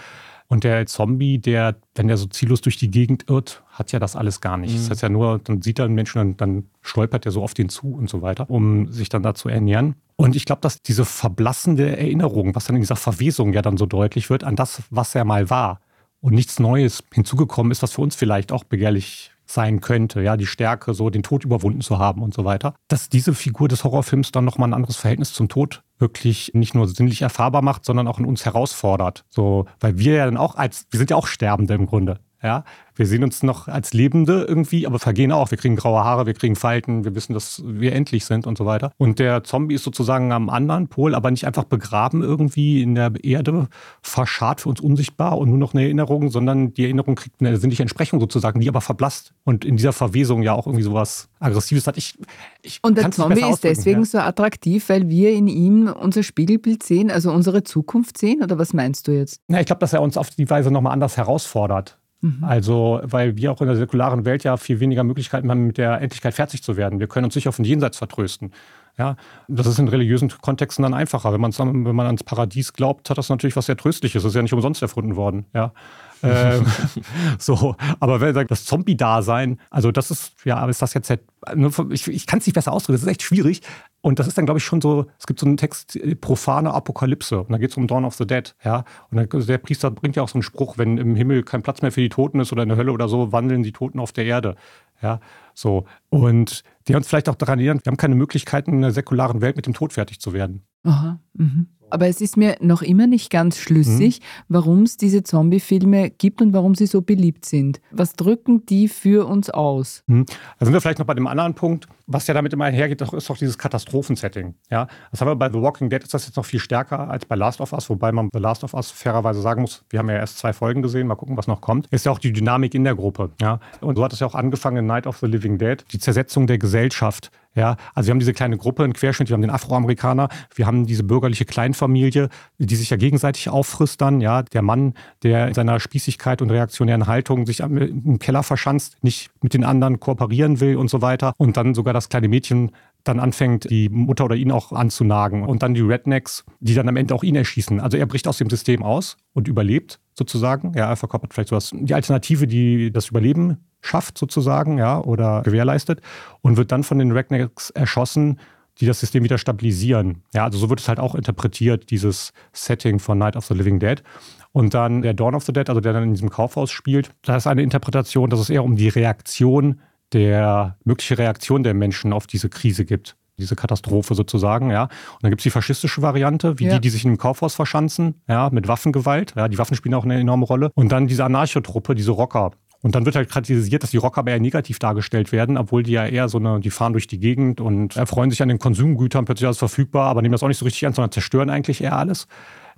Und 0.47 0.65
der 0.65 0.85
Zombie, 0.87 1.39
der, 1.39 1.77
wenn 1.95 2.09
der 2.09 2.17
so 2.17 2.27
ziellos 2.27 2.61
durch 2.61 2.77
die 2.77 2.91
Gegend 2.91 3.31
irrt, 3.31 3.63
hat 3.71 3.93
ja 3.93 4.01
das 4.01 4.17
alles 4.17 4.41
gar 4.41 4.57
nicht. 4.57 4.73
Mhm. 4.75 4.79
Das 4.79 4.91
heißt 4.91 5.03
ja 5.03 5.09
nur, 5.09 5.39
dann 5.39 5.63
sieht 5.63 5.79
er 5.79 5.85
einen 5.85 5.95
Menschen, 5.95 6.19
dann, 6.19 6.37
dann 6.37 6.65
stolpert 6.83 7.25
er 7.25 7.31
so 7.31 7.43
auf 7.43 7.55
den 7.55 7.69
zu 7.69 7.95
und 7.95 8.11
so 8.11 8.21
weiter, 8.21 8.51
um 8.51 8.91
sich 8.91 9.09
dann 9.09 9.23
da 9.23 9.35
zu 9.35 9.49
ernähren. 9.49 9.95
Und 10.17 10.35
ich 10.35 10.45
glaube, 10.45 10.61
dass 10.61 10.83
diese 10.83 11.05
verblassende 11.05 11.97
Erinnerung, 11.97 12.55
was 12.57 12.65
dann 12.65 12.77
in 12.77 12.83
dieser 12.83 12.97
Verwesung 12.97 13.53
ja 13.53 13.63
dann 13.63 13.77
so 13.77 13.87
deutlich 13.87 14.29
wird, 14.29 14.43
an 14.43 14.57
das, 14.57 14.83
was 14.91 15.15
er 15.15 15.25
mal 15.25 15.51
war 15.51 15.81
und 16.21 16.35
nichts 16.35 16.59
Neues 16.59 17.03
hinzugekommen 17.13 17.73
ist, 17.73 17.83
was 17.83 17.93
für 17.93 18.03
uns 18.03 18.15
vielleicht 18.15 18.53
auch 18.53 18.65
begehrlich 18.65 19.33
sein 19.47 19.81
könnte, 19.81 20.23
ja, 20.23 20.37
die 20.37 20.47
Stärke, 20.47 20.95
so 20.95 21.11
den 21.11 21.23
Tod 21.23 21.45
überwunden 21.45 21.81
zu 21.81 21.99
haben 21.99 22.23
und 22.23 22.33
so 22.33 22.45
weiter, 22.45 22.75
dass 22.89 23.09
diese 23.09 23.35
Figur 23.35 23.69
des 23.69 23.85
Horrorfilms 23.85 24.33
dann 24.33 24.45
nochmal 24.45 24.69
ein 24.69 24.75
anderes 24.75 24.97
Verhältnis 24.97 25.33
zum 25.33 25.49
Tod 25.49 25.83
wirklich 25.99 26.53
nicht 26.55 26.75
nur 26.75 26.89
sinnlich 26.89 27.23
erfahrbar 27.23 27.63
macht, 27.63 27.85
sondern 27.85 28.09
auch 28.09 28.19
in 28.19 28.25
uns 28.25 28.45
herausfordert. 28.45 29.25
So, 29.29 29.67
weil 29.81 29.99
wir 29.99 30.15
ja 30.15 30.25
dann 30.25 30.37
auch 30.37 30.55
als, 30.55 30.87
wir 30.91 30.99
sind 30.99 31.11
ja 31.11 31.17
auch 31.17 31.27
Sterbende 31.27 31.75
im 31.75 31.87
Grunde. 31.87 32.21
Ja, 32.42 32.64
wir 32.94 33.07
sehen 33.07 33.24
uns 33.24 33.42
noch 33.42 33.68
als 33.68 33.92
Lebende 33.92 34.44
irgendwie, 34.46 34.87
aber 34.87 34.98
vergehen 34.98 35.33
auch. 35.33 35.50
Wir 35.50 35.59
kriegen 35.59 35.76
graue 35.76 36.05
Haare, 36.05 36.26
wir 36.26 36.35
kriegen 36.35 36.57
Falten, 36.57 37.05
wir 37.05 37.14
wissen, 37.14 37.33
dass 37.33 37.62
wir 37.64 37.94
endlich 37.94 38.24
sind 38.24 38.46
und 38.46 38.59
so 38.59 38.66
weiter. 38.66 38.92
Und 38.98 39.18
der 39.18 39.44
Zombie 39.44 39.74
ist 39.74 39.85
sozusagen 39.85 40.33
am 40.33 40.50
anderen 40.50 40.88
Pol, 40.88 41.14
aber 41.14 41.31
nicht 41.31 41.46
einfach 41.46 41.64
begraben 41.64 42.22
irgendwie 42.22 42.83
in 42.83 42.94
der 42.94 43.12
Erde, 43.22 43.68
verscharrt 44.03 44.62
für 44.62 44.68
uns 44.68 44.81
unsichtbar 44.81 45.38
und 45.38 45.48
nur 45.48 45.59
noch 45.59 45.74
eine 45.74 45.85
Erinnerung, 45.85 46.31
sondern 46.31 46.74
die 46.74 46.85
Erinnerung 46.85 47.14
kriegt 47.14 47.40
eine 47.40 47.57
sinnliche 47.57 47.83
Entsprechung 47.83 48.20
sozusagen, 48.20 48.61
die 48.61 48.68
aber 48.68 48.81
verblasst 48.81 49.33
und 49.44 49.64
in 49.64 49.76
dieser 49.76 49.92
Verwesung 49.92 50.42
ja 50.42 50.53
auch 50.55 50.66
irgendwie 50.66 50.85
sowas 50.85 51.29
Aggressives 51.38 51.87
hat. 51.87 51.96
Ich, 51.96 52.18
ich 52.62 52.81
und 52.83 52.98
der 52.98 53.11
Zombie 53.11 53.48
ist 53.50 53.64
deswegen 53.64 54.00
ja. 54.00 54.07
so 54.07 54.18
attraktiv, 54.18 54.88
weil 54.88 55.09
wir 55.09 55.33
in 55.33 55.48
ihm 55.48 55.88
unser 55.88 56.22
Spiegelbild 56.22 56.83
sehen, 56.83 57.11
also 57.11 57.33
unsere 57.33 57.64
Zukunft 57.64 58.18
sehen? 58.18 58.42
Oder 58.42 58.59
was 58.59 58.72
meinst 58.72 59.09
du 59.09 59.12
jetzt? 59.12 59.40
Ja, 59.48 59.61
ich 59.61 59.66
glaube, 59.66 59.81
dass 59.81 59.92
er 59.92 60.03
uns 60.03 60.16
auf 60.16 60.31
die 60.31 60.48
Weise 60.48 60.70
nochmal 60.70 60.92
anders 60.92 61.16
herausfordert. 61.16 62.00
Mhm. 62.21 62.45
Also, 62.45 63.01
weil 63.03 63.37
wir 63.37 63.51
auch 63.51 63.61
in 63.61 63.67
der 63.67 63.77
säkularen 63.77 64.25
Welt 64.25 64.45
ja 64.45 64.57
viel 64.57 64.81
weniger 64.81 65.05
Möglichkeiten 65.05 65.51
haben, 65.51 65.67
mit 65.67 65.79
der 65.79 66.01
Endlichkeit 66.01 66.35
fertig 66.35 66.63
zu 66.63 66.77
werden. 66.77 67.01
Wir 67.01 67.07
können 67.07 67.25
uns 67.25 67.35
nicht 67.35 67.49
auf 67.49 67.57
den 67.57 67.65
Jenseits 67.65 67.99
vertrösten. 67.99 68.53
Ja, 69.01 69.17
das 69.49 69.67
ist 69.67 69.79
in 69.79 69.89
religiösen 69.89 70.29
Kontexten 70.43 70.83
dann 70.83 70.93
einfacher. 70.93 71.33
Wenn 71.33 71.41
man, 71.41 71.53
wenn 71.57 71.97
man 71.97 72.05
ans 72.05 72.23
Paradies 72.23 72.75
glaubt, 72.75 73.09
hat 73.09 73.17
das 73.17 73.31
natürlich 73.31 73.57
was 73.57 73.65
sehr 73.65 73.79
Tröstliches. 73.79 74.23
Das 74.23 74.33
ist 74.33 74.37
ja 74.37 74.43
nicht 74.43 74.53
umsonst 74.53 74.83
erfunden 74.83 75.17
worden. 75.17 75.47
Ja. 75.55 75.73
ähm, 76.23 76.67
so, 77.39 77.77
aber 77.99 78.21
wenn 78.21 78.47
das 78.47 78.67
Zombie-Dasein, 78.67 79.59
also 79.71 79.91
das 79.91 80.11
ist, 80.11 80.35
ja, 80.45 80.63
ist 80.67 80.83
das 80.83 80.93
jetzt 80.93 81.09
halt, 81.09 81.23
ne, 81.55 81.71
ich, 81.89 82.09
ich 82.09 82.27
kann 82.27 82.41
es 82.41 82.47
nicht 82.47 82.53
besser 82.53 82.75
ausdrücken, 82.75 82.97
das 82.97 83.03
ist 83.05 83.09
echt 83.09 83.23
schwierig. 83.23 83.63
Und 84.03 84.19
das 84.19 84.27
ist 84.27 84.37
dann, 84.37 84.45
glaube 84.45 84.59
ich, 84.59 84.65
schon 84.65 84.83
so, 84.83 85.07
es 85.19 85.27
gibt 85.27 85.41
so 85.41 85.47
einen 85.47 85.57
Text, 85.57 85.97
äh, 85.97 86.15
profane 86.15 86.75
Apokalypse. 86.75 87.41
Und 87.41 87.53
da 87.53 87.57
geht 87.57 87.71
es 87.71 87.79
um 87.79 87.87
Dawn 87.87 88.05
of 88.05 88.17
the 88.17 88.27
Dead. 88.27 88.55
Ja? 88.63 88.85
Und 89.11 89.49
der 89.49 89.59
Priester 89.59 89.91
bringt 89.91 90.17
ja 90.17 90.23
auch 90.23 90.29
so 90.29 90.35
einen 90.35 90.43
Spruch, 90.43 90.77
wenn 90.77 90.99
im 90.99 91.17
Himmel 91.17 91.43
kein 91.43 91.63
Platz 91.63 91.81
mehr 91.81 91.91
für 91.91 92.03
die 92.03 92.11
Toten 92.11 92.41
ist 92.41 92.53
oder 92.53 92.65
in 92.65 92.69
der 92.69 92.77
Hölle 92.77 92.93
oder 92.93 93.09
so, 93.09 93.33
wandeln 93.33 93.63
die 93.63 93.73
Toten 93.73 93.99
auf 93.99 94.13
der 94.13 94.27
Erde. 94.27 94.57
Ja, 95.01 95.21
so. 95.55 95.85
Und 96.09 96.63
der 96.89 96.97
uns 96.97 97.09
vielleicht 97.09 97.29
auch 97.29 97.35
daran 97.35 97.59
erinnert, 97.59 97.85
wir 97.85 97.91
haben 97.91 97.97
keine 97.97 98.15
Möglichkeiten 98.15 98.73
in 98.73 98.79
einer 98.79 98.93
säkularen 98.93 99.41
Welt 99.41 99.57
mit 99.57 99.67
dem 99.67 99.75
Tod 99.75 99.93
fertig 99.93 100.21
zu 100.21 100.33
werden. 100.33 100.65
Aha. 100.83 101.21
Mhm. 101.35 101.69
Aber 101.90 102.07
es 102.09 102.20
ist 102.20 102.37
mir 102.37 102.57
noch 102.61 102.83
immer 102.83 103.07
nicht 103.07 103.31
ganz 103.31 103.59
schlüssig, 103.59 104.20
mhm. 104.20 104.55
warum 104.55 104.83
es 104.83 104.96
diese 104.96 105.22
Zombie-Filme 105.22 106.11
gibt 106.11 106.42
und 106.42 106.53
warum 106.53 106.74
sie 106.74 106.87
so 106.87 107.03
beliebt 107.03 107.44
sind. 107.44 107.81
Was 107.90 108.14
drücken 108.14 108.66
die 108.66 108.88
für 108.88 109.26
uns 109.26 109.50
aus? 109.50 110.03
Mhm. 110.07 110.26
Da 110.59 110.66
sind 110.66 110.72
wir 110.72 110.81
vielleicht 110.81 110.98
noch 110.98 111.07
bei 111.07 111.14
dem 111.14 111.26
anderen 111.26 111.55
Punkt, 111.55 111.87
was 112.07 112.26
ja 112.26 112.35
damit 112.35 112.53
immer 112.53 112.64
einhergeht, 112.64 113.00
ist 113.00 113.31
doch 113.31 113.37
dieses 113.37 113.57
Katastrophensetting. 113.57 114.55
Ja, 114.68 114.88
das 115.11 115.20
haben 115.20 115.29
wir 115.29 115.37
bei 115.37 115.48
The 115.48 115.62
Walking 115.62 115.88
Dead 115.90 116.03
ist 116.03 116.12
das 116.12 116.26
jetzt 116.26 116.37
noch 116.37 116.44
viel 116.44 116.59
stärker 116.59 117.09
als 117.09 117.24
bei 117.24 117.37
Last 117.37 117.61
of 117.61 117.72
Us, 117.72 117.88
wobei 117.88 118.11
man 118.11 118.31
bei 118.31 118.40
Last 118.40 118.64
of 118.64 118.74
Us 118.74 118.90
fairerweise 118.90 119.40
sagen 119.40 119.62
muss, 119.62 119.85
wir 119.90 120.00
haben 120.00 120.09
ja 120.09 120.16
erst 120.16 120.38
zwei 120.38 120.53
Folgen 120.53 120.83
gesehen, 120.83 121.07
mal 121.07 121.14
gucken, 121.14 121.37
was 121.37 121.46
noch 121.46 121.61
kommt. 121.61 121.87
Ist 121.88 122.07
ja 122.07 122.12
auch 122.12 122.18
die 122.18 122.33
Dynamik 122.33 122.74
in 122.74 122.85
der 122.85 122.96
Gruppe. 122.96 123.31
Ja, 123.40 123.61
und 123.81 123.96
so 123.96 124.05
hat 124.05 124.12
es 124.12 124.20
ja 124.20 124.26
auch 124.26 124.35
angefangen 124.35 124.79
in 124.79 124.87
Night 124.87 125.07
of 125.07 125.18
the 125.18 125.26
Living 125.26 125.59
Dead, 125.59 125.85
die 125.92 125.98
Zersetzung 125.98 126.46
der 126.46 126.59
Gesellschaft 126.59 127.31
ja, 127.55 127.77
also 127.95 128.07
wir 128.07 128.13
haben 128.13 128.21
diese 128.21 128.33
kleine 128.33 128.57
Gruppe, 128.57 128.85
einen 128.85 128.93
Querschnitt, 128.93 129.29
wir 129.29 129.35
haben 129.35 129.43
den 129.43 129.51
Afroamerikaner, 129.51 130.29
wir 130.55 130.67
haben 130.67 130.87
diese 130.87 131.03
bürgerliche 131.03 131.45
Kleinfamilie, 131.45 132.29
die 132.59 132.77
sich 132.77 132.91
ja 132.91 132.97
gegenseitig 132.97 133.49
auffrisst 133.49 134.01
dann, 134.01 134.21
ja, 134.21 134.43
der 134.43 134.63
Mann, 134.63 134.95
der 135.23 135.49
in 135.49 135.55
seiner 135.55 135.81
Spießigkeit 135.81 136.43
und 136.43 136.51
reaktionären 136.51 137.07
Haltung 137.07 137.47
sich 137.47 137.61
im 137.61 138.19
Keller 138.21 138.43
verschanzt, 138.43 138.99
nicht 139.03 139.31
mit 139.43 139.55
den 139.55 139.65
anderen 139.65 139.99
kooperieren 139.99 140.61
will 140.61 140.77
und 140.77 140.91
so 140.91 141.03
weiter 141.03 141.33
und 141.39 141.57
dann 141.57 141.75
sogar 141.75 141.93
das 141.93 142.09
kleine 142.09 142.29
Mädchen 142.29 142.71
dann 143.05 143.19
anfängt, 143.19 143.71
die 143.71 143.89
Mutter 143.89 144.27
oder 144.27 144.37
ihn 144.37 144.53
auch 144.53 144.73
anzunagen. 144.73 145.43
Und 145.45 145.63
dann 145.63 145.75
die 145.75 145.81
Rednecks, 145.81 146.45
die 146.61 146.75
dann 146.75 146.89
am 146.89 146.97
Ende 146.97 147.15
auch 147.15 147.23
ihn 147.23 147.35
erschießen. 147.35 147.81
Also 147.81 147.97
er 147.97 148.07
bricht 148.07 148.29
aus 148.29 148.39
dem 148.39 148.51
System 148.51 148.83
aus 148.83 149.17
und 149.33 149.49
überlebt 149.49 150.01
sozusagen. 150.15 150.73
Ja, 150.75 150.91
er 150.91 150.97
verkörpert 150.97 151.33
vielleicht 151.33 151.49
sowas. 151.49 151.71
Die 151.75 151.95
Alternative, 151.95 152.47
die 152.47 152.93
das 152.93 153.09
Überleben 153.09 153.57
schafft 153.81 154.19
sozusagen, 154.19 154.79
ja, 154.79 155.01
oder 155.01 155.43
gewährleistet 155.43 156.01
und 156.40 156.57
wird 156.57 156.73
dann 156.73 156.85
von 156.85 156.99
den 156.99 157.12
Rednecks 157.12 157.71
erschossen, 157.71 158.38
die 158.79 158.87
das 158.87 159.01
System 159.01 159.25
wieder 159.25 159.38
stabilisieren. 159.38 160.23
Ja, 160.35 160.45
also 160.45 160.59
so 160.59 160.71
wird 160.71 160.81
es 160.81 160.88
halt 160.88 160.99
auch 160.99 161.14
interpretiert, 161.14 161.90
dieses 161.90 162.33
Setting 162.53 162.99
von 162.99 163.19
Night 163.19 163.37
of 163.37 163.47
the 163.47 163.55
Living 163.55 163.79
Dead. 163.79 164.03
Und 164.53 164.75
dann 164.75 165.03
der 165.03 165.14
Dawn 165.14 165.35
of 165.35 165.45
the 165.45 165.53
Dead, 165.53 165.69
also 165.69 165.81
der 165.81 165.93
dann 165.93 166.05
in 166.05 166.14
diesem 166.14 166.31
Kaufhaus 166.31 166.71
spielt, 166.71 167.11
da 167.23 167.37
ist 167.37 167.47
eine 167.47 167.62
Interpretation, 167.62 168.31
dass 168.31 168.40
es 168.40 168.51
eher 168.51 168.64
um 168.64 168.77
die 168.77 168.88
Reaktion 168.88 169.81
der, 170.12 170.77
mögliche 170.85 171.19
Reaktion 171.19 171.62
der 171.62 171.75
Menschen 171.75 172.12
auf 172.12 172.27
diese 172.27 172.49
Krise 172.49 172.85
gibt 172.85 173.16
diese 173.40 173.57
Katastrophe 173.57 174.14
sozusagen, 174.14 174.71
ja. 174.71 174.85
Und 174.85 175.23
dann 175.23 175.31
gibt 175.31 175.40
es 175.40 175.45
die 175.45 175.51
faschistische 175.51 176.03
Variante, 176.03 176.59
wie 176.59 176.66
ja. 176.66 176.75
die, 176.75 176.81
die 176.81 176.90
sich 176.90 177.05
in 177.05 177.11
einem 177.11 177.19
Kaufhaus 177.19 177.55
verschanzen, 177.55 178.21
ja, 178.29 178.51
mit 178.51 178.69
Waffengewalt, 178.69 179.35
ja, 179.37 179.49
die 179.49 179.59
Waffen 179.59 179.77
spielen 179.77 179.95
auch 179.95 180.05
eine 180.05 180.21
enorme 180.21 180.47
Rolle. 180.47 180.71
Und 180.75 180.93
dann 180.93 181.09
diese 181.09 181.25
Anarchotruppe, 181.25 181.95
diese 181.95 182.12
Rocker, 182.12 182.53
und 182.83 182.95
dann 182.95 183.05
wird 183.05 183.16
halt 183.16 183.29
kritisiert, 183.29 183.83
dass 183.83 183.90
die 183.90 183.99
Rocker 183.99 184.21
aber 184.21 184.31
eher 184.31 184.40
negativ 184.40 184.79
dargestellt 184.79 185.33
werden, 185.33 185.57
obwohl 185.57 185.83
die 185.83 185.93
ja 185.93 186.07
eher 186.07 186.29
so 186.29 186.38
eine, 186.38 186.61
die 186.61 186.71
fahren 186.71 186.93
durch 186.93 187.07
die 187.07 187.19
Gegend 187.19 187.61
und 187.61 187.97
erfreuen 187.97 188.31
sich 188.31 188.43
an 188.43 188.49
den 188.49 188.59
Konsumgütern, 188.59 189.25
plötzlich 189.25 189.47
alles 189.47 189.59
verfügbar, 189.59 190.09
aber 190.09 190.23
nehmen 190.23 190.33
das 190.33 190.43
auch 190.43 190.49
nicht 190.49 190.59
so 190.59 190.64
richtig 190.64 190.87
an, 190.87 190.93
sondern 190.93 191.12
zerstören 191.12 191.51
eigentlich 191.51 191.83
eher 191.83 191.97
alles 191.97 192.27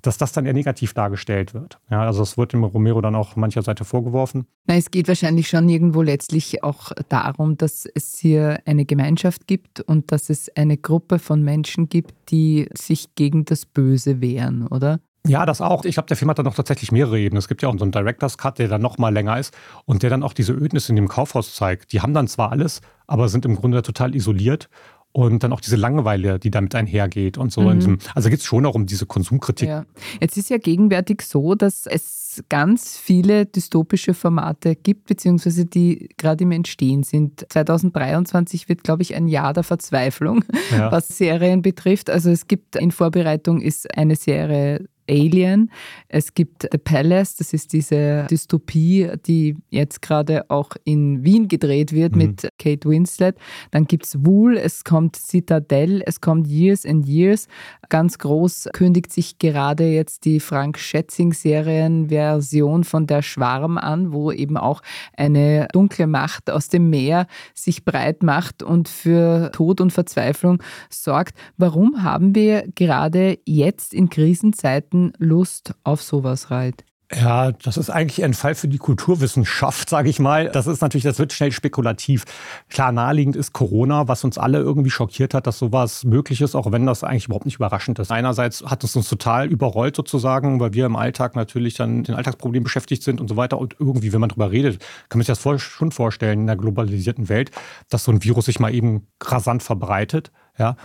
dass 0.03 0.19
das 0.19 0.33
dann 0.33 0.45
eher 0.45 0.53
negativ 0.53 0.93
dargestellt 0.95 1.55
wird. 1.55 1.79
Ja, 1.91 2.03
also 2.03 2.21
das 2.21 2.37
wird 2.37 2.53
dem 2.53 2.65
Romero 2.65 3.01
dann 3.01 3.15
auch 3.15 3.37
mancher 3.37 3.62
Seite 3.62 3.85
vorgeworfen. 3.85 4.47
Na, 4.67 4.77
es 4.77 4.91
geht 4.91 5.09
wahrscheinlich 5.09 5.49
schon 5.49 5.69
irgendwo 5.69 6.03
letztlich 6.03 6.62
auch 6.62 6.91
darum, 7.09 7.57
dass 7.57 7.87
es 7.87 8.19
hier 8.19 8.61
eine 8.67 8.85
Gemeinschaft 8.85 9.47
gibt 9.47 9.81
und 9.81 10.12
dass 10.12 10.29
es 10.29 10.55
eine 10.57 10.77
Gruppe 10.77 11.19
von 11.19 11.43
Menschen 11.43 11.88
gibt, 11.88 12.15
die 12.31 12.69
sich 12.77 13.15
gegen 13.15 13.45
das 13.45 13.65
Böse 13.65 14.21
wehren, 14.21 14.67
oder? 14.67 15.01
Ja, 15.27 15.47
das 15.47 15.61
auch. 15.61 15.85
Ich 15.85 15.95
glaube, 15.95 16.09
der 16.09 16.17
Film 16.17 16.31
hat 16.31 16.39
dann 16.39 16.47
noch 16.47 16.55
tatsächlich 16.55 16.91
mehrere 16.91 17.19
Ebenen. 17.19 17.39
Es 17.39 17.47
gibt 17.47 17.63
ja 17.63 17.69
auch 17.69 17.79
so 17.79 17.85
einen 17.85 17.93
Director's 17.93 18.39
Cut, 18.39 18.59
der 18.59 18.69
dann 18.69 18.83
noch 18.83 18.99
mal 18.99 19.13
länger 19.13 19.39
ist 19.39 19.55
und 19.85 20.03
der 20.03 20.11
dann 20.11 20.23
auch 20.23 20.33
diese 20.33 20.53
Ödnis 20.53 20.89
in 20.89 20.97
dem 20.97 21.07
Kaufhaus 21.07 21.55
zeigt. 21.55 21.93
Die 21.93 22.01
haben 22.01 22.13
dann 22.13 22.27
zwar 22.27 22.51
alles, 22.51 22.81
aber 23.07 23.29
sind 23.29 23.45
im 23.45 23.55
Grunde 23.55 23.83
total 23.83 24.17
isoliert 24.17 24.69
und 25.13 25.45
dann 25.45 25.53
auch 25.53 25.61
diese 25.61 25.77
Langeweile, 25.77 26.39
die 26.39 26.51
damit 26.51 26.75
einhergeht 26.75 27.39
und 27.39 27.53
so. 27.53 27.63
Mhm. 27.63 27.75
Diesem, 27.75 27.99
also 28.15 28.31
geht 28.31 28.41
es 28.41 28.47
schon 28.47 28.67
auch 28.67 28.75
um 28.75 28.87
diese 28.87 29.07
Konsumkritik. 29.07 29.69
Ja. 29.69 29.85
Jetzt 30.21 30.37
ist 30.37 30.51
ja 30.51 30.59
gegenwärtig 30.59 31.23
so, 31.23 31.55
dass 31.55 31.87
es 31.87 32.43
ganz 32.49 32.97
viele 32.97 33.45
dystopische 33.45 34.15
Formate 34.15 34.75
gibt, 34.75 35.07
beziehungsweise 35.07 35.67
die 35.67 36.09
gerade 36.17 36.45
im 36.45 36.51
Entstehen 36.51 37.03
sind. 37.03 37.47
2023 37.51 38.69
wird, 38.69 38.85
glaube 38.85 39.03
ich, 39.03 39.15
ein 39.15 39.29
Jahr 39.29 39.53
der 39.53 39.65
Verzweiflung, 39.65 40.45
ja. 40.73 40.91
was 40.91 41.09
Serien 41.09 41.61
betrifft. 41.61 42.09
Also 42.09 42.31
es 42.31 42.49
gibt 42.49 42.77
in 42.77 42.91
Vorbereitung 42.91 43.61
ist 43.61 43.97
eine 43.97 44.17
Serie 44.17 44.87
Alien. 45.12 45.70
Es 46.09 46.35
gibt 46.35 46.68
The 46.72 46.79
Palace, 46.79 47.37
das 47.37 47.53
ist 47.53 47.72
diese 47.72 48.27
Dystopie, 48.31 49.11
die 49.27 49.57
jetzt 49.70 50.03
gerade 50.03 50.51
auch 50.51 50.70
in 50.85 51.22
Wien 51.22 51.48
gedreht 51.48 51.92
wird 51.92 52.12
mhm. 52.12 52.18
mit 52.18 52.48
Kate 52.59 52.88
Winslet. 52.88 53.37
Dann 53.70 53.87
gibt 53.87 54.07
es 54.07 54.25
Wool, 54.25 54.57
es 54.57 54.85
kommt 54.85 55.16
Citadel, 55.16 56.03
es 56.07 56.20
kommt 56.20 56.46
Years 56.46 56.87
and 56.87 57.07
Years. 57.07 57.48
Ganz 57.88 58.18
groß 58.18 58.68
kündigt 58.72 59.12
sich 59.12 59.38
gerade 59.38 59.88
jetzt 59.88 60.25
die 60.25 60.40
Frank 60.40 60.79
Schätzing-Serienversion 60.79 62.85
von 62.85 63.07
Der 63.07 63.22
Schwarm 63.22 63.77
an, 63.77 64.12
wo 64.12 64.33
eben 64.33 64.57
auch 64.57 64.83
eine 65.16 65.68
dunkle 65.72 66.07
Macht 66.07 66.51
aus 66.51 66.68
dem 66.68 66.88
Meer 66.88 67.27
sich 67.55 67.85
breit 67.85 68.22
macht 68.22 68.62
und 68.62 68.88
für 68.88 69.51
Tod 69.53 69.81
und 69.81 69.92
Verzweiflung 69.92 70.62
sorgt. 70.88 71.37
Warum 71.57 72.03
haben 72.03 72.35
wir 72.35 72.64
gerade 72.75 73.38
jetzt 73.44 73.92
in 73.92 74.09
Krisenzeiten 74.09 75.02
Lust 75.19 75.75
auf 75.85 76.03
sowas 76.03 76.51
reiht? 76.51 76.85
Ja, 77.15 77.53
das 77.53 77.77
ist 77.77 77.91
eigentlich 77.91 78.25
ein 78.25 78.33
Fall 78.33 78.55
für 78.55 78.69
die 78.69 78.79
Kulturwissenschaft, 78.79 79.91
sage 79.91 80.09
ich 80.09 80.19
mal. 80.19 80.49
Das 80.49 80.67
ist 80.67 80.81
natürlich, 80.81 81.05
das 81.05 81.19
wird 81.19 81.33
schnell 81.33 81.53
spekulativ. 81.53 82.25
Klar, 82.71 82.91
naheliegend 82.91 83.37
ist 83.37 83.53
Corona, 83.53 84.09
was 84.09 84.25
uns 84.25 84.38
alle 84.38 84.59
irgendwie 84.59 84.88
schockiert 84.88 85.35
hat, 85.35 85.47
dass 85.47 85.59
sowas 85.59 86.05
möglich 86.05 86.41
ist, 86.41 86.55
auch 86.55 86.73
wenn 86.73 86.87
das 86.87 87.05
eigentlich 87.05 87.27
überhaupt 87.27 87.45
nicht 87.45 87.57
überraschend 87.57 87.99
ist. 87.99 88.11
Einerseits 88.11 88.62
hat 88.65 88.83
es 88.83 88.97
uns 88.97 89.11
total 89.11 89.49
überrollt 89.49 89.95
sozusagen, 89.95 90.59
weil 90.59 90.73
wir 90.73 90.87
im 90.87 90.97
Alltag 90.97 91.37
natürlich 91.37 91.75
dann 91.75 91.99
mit 91.99 92.09
den 92.09 92.15
Alltagsproblemen 92.15 92.65
beschäftigt 92.65 93.03
sind 93.03 93.21
und 93.21 93.29
so 93.29 93.37
weiter. 93.37 93.59
Und 93.59 93.77
irgendwie, 93.79 94.15
wenn 94.15 94.21
man 94.21 94.31
drüber 94.31 94.51
redet, 94.51 94.81
kann 95.11 95.19
man 95.19 95.27
sich 95.27 95.38
das 95.38 95.62
schon 95.62 95.93
vorstellen 95.93 96.41
in 96.41 96.47
der 96.47 96.57
globalisierten 96.57 97.29
Welt, 97.29 97.51
dass 97.91 98.05
so 98.05 98.12
ein 98.12 98.25
Virus 98.25 98.47
sich 98.47 98.59
mal 98.59 98.75
eben 98.75 99.07
rasant 99.23 99.62
verbreitet. 99.62 100.33
Ja, 100.59 100.77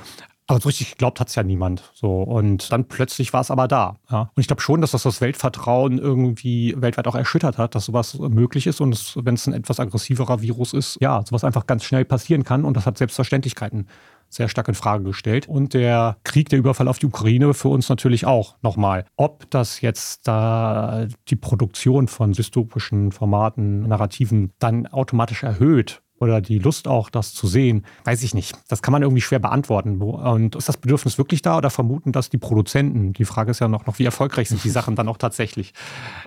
aber 0.47 0.62
so 0.62 0.69
richtig 0.69 0.91
geglaubt 0.91 1.19
hat 1.19 1.27
es 1.27 1.36
ja 1.36 1.43
niemand. 1.43 1.91
So. 1.93 2.21
Und 2.23 2.71
dann 2.71 2.86
plötzlich 2.86 3.33
war 3.33 3.41
es 3.41 3.51
aber 3.51 3.67
da. 3.67 3.97
Ja. 4.10 4.31
Und 4.33 4.41
ich 4.41 4.47
glaube 4.47 4.62
schon, 4.62 4.79
dass 4.79 4.91
das 4.91 5.03
das 5.03 5.19
Weltvertrauen 5.19 5.99
irgendwie 5.99 6.73
weltweit 6.77 7.07
auch 7.07 7.15
erschüttert 7.15 7.57
hat, 7.57 7.75
dass 7.75 7.86
sowas 7.86 8.17
möglich 8.17 8.65
ist 8.65 8.79
und 8.79 9.15
wenn 9.17 9.36
es 9.36 9.45
ein 9.47 9.53
etwas 9.53 9.79
aggressiverer 9.79 10.41
Virus 10.41 10.73
ist, 10.73 10.97
ja, 11.01 11.21
sowas 11.25 11.43
einfach 11.43 11.67
ganz 11.67 11.83
schnell 11.83 12.05
passieren 12.05 12.43
kann. 12.43 12.63
Und 12.63 12.77
das 12.77 12.86
hat 12.86 12.97
Selbstverständlichkeiten 12.97 13.88
sehr 14.29 14.49
stark 14.49 14.67
in 14.67 14.73
Frage 14.73 15.03
gestellt. 15.03 15.47
Und 15.47 15.73
der 15.73 16.17
Krieg, 16.23 16.49
der 16.49 16.60
Überfall 16.60 16.88
auf 16.88 16.99
die 16.99 17.05
Ukraine 17.05 17.53
für 17.53 17.69
uns 17.69 17.89
natürlich 17.89 18.25
auch 18.25 18.55
nochmal. 18.62 19.05
Ob 19.15 19.49
das 19.51 19.81
jetzt 19.81 20.27
da 20.27 21.07
die 21.27 21.36
Produktion 21.36 22.07
von 22.07 22.31
dystopischen 22.31 23.12
Formaten, 23.12 23.81
Narrativen 23.81 24.51
dann 24.60 24.88
automatisch 24.88 25.43
erhöht, 25.43 26.01
oder 26.19 26.41
die 26.41 26.60
Lust 26.60 26.88
auch, 26.88 27.10
das 27.10 27.34
zu 27.34 27.47
sehen, 27.47 27.86
weiß 28.06 28.23
ich 28.23 28.34
nicht. 28.34 28.56
Das 28.67 28.82
kann 28.82 28.91
man 28.91 29.03
irgendwie 29.03 29.21
schwer 29.21 29.39
beantworten. 29.39 30.01
Und 30.01 30.56
ist 30.56 30.67
das 30.67 30.77
Bedürfnis 30.77 31.17
wirklich 31.17 31.41
da 31.41 31.58
oder 31.58 31.69
vermuten 31.69 32.12
das 32.12 32.30
die 32.30 32.38
Produzenten? 32.38 33.13
Die 33.13 33.25
Frage 33.25 33.51
ist 33.51 33.60
ja 33.60 33.67
noch, 33.67 33.86
noch 33.86 33.99
wie 33.99 34.06
erfolgreich 34.06 34.49
sind 34.49 34.63
die 34.63 34.69
Sachen 34.69 34.95
dann 34.95 35.08
auch 35.08 35.17
tatsächlich? 35.17 35.73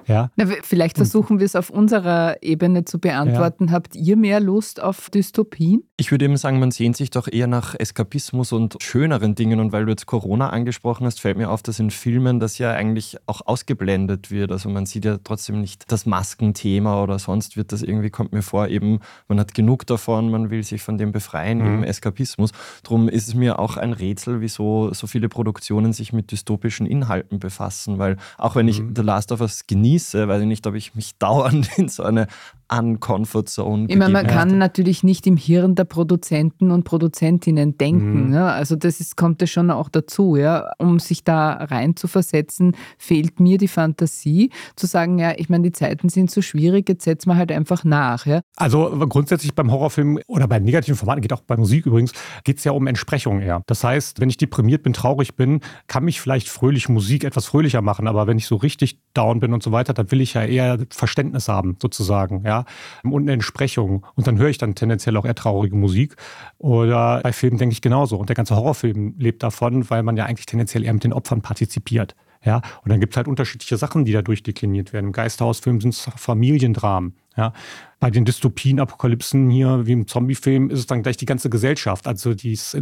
Ja. 0.06 0.30
Na, 0.36 0.46
vielleicht 0.62 0.96
versuchen 0.96 1.38
wir 1.38 1.46
es 1.46 1.56
auf 1.56 1.70
unserer 1.70 2.42
Ebene 2.42 2.84
zu 2.84 2.98
beantworten. 2.98 3.66
Ja. 3.66 3.72
Habt 3.72 3.96
ihr 3.96 4.16
mehr 4.16 4.40
Lust 4.40 4.80
auf 4.80 5.10
Dystopien? 5.10 5.82
Ich 5.96 6.10
würde 6.10 6.24
eben 6.24 6.36
sagen, 6.36 6.58
man 6.58 6.70
sehnt 6.70 6.96
sich 6.96 7.10
doch 7.10 7.28
eher 7.30 7.46
nach 7.46 7.74
Eskapismus 7.78 8.52
und 8.52 8.76
schöneren 8.82 9.34
Dingen. 9.34 9.60
Und 9.60 9.72
weil 9.72 9.84
du 9.84 9.90
jetzt 9.90 10.06
Corona 10.06 10.50
angesprochen 10.50 11.06
hast, 11.06 11.20
fällt 11.20 11.36
mir 11.36 11.50
auf, 11.50 11.62
dass 11.62 11.78
in 11.78 11.90
Filmen 11.90 12.40
das 12.40 12.58
ja 12.58 12.72
eigentlich 12.72 13.16
auch 13.26 13.46
ausgeblendet 13.46 14.30
wird. 14.30 14.52
Also 14.52 14.68
man 14.68 14.86
sieht 14.86 15.04
ja 15.04 15.18
trotzdem 15.22 15.60
nicht 15.60 15.90
das 15.90 16.06
Maskenthema 16.06 17.02
oder 17.02 17.18
sonst 17.18 17.56
wird 17.56 17.72
das 17.72 17.82
irgendwie, 17.82 18.10
kommt 18.10 18.32
mir 18.32 18.42
vor, 18.42 18.68
eben, 18.68 19.00
man 19.28 19.40
hat 19.40 19.54
genug 19.54 19.79
davon, 19.84 20.30
man 20.30 20.50
will 20.50 20.62
sich 20.62 20.82
von 20.82 20.98
dem 20.98 21.12
befreien, 21.12 21.58
mhm. 21.58 21.66
eben 21.66 21.84
Eskapismus. 21.84 22.50
Darum 22.82 23.08
ist 23.08 23.28
es 23.28 23.34
mir 23.34 23.58
auch 23.58 23.76
ein 23.76 23.92
Rätsel, 23.92 24.40
wieso 24.40 24.92
so 24.92 25.06
viele 25.06 25.28
Produktionen 25.28 25.92
sich 25.92 26.12
mit 26.12 26.30
dystopischen 26.32 26.86
Inhalten 26.86 27.38
befassen. 27.38 27.98
Weil 27.98 28.16
auch 28.38 28.56
wenn 28.56 28.68
ich 28.68 28.80
mhm. 28.80 28.94
The 28.96 29.02
Last 29.02 29.32
of 29.32 29.40
Us 29.40 29.66
genieße, 29.66 30.28
weiß 30.28 30.42
ich 30.42 30.48
nicht, 30.48 30.66
ob 30.66 30.74
ich 30.74 30.94
mich 30.94 31.14
dauernd 31.18 31.78
in 31.78 31.88
so 31.88 32.02
eine 32.02 32.26
Uncomfort 32.70 33.48
Zone. 33.48 33.86
Ich 33.88 33.96
meine, 33.96 34.12
man 34.12 34.26
kann 34.26 34.58
natürlich 34.58 35.02
nicht 35.02 35.26
im 35.26 35.36
Hirn 35.36 35.74
der 35.74 35.84
Produzenten 35.84 36.70
und 36.70 36.84
Produzentinnen 36.84 37.76
denken. 37.76 38.24
Mhm. 38.24 38.30
Ne? 38.30 38.44
Also 38.44 38.76
das 38.76 39.00
ist, 39.00 39.16
kommt 39.16 39.40
ja 39.40 39.46
schon 39.46 39.70
auch 39.70 39.88
dazu. 39.88 40.36
Ja? 40.36 40.70
Um 40.78 40.98
sich 41.00 41.24
da 41.24 41.52
rein 41.52 41.96
zu 41.96 42.06
versetzen, 42.06 42.76
fehlt 42.96 43.40
mir 43.40 43.58
die 43.58 43.68
Fantasie, 43.68 44.50
zu 44.76 44.86
sagen, 44.86 45.18
ja, 45.18 45.32
ich 45.36 45.48
meine, 45.48 45.64
die 45.64 45.72
Zeiten 45.72 46.08
sind 46.08 46.30
so 46.30 46.42
schwierig, 46.42 46.88
jetzt 46.88 47.04
setzen 47.04 47.30
wir 47.30 47.36
halt 47.36 47.50
einfach 47.50 47.84
nach. 47.84 48.26
Ja? 48.26 48.40
Also 48.56 48.90
grundsätzlich 49.08 49.54
beim 49.54 49.70
Horrorfilm 49.70 50.20
oder 50.28 50.46
bei 50.46 50.58
negativen 50.58 50.96
Formaten, 50.96 51.22
geht 51.22 51.32
auch 51.32 51.42
bei 51.42 51.56
Musik 51.56 51.86
übrigens, 51.86 52.12
geht 52.44 52.58
es 52.58 52.64
ja 52.64 52.72
um 52.72 52.86
Entsprechung 52.86 53.40
eher. 53.40 53.62
Das 53.66 53.82
heißt, 53.82 54.20
wenn 54.20 54.30
ich 54.30 54.36
deprimiert 54.36 54.82
bin, 54.82 54.92
traurig 54.92 55.34
bin, 55.34 55.60
kann 55.88 56.04
mich 56.04 56.20
vielleicht 56.20 56.48
fröhlich 56.48 56.88
Musik 56.88 57.24
etwas 57.24 57.46
fröhlicher 57.46 57.82
machen, 57.82 58.06
aber 58.06 58.26
wenn 58.26 58.38
ich 58.38 58.46
so 58.46 58.56
richtig 58.56 59.00
down 59.14 59.40
bin 59.40 59.52
und 59.52 59.62
so 59.62 59.72
weiter, 59.72 59.92
dann 59.92 60.10
will 60.10 60.20
ich 60.20 60.34
ja 60.34 60.44
eher 60.44 60.78
Verständnis 60.90 61.48
haben, 61.48 61.76
sozusagen. 61.80 62.44
Ja? 62.44 62.59
Und 63.02 63.22
eine 63.22 63.32
Entsprechung. 63.32 64.06
Und 64.14 64.26
dann 64.26 64.38
höre 64.38 64.48
ich 64.48 64.58
dann 64.58 64.74
tendenziell 64.74 65.16
auch 65.16 65.24
eher 65.24 65.34
traurige 65.34 65.76
Musik. 65.76 66.16
Oder 66.58 67.20
bei 67.22 67.32
Filmen 67.32 67.58
denke 67.58 67.72
ich 67.72 67.82
genauso. 67.82 68.16
Und 68.16 68.28
der 68.28 68.36
ganze 68.36 68.56
Horrorfilm 68.56 69.14
lebt 69.18 69.42
davon, 69.42 69.88
weil 69.90 70.02
man 70.02 70.16
ja 70.16 70.26
eigentlich 70.26 70.46
tendenziell 70.46 70.84
eher 70.84 70.92
mit 70.92 71.04
den 71.04 71.12
Opfern 71.12 71.42
partizipiert. 71.42 72.14
Ja, 72.42 72.62
und 72.82 72.90
dann 72.90 73.00
gibt 73.00 73.12
es 73.12 73.16
halt 73.18 73.28
unterschiedliche 73.28 73.76
Sachen, 73.76 74.06
die 74.06 74.12
dadurch 74.12 74.42
dekliniert 74.42 74.94
werden. 74.94 75.06
Im 75.06 75.12
Geisterhausfilm 75.12 75.80
sind 75.80 75.90
es 75.90 76.08
Familiendramen. 76.16 77.14
Ja, 77.36 77.52
bei 78.00 78.10
den 78.10 78.24
Dystopien, 78.24 78.80
Apokalypsen 78.80 79.50
hier, 79.50 79.86
wie 79.86 79.92
im 79.92 80.06
Zombiefilm, 80.06 80.70
ist 80.70 80.78
es 80.78 80.86
dann 80.86 81.02
gleich 81.02 81.18
die 81.18 81.26
ganze 81.26 81.50
Gesellschaft. 81.50 82.06
Also 82.06 82.32
dies 82.34 82.74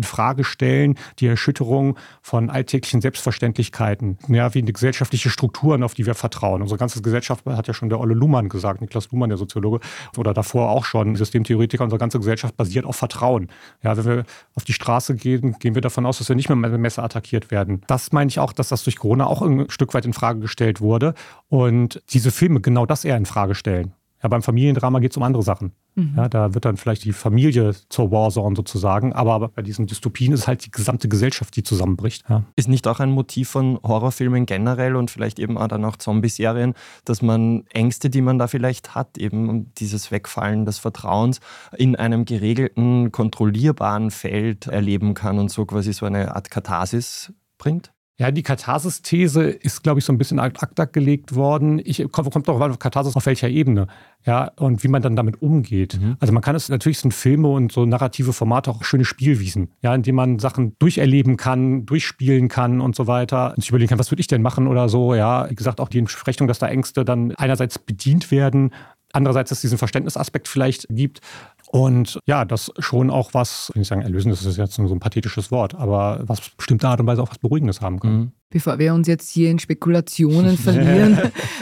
stellen, 0.43 0.95
die 1.19 1.27
Erschütterung 1.27 1.99
von 2.23 2.49
alltäglichen 2.51 3.01
Selbstverständlichkeiten, 3.01 4.19
ja, 4.29 4.55
wie 4.55 4.63
gesellschaftliche 4.63 5.29
Strukturen, 5.29 5.83
auf 5.83 5.95
die 5.95 6.07
wir 6.07 6.15
vertrauen. 6.15 6.63
Unsere 6.63 6.79
ganze 6.79 7.03
Gesellschaft 7.03 7.45
hat 7.47 7.67
ja 7.67 7.75
schon 7.75 7.89
der 7.89 7.99
Olle 7.99 8.15
Luhmann 8.15 8.49
gesagt, 8.49 8.81
Niklas 8.81 9.11
Luhmann, 9.11 9.29
der 9.29 9.39
Soziologe, 9.39 9.81
oder 10.17 10.33
davor 10.33 10.71
auch 10.71 10.85
schon, 10.85 11.17
Systemtheoretiker, 11.17 11.83
unsere 11.83 11.99
ganze 11.99 12.19
Gesellschaft 12.19 12.57
basiert 12.57 12.85
auf 12.85 12.95
Vertrauen. 12.95 13.49
Ja, 13.83 13.97
wenn 13.97 14.05
wir 14.05 14.25
auf 14.55 14.65
die 14.65 14.73
Straße 14.73 15.17
gehen, 15.17 15.57
gehen 15.59 15.75
wir 15.75 15.83
davon 15.83 16.07
aus, 16.07 16.19
dass 16.19 16.29
wir 16.29 16.37
nicht 16.37 16.49
mehr 16.49 16.57
mit 16.57 16.73
dem 16.73 16.81
Messer 16.81 17.03
attackiert 17.03 17.51
werden. 17.51 17.83
Das 17.89 18.13
meine 18.13 18.29
ich 18.29 18.39
auch, 18.39 18.53
dass 18.53 18.69
das 18.69 18.85
durch 18.85 18.97
Corona 18.97 19.27
auch 19.27 19.43
ein 19.43 19.69
Stück 19.69 19.95
weit 19.95 20.07
in 20.07 20.13
Frage 20.13 20.39
gestellt 20.39 20.81
wurde. 20.81 21.15
Und 21.49 22.03
diese 22.11 22.31
Filme 22.31 22.61
genau 22.61 22.87
das 22.87 23.05
eher 23.05 23.17
in 23.17 23.27
Frage 23.27 23.57
stellen. 23.57 23.95
Ja, 24.23 24.29
beim 24.29 24.43
Familiendrama 24.43 24.99
geht 24.99 25.13
es 25.13 25.17
um 25.17 25.23
andere 25.23 25.43
Sachen. 25.43 25.73
Mhm. 25.95 26.15
Ja, 26.17 26.29
da 26.29 26.55
wird 26.55 26.65
dann 26.65 26.77
vielleicht 26.77 27.05
die 27.05 27.13
Familie 27.13 27.75
zur 27.89 28.11
Warzone 28.11 28.57
sozusagen, 28.57 29.13
aber 29.13 29.49
bei 29.49 29.63
diesen 29.63 29.87
Dystopien 29.87 30.33
ist 30.33 30.49
halt 30.49 30.65
die 30.67 30.71
gesamte 30.71 31.09
Gesellschaft, 31.09 31.55
die 31.57 31.63
zusammenbricht. 31.63 32.25
Ja. 32.29 32.45
Ist 32.57 32.69
nicht 32.69 32.87
auch 32.89 33.01
ein 33.01 33.11
Motiv 33.11 33.49
von 33.49 33.79
Horrorfilmen 33.83 34.47
generell 34.47 34.97
und 34.97 35.11
vielleicht 35.11 35.39
eben 35.39 35.57
auch 35.57 35.69
dann 35.69 35.85
auch 35.85 35.97
Zombie-Serien, 35.97 36.75
dass 37.05 37.23
man 37.23 37.65
Ängste, 37.73 38.11
die 38.11 38.21
man 38.21 38.39
da 38.39 38.49
vielleicht 38.49 38.95
hat, 38.95 39.19
eben 39.19 39.73
dieses 39.75 40.11
Wegfallen 40.11 40.65
des 40.65 40.79
Vertrauens 40.79 41.41
in 41.77 41.97
einem 41.97 42.25
geregelten, 42.25 43.13
kontrollierbaren 43.13 44.11
Feld 44.11 44.67
erleben 44.67 45.15
kann 45.15 45.39
und 45.39 45.51
so 45.51 45.65
quasi 45.65 45.93
so 45.93 46.07
eine 46.07 46.35
Art 46.35 46.51
Katharsis 46.51 47.33
bringt? 47.59 47.93
Ja, 48.21 48.33
die 48.33 48.43
Katharsis-These 48.43 49.45
ist, 49.45 49.85
glaube 49.85 50.01
ich, 50.01 50.05
so 50.05 50.13
ein 50.13 50.19
bisschen 50.19 50.41
ad 50.41 50.59
acta 50.61 50.87
gelegt 50.87 51.37
worden. 51.37 51.81
Ich 51.85 52.05
kommt, 52.11 52.33
kommt 52.33 52.49
darauf 52.49 52.61
an, 52.61 52.77
Katharsis 52.77 53.15
auf 53.15 53.27
welcher 53.27 53.49
Ebene. 53.49 53.87
Ja, 54.27 54.51
und 54.57 54.83
wie 54.83 54.89
man 54.89 55.03
dann 55.03 55.15
damit 55.15 55.41
umgeht. 55.41 56.01
Mhm. 56.01 56.17
Also 56.19 56.33
man 56.33 56.43
kann 56.43 56.57
es 56.57 56.69
natürlich 56.69 56.99
sind 56.99 57.15
Filme 57.15 57.47
und 57.47 57.71
so 57.71 57.87
narrative 57.87 58.33
Formate 58.33 58.73
auch 58.73 58.83
schöne 58.83 59.05
Spielwiesen, 59.05 59.71
ja, 59.83 59.95
indem 59.95 60.17
man 60.17 60.41
Sachen 60.41 60.77
durcherleben 60.81 61.37
kann, 61.37 61.87
durchspielen 61.87 62.49
kann 62.49 62.81
und 62.81 62.97
so 62.97 63.07
weiter. 63.07 63.51
Und 63.51 63.61
sich 63.61 63.71
überlegen 63.71 63.91
kann, 63.91 64.01
was 64.01 64.11
würde 64.11 64.21
ich 64.21 64.27
denn 64.27 64.43
machen 64.43 64.67
oder 64.67 64.89
so. 64.89 65.15
Ja, 65.15 65.49
wie 65.49 65.55
gesagt, 65.55 65.81
auch 65.81 65.89
die 65.89 65.99
Entsprechung, 65.99 66.49
dass 66.49 66.59
da 66.59 66.67
Ängste 66.67 67.05
dann 67.05 67.37
einerseits 67.37 67.79
bedient 67.79 68.33
werden, 68.33 68.73
andererseits, 69.13 69.51
dass 69.51 69.59
es 69.59 69.63
diesen 69.63 69.79
Verständnisaspekt 69.79 70.49
vielleicht 70.49 70.87
gibt. 70.91 71.21
Und 71.71 72.19
ja, 72.25 72.45
das 72.47 72.73
schon 72.79 73.11
auch 73.11 73.35
was, 73.35 73.71
ich 73.75 73.89
sagen, 73.89 74.01
erlösen, 74.01 74.31
das 74.31 74.45
ist 74.45 74.57
jetzt 74.57 74.79
nur 74.79 74.89
so 74.89 74.95
ein 74.95 75.01
pathetisches 75.01 75.51
Wort, 75.51 75.75
aber 75.75 76.21
was 76.23 76.51
bestimmte 76.51 76.89
Art 76.89 77.01
und 77.01 77.07
Weise 77.07 77.23
auch 77.23 77.31
was 77.31 77.39
Beruhigendes 77.39 77.81
haben 77.83 78.01
kann. 78.01 78.13
Mhm. 78.13 78.33
Bevor 78.51 78.79
wir 78.79 78.95
uns 78.95 79.07
jetzt 79.09 79.29
hier 79.29 79.51
in 79.51 79.59
Spekulationen 79.59 80.57
verlieren, 80.57 81.21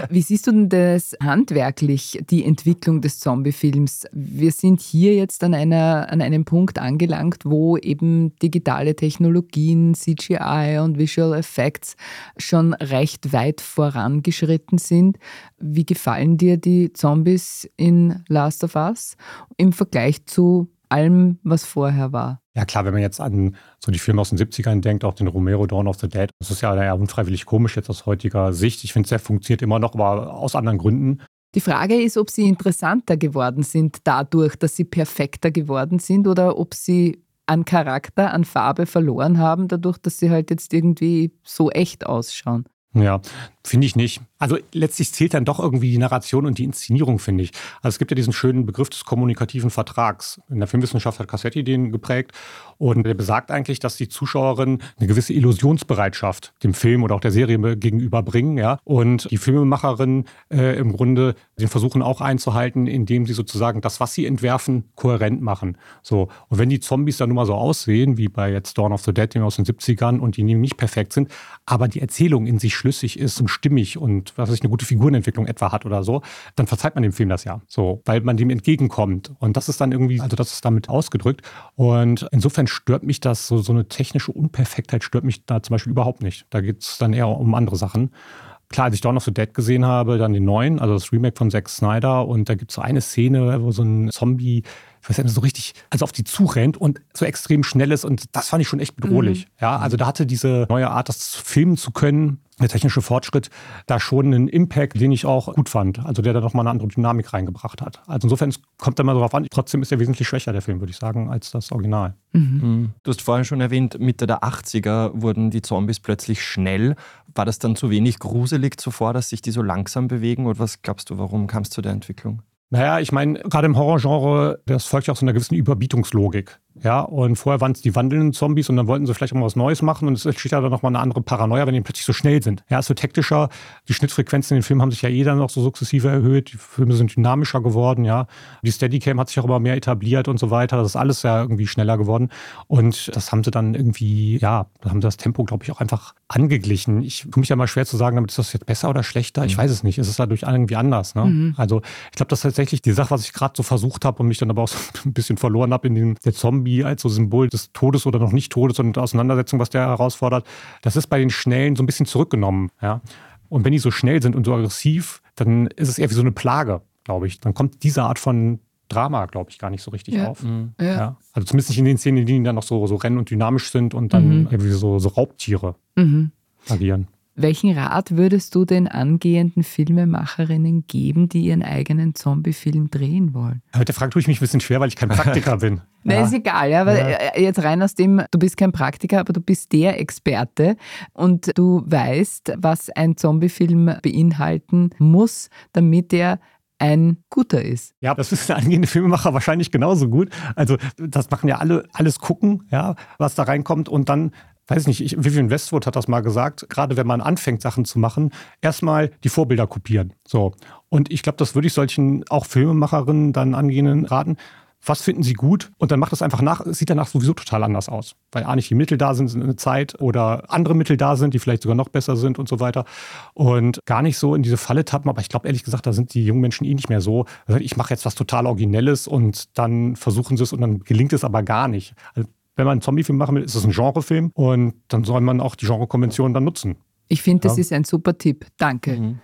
wie 0.08 0.22
siehst 0.22 0.46
du 0.46 0.52
denn 0.52 0.68
das 0.68 1.16
handwerklich, 1.20 2.22
die 2.30 2.44
Entwicklung 2.44 3.00
des 3.00 3.18
Zombie-Films? 3.18 4.06
Wir 4.12 4.52
sind 4.52 4.80
hier 4.80 5.14
jetzt 5.16 5.42
an, 5.42 5.52
einer, 5.52 6.06
an 6.10 6.22
einem 6.22 6.44
Punkt 6.44 6.78
angelangt, 6.78 7.44
wo 7.44 7.76
eben 7.76 8.38
digitale 8.38 8.94
Technologien, 8.94 9.94
CGI 9.94 10.78
und 10.80 10.96
Visual 10.96 11.36
Effects 11.36 11.96
schon 12.36 12.72
recht 12.74 13.32
weit 13.32 13.60
vorangeschritten 13.60 14.78
sind. 14.78 15.18
Wie 15.58 15.84
gefallen 15.84 16.36
dir 16.36 16.56
die 16.56 16.92
Zombies 16.92 17.68
in 17.76 18.22
Last 18.28 18.62
of 18.62 18.76
Us 18.76 19.16
im 19.56 19.72
Vergleich 19.72 20.24
zu 20.26 20.68
allem, 20.88 21.38
was 21.42 21.64
vorher 21.64 22.12
war? 22.12 22.40
Ja 22.54 22.64
klar, 22.64 22.84
wenn 22.84 22.92
man 22.92 23.02
jetzt 23.02 23.20
an 23.20 23.56
so 23.84 23.92
die 23.92 23.98
Filme 23.98 24.20
aus 24.20 24.30
den 24.30 24.38
70ern 24.38 24.80
denkt, 24.80 25.04
auch 25.04 25.14
den 25.14 25.26
Romero 25.26 25.66
Dawn 25.66 25.88
of 25.88 25.98
the 25.98 26.08
Dead, 26.08 26.30
das 26.38 26.50
ist 26.50 26.62
ja 26.62 26.74
eher 26.74 26.98
unfreiwillig 26.98 27.46
komisch 27.46 27.76
jetzt 27.76 27.90
aus 27.90 28.06
heutiger 28.06 28.52
Sicht. 28.52 28.82
Ich 28.84 28.92
finde, 28.92 29.14
es 29.14 29.22
funktioniert 29.22 29.62
immer 29.62 29.78
noch, 29.78 29.94
aber 29.94 30.34
aus 30.34 30.54
anderen 30.54 30.78
Gründen. 30.78 31.22
Die 31.54 31.60
Frage 31.60 31.94
ist, 32.00 32.16
ob 32.16 32.30
sie 32.30 32.48
interessanter 32.48 33.16
geworden 33.16 33.62
sind 33.62 33.98
dadurch, 34.04 34.56
dass 34.56 34.76
sie 34.76 34.84
perfekter 34.84 35.50
geworden 35.50 35.98
sind 35.98 36.26
oder 36.26 36.58
ob 36.58 36.74
sie 36.74 37.22
an 37.46 37.64
Charakter, 37.64 38.34
an 38.34 38.44
Farbe 38.44 38.86
verloren 38.86 39.38
haben, 39.38 39.68
dadurch, 39.68 39.98
dass 39.98 40.18
sie 40.18 40.30
halt 40.30 40.50
jetzt 40.50 40.74
irgendwie 40.74 41.32
so 41.42 41.70
echt 41.70 42.04
ausschauen. 42.04 42.64
Ja, 42.92 43.20
finde 43.66 43.86
ich 43.86 43.96
nicht. 43.96 44.20
Also 44.38 44.58
letztlich 44.72 45.12
zählt 45.12 45.34
dann 45.34 45.44
doch 45.44 45.58
irgendwie 45.58 45.90
die 45.90 45.98
Narration 45.98 46.46
und 46.46 46.58
die 46.58 46.64
Inszenierung, 46.64 47.18
finde 47.18 47.44
ich. 47.44 47.52
Also 47.82 47.94
es 47.94 47.98
gibt 47.98 48.10
ja 48.10 48.14
diesen 48.14 48.32
schönen 48.32 48.66
Begriff 48.66 48.90
des 48.90 49.04
kommunikativen 49.04 49.70
Vertrags. 49.70 50.40
In 50.48 50.58
der 50.58 50.68
Filmwissenschaft 50.68 51.18
hat 51.18 51.28
Cassetti 51.28 51.64
den 51.64 51.92
geprägt. 51.92 52.32
Und 52.78 53.04
der 53.04 53.14
besagt 53.14 53.50
eigentlich, 53.50 53.78
dass 53.78 53.96
die 53.96 54.08
Zuschauerin 54.08 54.80
eine 54.98 55.06
gewisse 55.06 55.32
Illusionsbereitschaft 55.32 56.52
dem 56.62 56.74
Film 56.74 57.02
oder 57.02 57.14
auch 57.14 57.20
der 57.20 57.32
Serie 57.32 57.76
gegenüberbringen. 57.76 58.58
Ja? 58.58 58.78
Und 58.84 59.30
die 59.30 59.38
Filmemacherin 59.38 60.26
äh, 60.50 60.78
im 60.78 60.92
Grunde 60.92 61.34
den 61.58 61.68
versuchen 61.68 62.02
auch 62.02 62.20
einzuhalten, 62.20 62.86
indem 62.86 63.26
sie 63.26 63.32
sozusagen 63.32 63.80
das, 63.80 64.00
was 64.00 64.12
sie 64.12 64.26
entwerfen, 64.26 64.84
kohärent 64.94 65.40
machen. 65.40 65.78
So. 66.02 66.28
Und 66.48 66.58
wenn 66.58 66.68
die 66.68 66.80
Zombies 66.80 67.16
dann 67.16 67.30
nun 67.30 67.36
mal 67.36 67.46
so 67.46 67.54
aussehen, 67.54 68.18
wie 68.18 68.28
bei 68.28 68.52
jetzt 68.52 68.76
Dawn 68.76 68.92
of 68.92 69.02
the 69.02 69.14
Dead, 69.14 69.36
aus 69.38 69.56
den 69.56 69.64
70ern, 69.64 70.18
und 70.18 70.36
die 70.36 70.44
nicht 70.44 70.76
perfekt 70.76 71.12
sind, 71.12 71.30
aber 71.64 71.88
die 71.88 72.00
Erzählung 72.00 72.46
in 72.46 72.58
sich 72.58 72.74
schlüssig 72.74 73.18
ist 73.18 73.40
und 73.40 73.48
stimmig 73.56 73.98
und 73.98 74.32
was 74.36 74.48
weiß 74.48 74.56
ich, 74.56 74.62
eine 74.62 74.70
gute 74.70 74.86
Figurenentwicklung 74.86 75.46
etwa 75.46 75.72
hat 75.72 75.84
oder 75.84 76.04
so, 76.04 76.22
dann 76.54 76.66
verzeiht 76.66 76.94
man 76.94 77.02
dem 77.02 77.12
Film 77.12 77.28
das 77.28 77.44
ja. 77.44 77.60
So, 77.66 78.02
weil 78.04 78.20
man 78.20 78.36
dem 78.36 78.50
entgegenkommt. 78.50 79.32
Und 79.38 79.56
das 79.56 79.68
ist 79.68 79.80
dann 79.80 79.92
irgendwie, 79.92 80.20
also 80.20 80.36
das 80.36 80.52
ist 80.52 80.64
damit 80.64 80.88
ausgedrückt. 80.88 81.42
Und 81.74 82.26
insofern 82.30 82.66
stört 82.66 83.02
mich 83.02 83.20
das, 83.20 83.46
so, 83.46 83.58
so 83.58 83.72
eine 83.72 83.88
technische 83.88 84.32
Unperfektheit 84.32 85.02
stört 85.02 85.24
mich 85.24 85.44
da 85.46 85.62
zum 85.62 85.74
Beispiel 85.74 85.90
überhaupt 85.92 86.22
nicht. 86.22 86.46
Da 86.50 86.60
geht 86.60 86.82
es 86.82 86.98
dann 86.98 87.12
eher 87.12 87.28
um 87.28 87.54
andere 87.54 87.76
Sachen. 87.76 88.10
Klar, 88.68 88.86
als 88.86 88.96
ich 88.96 89.00
Dawn 89.00 89.16
of 89.16 89.24
the 89.24 89.32
Dead 89.32 89.54
gesehen 89.54 89.84
habe, 89.84 90.18
dann 90.18 90.32
den 90.32 90.44
neuen, 90.44 90.80
also 90.80 90.94
das 90.94 91.12
Remake 91.12 91.36
von 91.36 91.50
Zack 91.50 91.68
Snyder, 91.68 92.26
und 92.26 92.48
da 92.48 92.54
gibt 92.54 92.72
es 92.72 92.74
so 92.74 92.82
eine 92.82 93.00
Szene, 93.00 93.62
wo 93.62 93.70
so 93.70 93.82
ein 93.82 94.10
Zombie 94.10 94.64
ich 95.08 95.18
weiß 95.18 95.24
nicht, 95.24 95.34
so 95.34 95.40
richtig, 95.40 95.74
also 95.90 96.04
auf 96.04 96.12
die 96.12 96.24
zurennt 96.24 96.76
und 96.76 97.00
so 97.14 97.24
extrem 97.24 97.62
schnell 97.62 97.92
ist 97.92 98.04
und 98.04 98.24
das 98.34 98.48
fand 98.48 98.62
ich 98.62 98.68
schon 98.68 98.80
echt 98.80 98.96
bedrohlich. 98.96 99.46
Mhm. 99.46 99.50
Ja, 99.60 99.76
also 99.78 99.96
da 99.96 100.06
hatte 100.06 100.26
diese 100.26 100.66
neue 100.68 100.90
Art, 100.90 101.08
das 101.08 101.34
filmen 101.36 101.76
zu 101.76 101.92
können, 101.92 102.40
der 102.58 102.68
technische 102.68 103.02
Fortschritt, 103.02 103.50
da 103.86 104.00
schon 104.00 104.26
einen 104.26 104.48
Impact, 104.48 104.98
den 104.98 105.12
ich 105.12 105.26
auch 105.26 105.54
gut 105.54 105.68
fand. 105.68 105.98
Also 106.04 106.22
der 106.22 106.32
da 106.32 106.40
nochmal 106.40 106.62
eine 106.62 106.70
andere 106.70 106.88
Dynamik 106.88 107.32
reingebracht 107.32 107.82
hat. 107.82 108.00
Also 108.06 108.26
insofern 108.26 108.48
es 108.48 108.60
kommt 108.78 108.98
da 108.98 109.02
mal 109.02 109.14
darauf 109.14 109.34
an. 109.34 109.46
Trotzdem 109.50 109.82
ist 109.82 109.92
er 109.92 110.00
wesentlich 110.00 110.26
schwächer, 110.26 110.52
der 110.52 110.62
Film, 110.62 110.80
würde 110.80 110.90
ich 110.90 110.96
sagen, 110.96 111.30
als 111.30 111.50
das 111.50 111.70
Original. 111.70 112.14
Mhm. 112.32 112.40
mhm. 112.40 112.90
Du 113.02 113.10
hast 113.10 113.20
vorhin 113.20 113.44
schon 113.44 113.60
erwähnt, 113.60 114.00
Mitte 114.00 114.26
der 114.26 114.42
80er 114.42 115.10
wurden 115.14 115.50
die 115.50 115.62
Zombies 115.62 116.00
plötzlich 116.00 116.42
schnell. 116.42 116.96
War 117.34 117.44
das 117.44 117.58
dann 117.58 117.76
zu 117.76 117.90
wenig 117.90 118.18
gruselig 118.18 118.80
zuvor, 118.80 119.12
dass 119.12 119.28
sich 119.28 119.42
die 119.42 119.50
so 119.50 119.60
langsam 119.60 120.08
bewegen? 120.08 120.46
Oder 120.46 120.58
was 120.58 120.80
glaubst 120.80 121.10
du, 121.10 121.18
warum 121.18 121.46
kam 121.46 121.62
es 121.62 121.70
zu 121.70 121.82
der 121.82 121.92
Entwicklung? 121.92 122.42
Naja, 122.70 122.98
ich 122.98 123.12
meine, 123.12 123.38
gerade 123.40 123.66
im 123.66 123.76
Horrorgenre, 123.76 124.60
das 124.66 124.86
folgt 124.86 125.06
ja 125.06 125.12
auch 125.12 125.16
so 125.16 125.24
einer 125.24 125.32
gewissen 125.32 125.54
Überbietungslogik. 125.54 126.60
Ja, 126.82 127.00
und 127.00 127.36
vorher 127.36 127.60
waren 127.60 127.72
es 127.72 127.80
die 127.80 127.94
wandelnden 127.94 128.32
Zombies 128.32 128.68
und 128.68 128.76
dann 128.76 128.86
wollten 128.86 129.06
sie 129.06 129.14
vielleicht 129.14 129.32
auch 129.32 129.38
mal 129.38 129.46
was 129.46 129.56
Neues 129.56 129.80
machen 129.82 130.08
und 130.08 130.14
es 130.14 130.26
entsteht 130.26 130.52
ja 130.52 130.60
dann 130.60 130.70
nochmal 130.70 130.90
eine 130.90 131.00
andere 131.00 131.22
Paranoia, 131.22 131.66
wenn 131.66 131.74
die 131.74 131.80
plötzlich 131.80 132.04
so 132.04 132.12
schnell 132.12 132.42
sind. 132.42 132.64
Ja, 132.68 132.78
es 132.78 132.88
wird 132.88 133.02
hektischer. 133.02 133.48
Die 133.88 133.94
Schnittfrequenzen 133.94 134.54
in 134.54 134.60
den 134.60 134.64
Filmen 134.64 134.82
haben 134.82 134.90
sich 134.90 135.02
ja 135.02 135.08
eh 135.08 135.24
dann 135.24 135.38
noch 135.38 135.50
so 135.50 135.62
sukzessive 135.62 136.08
erhöht. 136.08 136.52
Die 136.52 136.58
Filme 136.58 136.94
sind 136.94 137.16
dynamischer 137.16 137.62
geworden, 137.62 138.04
ja. 138.04 138.26
Die 138.62 138.72
Steadicam 138.72 139.18
hat 139.18 139.28
sich 139.28 139.40
auch 139.40 139.44
immer 139.44 139.58
mehr 139.58 139.76
etabliert 139.76 140.28
und 140.28 140.38
so 140.38 140.50
weiter. 140.50 140.76
Das 140.76 140.88
ist 140.88 140.96
alles 140.96 141.22
ja 141.22 141.40
irgendwie 141.40 141.66
schneller 141.66 141.96
geworden. 141.96 142.28
Und 142.66 143.14
das 143.16 143.32
haben 143.32 143.42
sie 143.42 143.50
dann 143.50 143.74
irgendwie, 143.74 144.36
ja, 144.38 144.66
da 144.82 144.90
haben 144.90 145.00
sie 145.00 145.06
das 145.06 145.16
Tempo, 145.16 145.44
glaube 145.44 145.64
ich, 145.64 145.72
auch 145.72 145.80
einfach 145.80 146.14
angeglichen. 146.28 147.02
Ich 147.02 147.26
tue 147.30 147.40
mich 147.40 147.48
ja 147.48 147.56
mal 147.56 147.68
schwer 147.68 147.86
zu 147.86 147.96
sagen, 147.96 148.16
damit 148.16 148.30
ist 148.32 148.38
das 148.38 148.52
jetzt 148.52 148.66
besser 148.66 148.90
oder 148.90 149.02
schlechter. 149.02 149.44
Ich 149.46 149.56
mhm. 149.56 149.62
weiß 149.62 149.70
es 149.70 149.82
nicht. 149.82 149.98
Es 149.98 150.08
ist 150.08 150.18
dadurch 150.18 150.42
irgendwie 150.42 150.76
anders. 150.76 151.14
Ne? 151.14 151.24
Mhm. 151.24 151.54
Also 151.56 151.80
ich 152.10 152.16
glaube, 152.16 152.28
das 152.28 152.40
ist 152.40 152.42
tatsächlich 152.42 152.82
die 152.82 152.92
Sache, 152.92 153.12
was 153.12 153.24
ich 153.24 153.32
gerade 153.32 153.54
so 153.56 153.62
versucht 153.62 154.04
habe 154.04 154.18
und 154.18 154.28
mich 154.28 154.38
dann 154.38 154.50
aber 154.50 154.62
auch 154.62 154.68
so 154.68 154.76
ein 155.06 155.14
bisschen 155.14 155.38
verloren 155.38 155.72
habe 155.72 155.86
in 155.88 155.94
dem 155.94 156.14
der 156.24 156.34
Zombie 156.34 156.65
Zombie 156.66 156.84
als 156.84 157.02
so 157.02 157.08
Symbol 157.08 157.48
des 157.48 157.72
Todes 157.72 158.06
oder 158.06 158.18
noch 158.18 158.32
nicht 158.32 158.52
Todes 158.52 158.78
und 158.78 158.96
der 158.96 159.02
Auseinandersetzung, 159.02 159.58
was 159.58 159.70
der 159.70 159.82
herausfordert, 159.82 160.46
das 160.82 160.96
ist 160.96 161.06
bei 161.06 161.18
den 161.18 161.30
Schnellen 161.30 161.76
so 161.76 161.82
ein 161.82 161.86
bisschen 161.86 162.06
zurückgenommen. 162.06 162.70
Ja? 162.82 163.00
Und 163.48 163.64
wenn 163.64 163.72
die 163.72 163.78
so 163.78 163.90
schnell 163.90 164.20
sind 164.20 164.34
und 164.34 164.44
so 164.44 164.54
aggressiv, 164.54 165.22
dann 165.36 165.68
ist 165.68 165.88
es 165.88 165.98
eher 165.98 166.10
wie 166.10 166.14
so 166.14 166.20
eine 166.20 166.32
Plage, 166.32 166.82
glaube 167.04 167.26
ich. 167.28 167.40
Dann 167.40 167.54
kommt 167.54 167.84
diese 167.84 168.02
Art 168.02 168.18
von 168.18 168.58
Drama, 168.88 169.26
glaube 169.26 169.50
ich, 169.50 169.58
gar 169.58 169.70
nicht 169.70 169.82
so 169.82 169.90
richtig 169.90 170.14
ja. 170.14 170.28
auf. 170.28 170.42
Mhm. 170.42 170.72
Ja. 170.80 170.86
ja. 170.86 171.16
Also 171.32 171.46
zumindest 171.46 171.70
nicht 171.70 171.78
in 171.78 171.84
den 171.84 171.98
Szenen, 171.98 172.26
die 172.26 172.42
dann 172.42 172.56
noch 172.56 172.62
so, 172.62 172.86
so 172.86 172.96
rennen 172.96 173.18
und 173.18 173.30
dynamisch 173.30 173.70
sind 173.70 173.94
und 173.94 174.12
dann 174.12 174.40
mhm. 174.40 174.48
irgendwie 174.50 174.70
so, 174.70 174.98
so 174.98 175.08
Raubtiere 175.08 175.76
mhm. 175.94 176.32
agieren. 176.68 177.08
Welchen 177.38 177.76
Rat 177.76 178.16
würdest 178.16 178.54
du 178.54 178.64
den 178.64 178.88
angehenden 178.88 179.62
Filmemacherinnen 179.62 180.86
geben, 180.86 181.28
die 181.28 181.42
ihren 181.42 181.62
eigenen 181.62 182.14
Zombie-Film 182.14 182.88
drehen 182.88 183.34
wollen? 183.34 183.60
Heute 183.76 183.92
Frage 183.92 184.12
tue 184.12 184.20
ich 184.20 184.26
mich 184.26 184.38
ein 184.38 184.40
bisschen 184.40 184.60
schwer, 184.60 184.80
weil 184.80 184.88
ich 184.88 184.96
kein 184.96 185.10
Praktiker 185.10 185.58
bin. 185.58 185.82
Na, 186.02 186.14
ja. 186.14 186.24
ist 186.24 186.32
egal, 186.32 186.70
ja, 186.70 186.86
weil 186.86 186.96
ja. 186.96 187.04
Äh, 187.04 187.42
jetzt 187.42 187.62
rein 187.62 187.82
aus 187.82 187.94
dem, 187.94 188.22
du 188.30 188.38
bist 188.38 188.56
kein 188.56 188.72
Praktiker, 188.72 189.20
aber 189.20 189.34
du 189.34 189.42
bist 189.42 189.72
der 189.72 190.00
Experte 190.00 190.76
und 191.12 191.50
du 191.58 191.82
weißt, 191.84 192.54
was 192.56 192.88
ein 192.88 193.18
Zombie-Film 193.18 193.96
beinhalten 194.02 194.90
muss, 194.98 195.50
damit 195.72 196.14
er 196.14 196.40
ein 196.78 197.18
guter 197.28 197.62
ist. 197.62 197.94
Ja, 198.00 198.14
das 198.14 198.32
ist 198.32 198.48
der 198.48 198.56
angehende 198.56 198.88
Filmemacher 198.88 199.34
wahrscheinlich 199.34 199.70
genauso 199.70 200.08
gut. 200.08 200.30
Also 200.54 200.76
das 200.96 201.30
machen 201.30 201.48
ja 201.48 201.58
alle, 201.58 201.84
alles 201.92 202.18
gucken, 202.18 202.66
ja, 202.70 202.94
was 203.18 203.34
da 203.34 203.42
reinkommt 203.42 203.90
und 203.90 204.08
dann 204.08 204.32
weiß 204.66 204.86
nicht, 204.86 205.00
ich, 205.00 205.16
Vivian 205.22 205.50
Westwood 205.50 205.86
hat 205.86 205.96
das 205.96 206.08
mal 206.08 206.20
gesagt, 206.20 206.68
gerade 206.68 206.96
wenn 206.96 207.06
man 207.06 207.20
anfängt, 207.20 207.62
Sachen 207.62 207.84
zu 207.84 207.98
machen, 207.98 208.32
erstmal 208.60 209.10
die 209.24 209.28
Vorbilder 209.28 209.66
kopieren. 209.66 210.12
So. 210.26 210.52
Und 210.88 211.12
ich 211.12 211.22
glaube, 211.22 211.38
das 211.38 211.54
würde 211.54 211.68
ich 211.68 211.74
solchen 211.74 212.24
auch 212.28 212.46
Filmemacherinnen 212.46 213.32
dann 213.32 213.54
angehenden 213.54 214.04
raten. 214.04 214.36
Was 214.84 215.02
finden 215.02 215.22
sie 215.24 215.32
gut? 215.32 215.72
Und 215.78 215.90
dann 215.90 215.98
macht 215.98 216.12
das 216.12 216.22
einfach 216.22 216.42
nach, 216.42 216.64
sieht 216.66 216.90
danach 216.90 217.08
sowieso 217.08 217.32
total 217.32 217.64
anders 217.64 217.88
aus. 217.88 218.14
Weil 218.30 218.44
A 218.44 218.54
nicht 218.54 218.70
die 218.70 218.74
Mittel 218.76 218.98
da 218.98 219.14
sind 219.14 219.34
in 219.34 219.42
eine 219.42 219.56
Zeit 219.56 220.00
oder 220.00 220.44
andere 220.52 220.76
Mittel 220.76 220.96
da 220.96 221.16
sind, 221.16 221.34
die 221.34 221.40
vielleicht 221.40 221.62
sogar 221.62 221.74
noch 221.74 221.88
besser 221.88 222.16
sind 222.16 222.38
und 222.38 222.48
so 222.48 222.60
weiter. 222.60 222.84
Und 223.34 223.80
gar 223.86 224.02
nicht 224.02 224.18
so 224.18 224.34
in 224.34 224.42
diese 224.42 224.56
Falle 224.56 224.84
tappen. 224.84 225.08
Aber 225.08 225.20
ich 225.20 225.28
glaube, 225.28 225.48
ehrlich 225.48 225.64
gesagt, 225.64 225.86
da 225.86 225.92
sind 225.92 226.14
die 226.14 226.24
jungen 226.24 226.40
Menschen 226.40 226.64
eh 226.64 226.74
nicht 226.74 226.88
mehr 226.88 227.00
so. 227.00 227.24
Ich 227.58 227.76
mache 227.76 227.90
jetzt 227.90 228.04
was 228.04 228.14
total 228.14 228.46
Originelles 228.46 229.08
und 229.08 229.58
dann 229.58 229.96
versuchen 229.96 230.36
sie 230.36 230.44
es 230.44 230.52
und 230.52 230.60
dann 230.60 230.80
gelingt 230.80 231.12
es 231.12 231.24
aber 231.24 231.42
gar 231.42 231.66
nicht. 231.66 231.94
Also 232.14 232.28
wenn 232.56 232.64
man 232.64 232.72
einen 232.72 232.80
Zombie-Film 232.80 233.18
machen 233.18 233.36
will, 233.36 233.44
ist 233.44 233.54
es 233.54 233.64
ein 233.64 233.70
Genrefilm 233.70 234.30
und 234.34 234.74
dann 234.88 235.04
soll 235.04 235.20
man 235.20 235.40
auch 235.40 235.54
die 235.54 235.66
Genrekonvention 235.66 236.34
dann 236.34 236.44
nutzen. 236.44 236.76
Ich 237.08 237.22
finde, 237.22 237.42
das 237.42 237.56
ja. 237.56 237.60
ist 237.60 237.72
ein 237.72 237.84
super 237.84 238.18
Tipp. 238.18 238.46
Danke. 238.56 238.96
Mhm. 238.96 239.18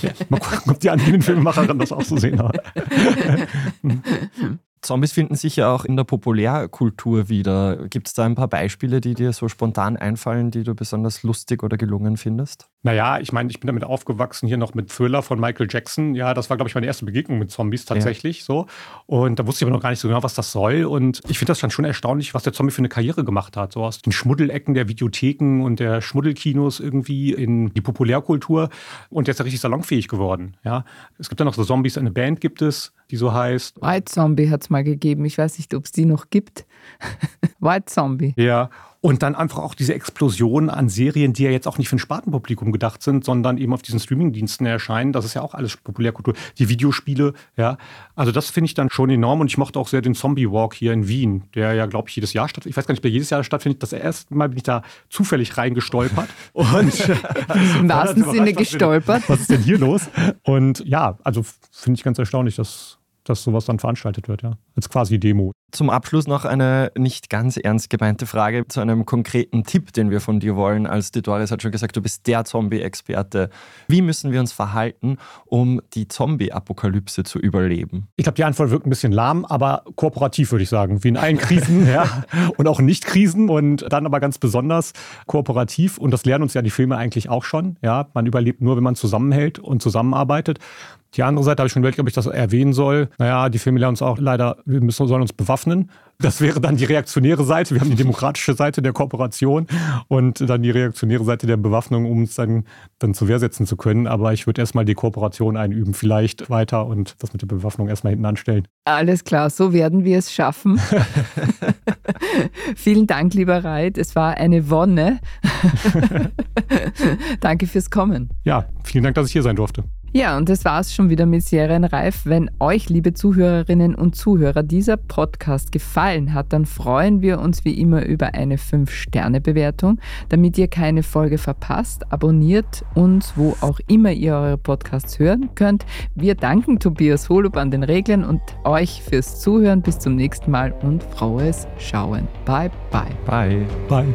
ja, 0.00 0.10
mal 0.30 0.40
gucken, 0.40 0.72
ob 0.72 0.80
die 0.80 0.88
anderen 0.88 1.20
Filmemacher 1.20 1.66
das 1.66 1.92
auch 1.92 2.02
so 2.02 2.16
sehen. 2.16 2.40
Zombies 4.82 5.12
finden 5.12 5.34
sich 5.34 5.56
ja 5.56 5.72
auch 5.72 5.84
in 5.84 5.96
der 5.96 6.04
Populärkultur 6.04 7.28
wieder. 7.28 7.88
Gibt 7.88 8.08
es 8.08 8.14
da 8.14 8.24
ein 8.24 8.34
paar 8.34 8.48
Beispiele, 8.48 9.00
die 9.00 9.14
dir 9.14 9.32
so 9.32 9.48
spontan 9.48 9.96
einfallen, 9.96 10.50
die 10.50 10.62
du 10.62 10.74
besonders 10.74 11.22
lustig 11.22 11.62
oder 11.62 11.76
gelungen 11.76 12.16
findest? 12.16 12.68
Naja, 12.82 13.18
ich 13.18 13.32
meine, 13.32 13.50
ich 13.50 13.58
bin 13.58 13.66
damit 13.66 13.82
aufgewachsen, 13.82 14.46
hier 14.46 14.56
noch 14.56 14.74
mit 14.74 14.90
Thriller 14.90 15.22
von 15.22 15.40
Michael 15.40 15.66
Jackson. 15.68 16.14
Ja, 16.14 16.32
das 16.32 16.48
war, 16.48 16.56
glaube 16.56 16.68
ich, 16.68 16.74
meine 16.74 16.86
erste 16.86 17.04
Begegnung 17.04 17.38
mit 17.38 17.50
Zombies 17.50 17.84
tatsächlich 17.84 18.40
ja. 18.40 18.44
so. 18.44 18.66
Und 19.06 19.38
da 19.38 19.46
wusste 19.46 19.64
ich 19.64 19.68
aber 19.68 19.76
noch 19.76 19.82
gar 19.82 19.90
nicht 19.90 19.98
so 19.98 20.08
genau, 20.08 20.22
was 20.22 20.34
das 20.34 20.52
soll. 20.52 20.84
Und 20.84 21.20
ich 21.28 21.38
finde 21.38 21.50
das 21.50 21.58
dann 21.58 21.70
schon 21.70 21.84
erstaunlich, 21.84 22.34
was 22.34 22.44
der 22.44 22.52
Zombie 22.52 22.72
für 22.72 22.78
eine 22.78 22.88
Karriere 22.88 23.24
gemacht 23.24 23.56
hat. 23.56 23.72
So 23.72 23.82
aus 23.84 24.00
den 24.00 24.12
Schmuddelecken 24.12 24.74
der 24.74 24.88
Videotheken 24.88 25.62
und 25.62 25.80
der 25.80 26.00
Schmuddelkinos 26.00 26.78
irgendwie 26.78 27.32
in 27.32 27.74
die 27.74 27.80
Populärkultur. 27.80 28.68
Und 29.10 29.26
der 29.26 29.32
ist 29.32 29.38
ja 29.38 29.42
richtig 29.42 29.60
salonfähig 29.60 30.06
geworden. 30.06 30.56
Ja, 30.64 30.84
es 31.18 31.28
gibt 31.28 31.40
ja 31.40 31.44
noch 31.44 31.54
so 31.54 31.64
Zombies, 31.64 31.98
eine 31.98 32.12
Band 32.12 32.40
gibt 32.40 32.62
es, 32.62 32.92
die 33.10 33.16
so 33.16 33.32
heißt. 33.32 33.80
White 33.80 34.12
Zombie 34.12 34.50
hat 34.50 34.62
es 34.62 34.70
mal 34.70 34.84
gegeben. 34.84 35.24
Ich 35.24 35.38
weiß 35.38 35.58
nicht, 35.58 35.74
ob 35.74 35.84
es 35.84 35.92
die 35.92 36.04
noch 36.04 36.30
gibt. 36.30 36.66
White 37.60 37.86
Zombie. 37.86 38.34
Ja, 38.36 38.70
und 39.00 39.22
dann 39.22 39.34
einfach 39.36 39.58
auch 39.58 39.74
diese 39.74 39.94
Explosion 39.94 40.70
an 40.70 40.88
Serien, 40.88 41.32
die 41.32 41.44
ja 41.44 41.50
jetzt 41.50 41.68
auch 41.68 41.78
nicht 41.78 41.88
für 41.88 41.96
ein 41.96 42.00
Spartenpublikum 42.00 42.72
gedacht 42.72 43.02
sind, 43.02 43.24
sondern 43.24 43.56
eben 43.56 43.72
auf 43.72 43.82
diesen 43.82 44.00
Streamingdiensten 44.00 44.66
erscheinen. 44.66 45.12
Das 45.12 45.24
ist 45.24 45.34
ja 45.34 45.42
auch 45.42 45.54
alles 45.54 45.76
Populärkultur. 45.76 46.34
Die 46.58 46.68
Videospiele, 46.68 47.32
ja. 47.56 47.78
Also 48.16 48.32
das 48.32 48.50
finde 48.50 48.66
ich 48.66 48.74
dann 48.74 48.90
schon 48.90 49.10
enorm. 49.10 49.40
Und 49.40 49.48
ich 49.48 49.58
mochte 49.58 49.78
auch 49.78 49.86
sehr 49.86 50.00
den 50.00 50.14
Zombie 50.14 50.50
Walk 50.50 50.74
hier 50.74 50.92
in 50.92 51.06
Wien, 51.06 51.44
der 51.54 51.74
ja, 51.74 51.86
glaube 51.86 52.08
ich, 52.08 52.16
jedes 52.16 52.32
Jahr 52.32 52.48
stattfindet. 52.48 52.72
Ich 52.72 52.76
weiß 52.76 52.86
gar 52.86 52.92
nicht, 52.92 53.00
ob 53.00 53.02
der 53.02 53.12
jedes 53.12 53.30
Jahr 53.30 53.44
stattfindet. 53.44 53.82
Das 53.82 53.92
erste 53.92 54.34
Mal 54.34 54.48
bin 54.48 54.56
ich 54.58 54.64
da 54.64 54.82
zufällig 55.10 55.56
reingestolpert. 55.56 56.28
Und 56.52 57.08
Im 57.78 57.88
wahrsten 57.88 58.24
Sinne 58.24 58.52
gestolpert. 58.52 59.22
Was 59.28 59.40
ist 59.40 59.50
denn 59.50 59.62
hier 59.62 59.78
los? 59.78 60.08
Und 60.42 60.84
ja, 60.84 61.18
also 61.22 61.44
finde 61.70 61.98
ich 61.98 62.04
ganz 62.04 62.18
erstaunlich, 62.18 62.56
dass 62.56 62.98
dass 63.28 63.42
sowas 63.42 63.66
dann 63.66 63.78
veranstaltet 63.78 64.28
wird, 64.28 64.42
ja. 64.42 64.52
Als 64.74 64.88
quasi 64.88 65.18
Demo. 65.18 65.52
Zum 65.70 65.90
Abschluss 65.90 66.26
noch 66.26 66.46
eine 66.46 66.90
nicht 66.96 67.28
ganz 67.28 67.58
ernst 67.58 67.90
gemeinte 67.90 68.24
Frage 68.24 68.66
zu 68.68 68.80
einem 68.80 69.04
konkreten 69.04 69.64
Tipp, 69.64 69.92
den 69.92 70.10
wir 70.10 70.22
von 70.22 70.40
dir 70.40 70.56
wollen. 70.56 70.86
Als 70.86 71.10
Doris 71.12 71.50
hat 71.50 71.60
schon 71.60 71.72
gesagt, 71.72 71.94
du 71.94 72.00
bist 72.00 72.26
der 72.26 72.46
Zombie-Experte. 72.46 73.50
Wie 73.86 74.00
müssen 74.00 74.32
wir 74.32 74.40
uns 74.40 74.50
verhalten, 74.52 75.18
um 75.44 75.82
die 75.92 76.08
Zombie-Apokalypse 76.08 77.22
zu 77.22 77.38
überleben? 77.38 78.08
Ich 78.16 78.22
glaube, 78.22 78.36
die 78.36 78.44
Antwort 78.44 78.70
wirkt 78.70 78.86
ein 78.86 78.90
bisschen 78.90 79.12
lahm, 79.12 79.44
aber 79.44 79.84
kooperativ 79.94 80.52
würde 80.52 80.62
ich 80.62 80.70
sagen. 80.70 81.04
Wie 81.04 81.08
in 81.08 81.18
allen 81.18 81.36
Krisen, 81.36 81.86
ja. 81.92 82.24
Und 82.56 82.66
auch 82.66 82.80
Nicht-Krisen 82.80 83.50
und 83.50 83.84
dann 83.92 84.06
aber 84.06 84.20
ganz 84.20 84.38
besonders 84.38 84.94
kooperativ. 85.26 85.98
Und 85.98 86.12
das 86.12 86.24
lernen 86.24 86.44
uns 86.44 86.54
ja 86.54 86.62
die 86.62 86.70
Filme 86.70 86.96
eigentlich 86.96 87.28
auch 87.28 87.44
schon. 87.44 87.76
Ja, 87.82 88.08
man 88.14 88.24
überlebt 88.24 88.62
nur, 88.62 88.76
wenn 88.76 88.84
man 88.84 88.94
zusammenhält 88.94 89.58
und 89.58 89.82
zusammenarbeitet. 89.82 90.60
Die 91.14 91.22
andere 91.22 91.44
Seite 91.44 91.62
habe 91.62 91.66
ich 91.68 91.72
schon 91.72 91.80
überlegt, 91.80 91.98
ob 92.00 92.06
ich 92.06 92.14
das 92.14 92.26
erwähnen 92.26 92.72
soll. 92.72 93.08
Naja, 93.18 93.48
die 93.48 93.58
Filme 93.58 93.80
lernen 93.80 93.92
uns 93.92 94.02
auch 94.02 94.18
leider, 94.18 94.58
wir 94.66 94.80
müssen, 94.82 95.06
sollen 95.06 95.22
uns 95.22 95.32
bewaffnen. 95.32 95.57
Das 96.20 96.40
wäre 96.40 96.60
dann 96.60 96.76
die 96.76 96.84
reaktionäre 96.84 97.44
Seite. 97.44 97.76
Wir 97.76 97.80
haben 97.80 97.90
die 97.90 97.96
demokratische 97.96 98.54
Seite 98.54 98.82
der 98.82 98.92
Kooperation 98.92 99.68
und 100.08 100.48
dann 100.50 100.62
die 100.64 100.70
reaktionäre 100.70 101.22
Seite 101.24 101.46
der 101.46 101.56
Bewaffnung, 101.56 102.10
um 102.10 102.22
uns 102.22 102.34
dann, 102.34 102.64
dann 102.98 103.14
zur 103.14 103.28
Wehr 103.28 103.38
setzen 103.38 103.66
zu 103.66 103.76
können. 103.76 104.08
Aber 104.08 104.32
ich 104.32 104.48
würde 104.48 104.60
erstmal 104.60 104.84
die 104.84 104.94
Kooperation 104.94 105.56
einüben, 105.56 105.94
vielleicht 105.94 106.50
weiter 106.50 106.86
und 106.86 107.14
das 107.22 107.32
mit 107.32 107.42
der 107.42 107.46
Bewaffnung 107.46 107.88
erstmal 107.88 108.10
hinten 108.10 108.26
anstellen. 108.26 108.66
Alles 108.84 109.22
klar, 109.22 109.48
so 109.48 109.72
werden 109.72 110.02
wir 110.02 110.18
es 110.18 110.32
schaffen. 110.32 110.80
Vielen 112.74 113.06
Dank, 113.06 113.34
lieber 113.34 113.62
Reit. 113.62 113.96
Es 113.96 114.16
war 114.16 114.38
eine 114.38 114.70
Wonne. 114.70 115.20
Danke 117.40 117.68
fürs 117.68 117.90
Kommen. 117.90 118.30
Ja, 118.42 118.64
vielen 118.82 119.04
Dank, 119.04 119.14
dass 119.14 119.28
ich 119.28 119.32
hier 119.32 119.44
sein 119.44 119.54
durfte. 119.54 119.84
Ja, 120.12 120.38
und 120.38 120.48
das 120.48 120.64
war's 120.64 120.94
schon 120.94 121.10
wieder 121.10 121.26
mit 121.26 121.42
Serienreif. 121.42 122.22
Wenn 122.24 122.50
euch, 122.60 122.88
liebe 122.88 123.12
Zuhörerinnen 123.12 123.94
und 123.94 124.16
Zuhörer, 124.16 124.62
dieser 124.62 124.96
Podcast 124.96 125.70
gefallen 125.70 126.32
hat, 126.32 126.52
dann 126.52 126.64
freuen 126.64 127.20
wir 127.20 127.40
uns 127.40 127.64
wie 127.64 127.78
immer 127.78 128.04
über 128.06 128.34
eine 128.34 128.56
5-Sterne-Bewertung. 128.56 129.98
Damit 130.30 130.56
ihr 130.56 130.68
keine 130.68 131.02
Folge 131.02 131.36
verpasst, 131.36 132.10
abonniert 132.10 132.84
uns, 132.94 133.34
wo 133.36 133.54
auch 133.60 133.80
immer 133.86 134.12
ihr 134.12 134.34
eure 134.34 134.58
Podcasts 134.58 135.18
hören 135.18 135.50
könnt. 135.54 135.84
Wir 136.14 136.34
danken 136.34 136.78
Tobias 136.78 137.28
Holub 137.28 137.56
an 137.56 137.70
den 137.70 137.82
Regeln 137.82 138.24
und 138.24 138.40
euch 138.64 139.02
fürs 139.02 139.40
Zuhören. 139.40 139.82
Bis 139.82 139.98
zum 139.98 140.16
nächsten 140.16 140.50
Mal 140.50 140.72
und 140.82 141.02
frohes 141.02 141.66
Schauen. 141.78 142.28
Bye, 142.46 142.70
bye. 142.90 143.04
Bye. 143.26 143.66
Bye. 143.88 144.14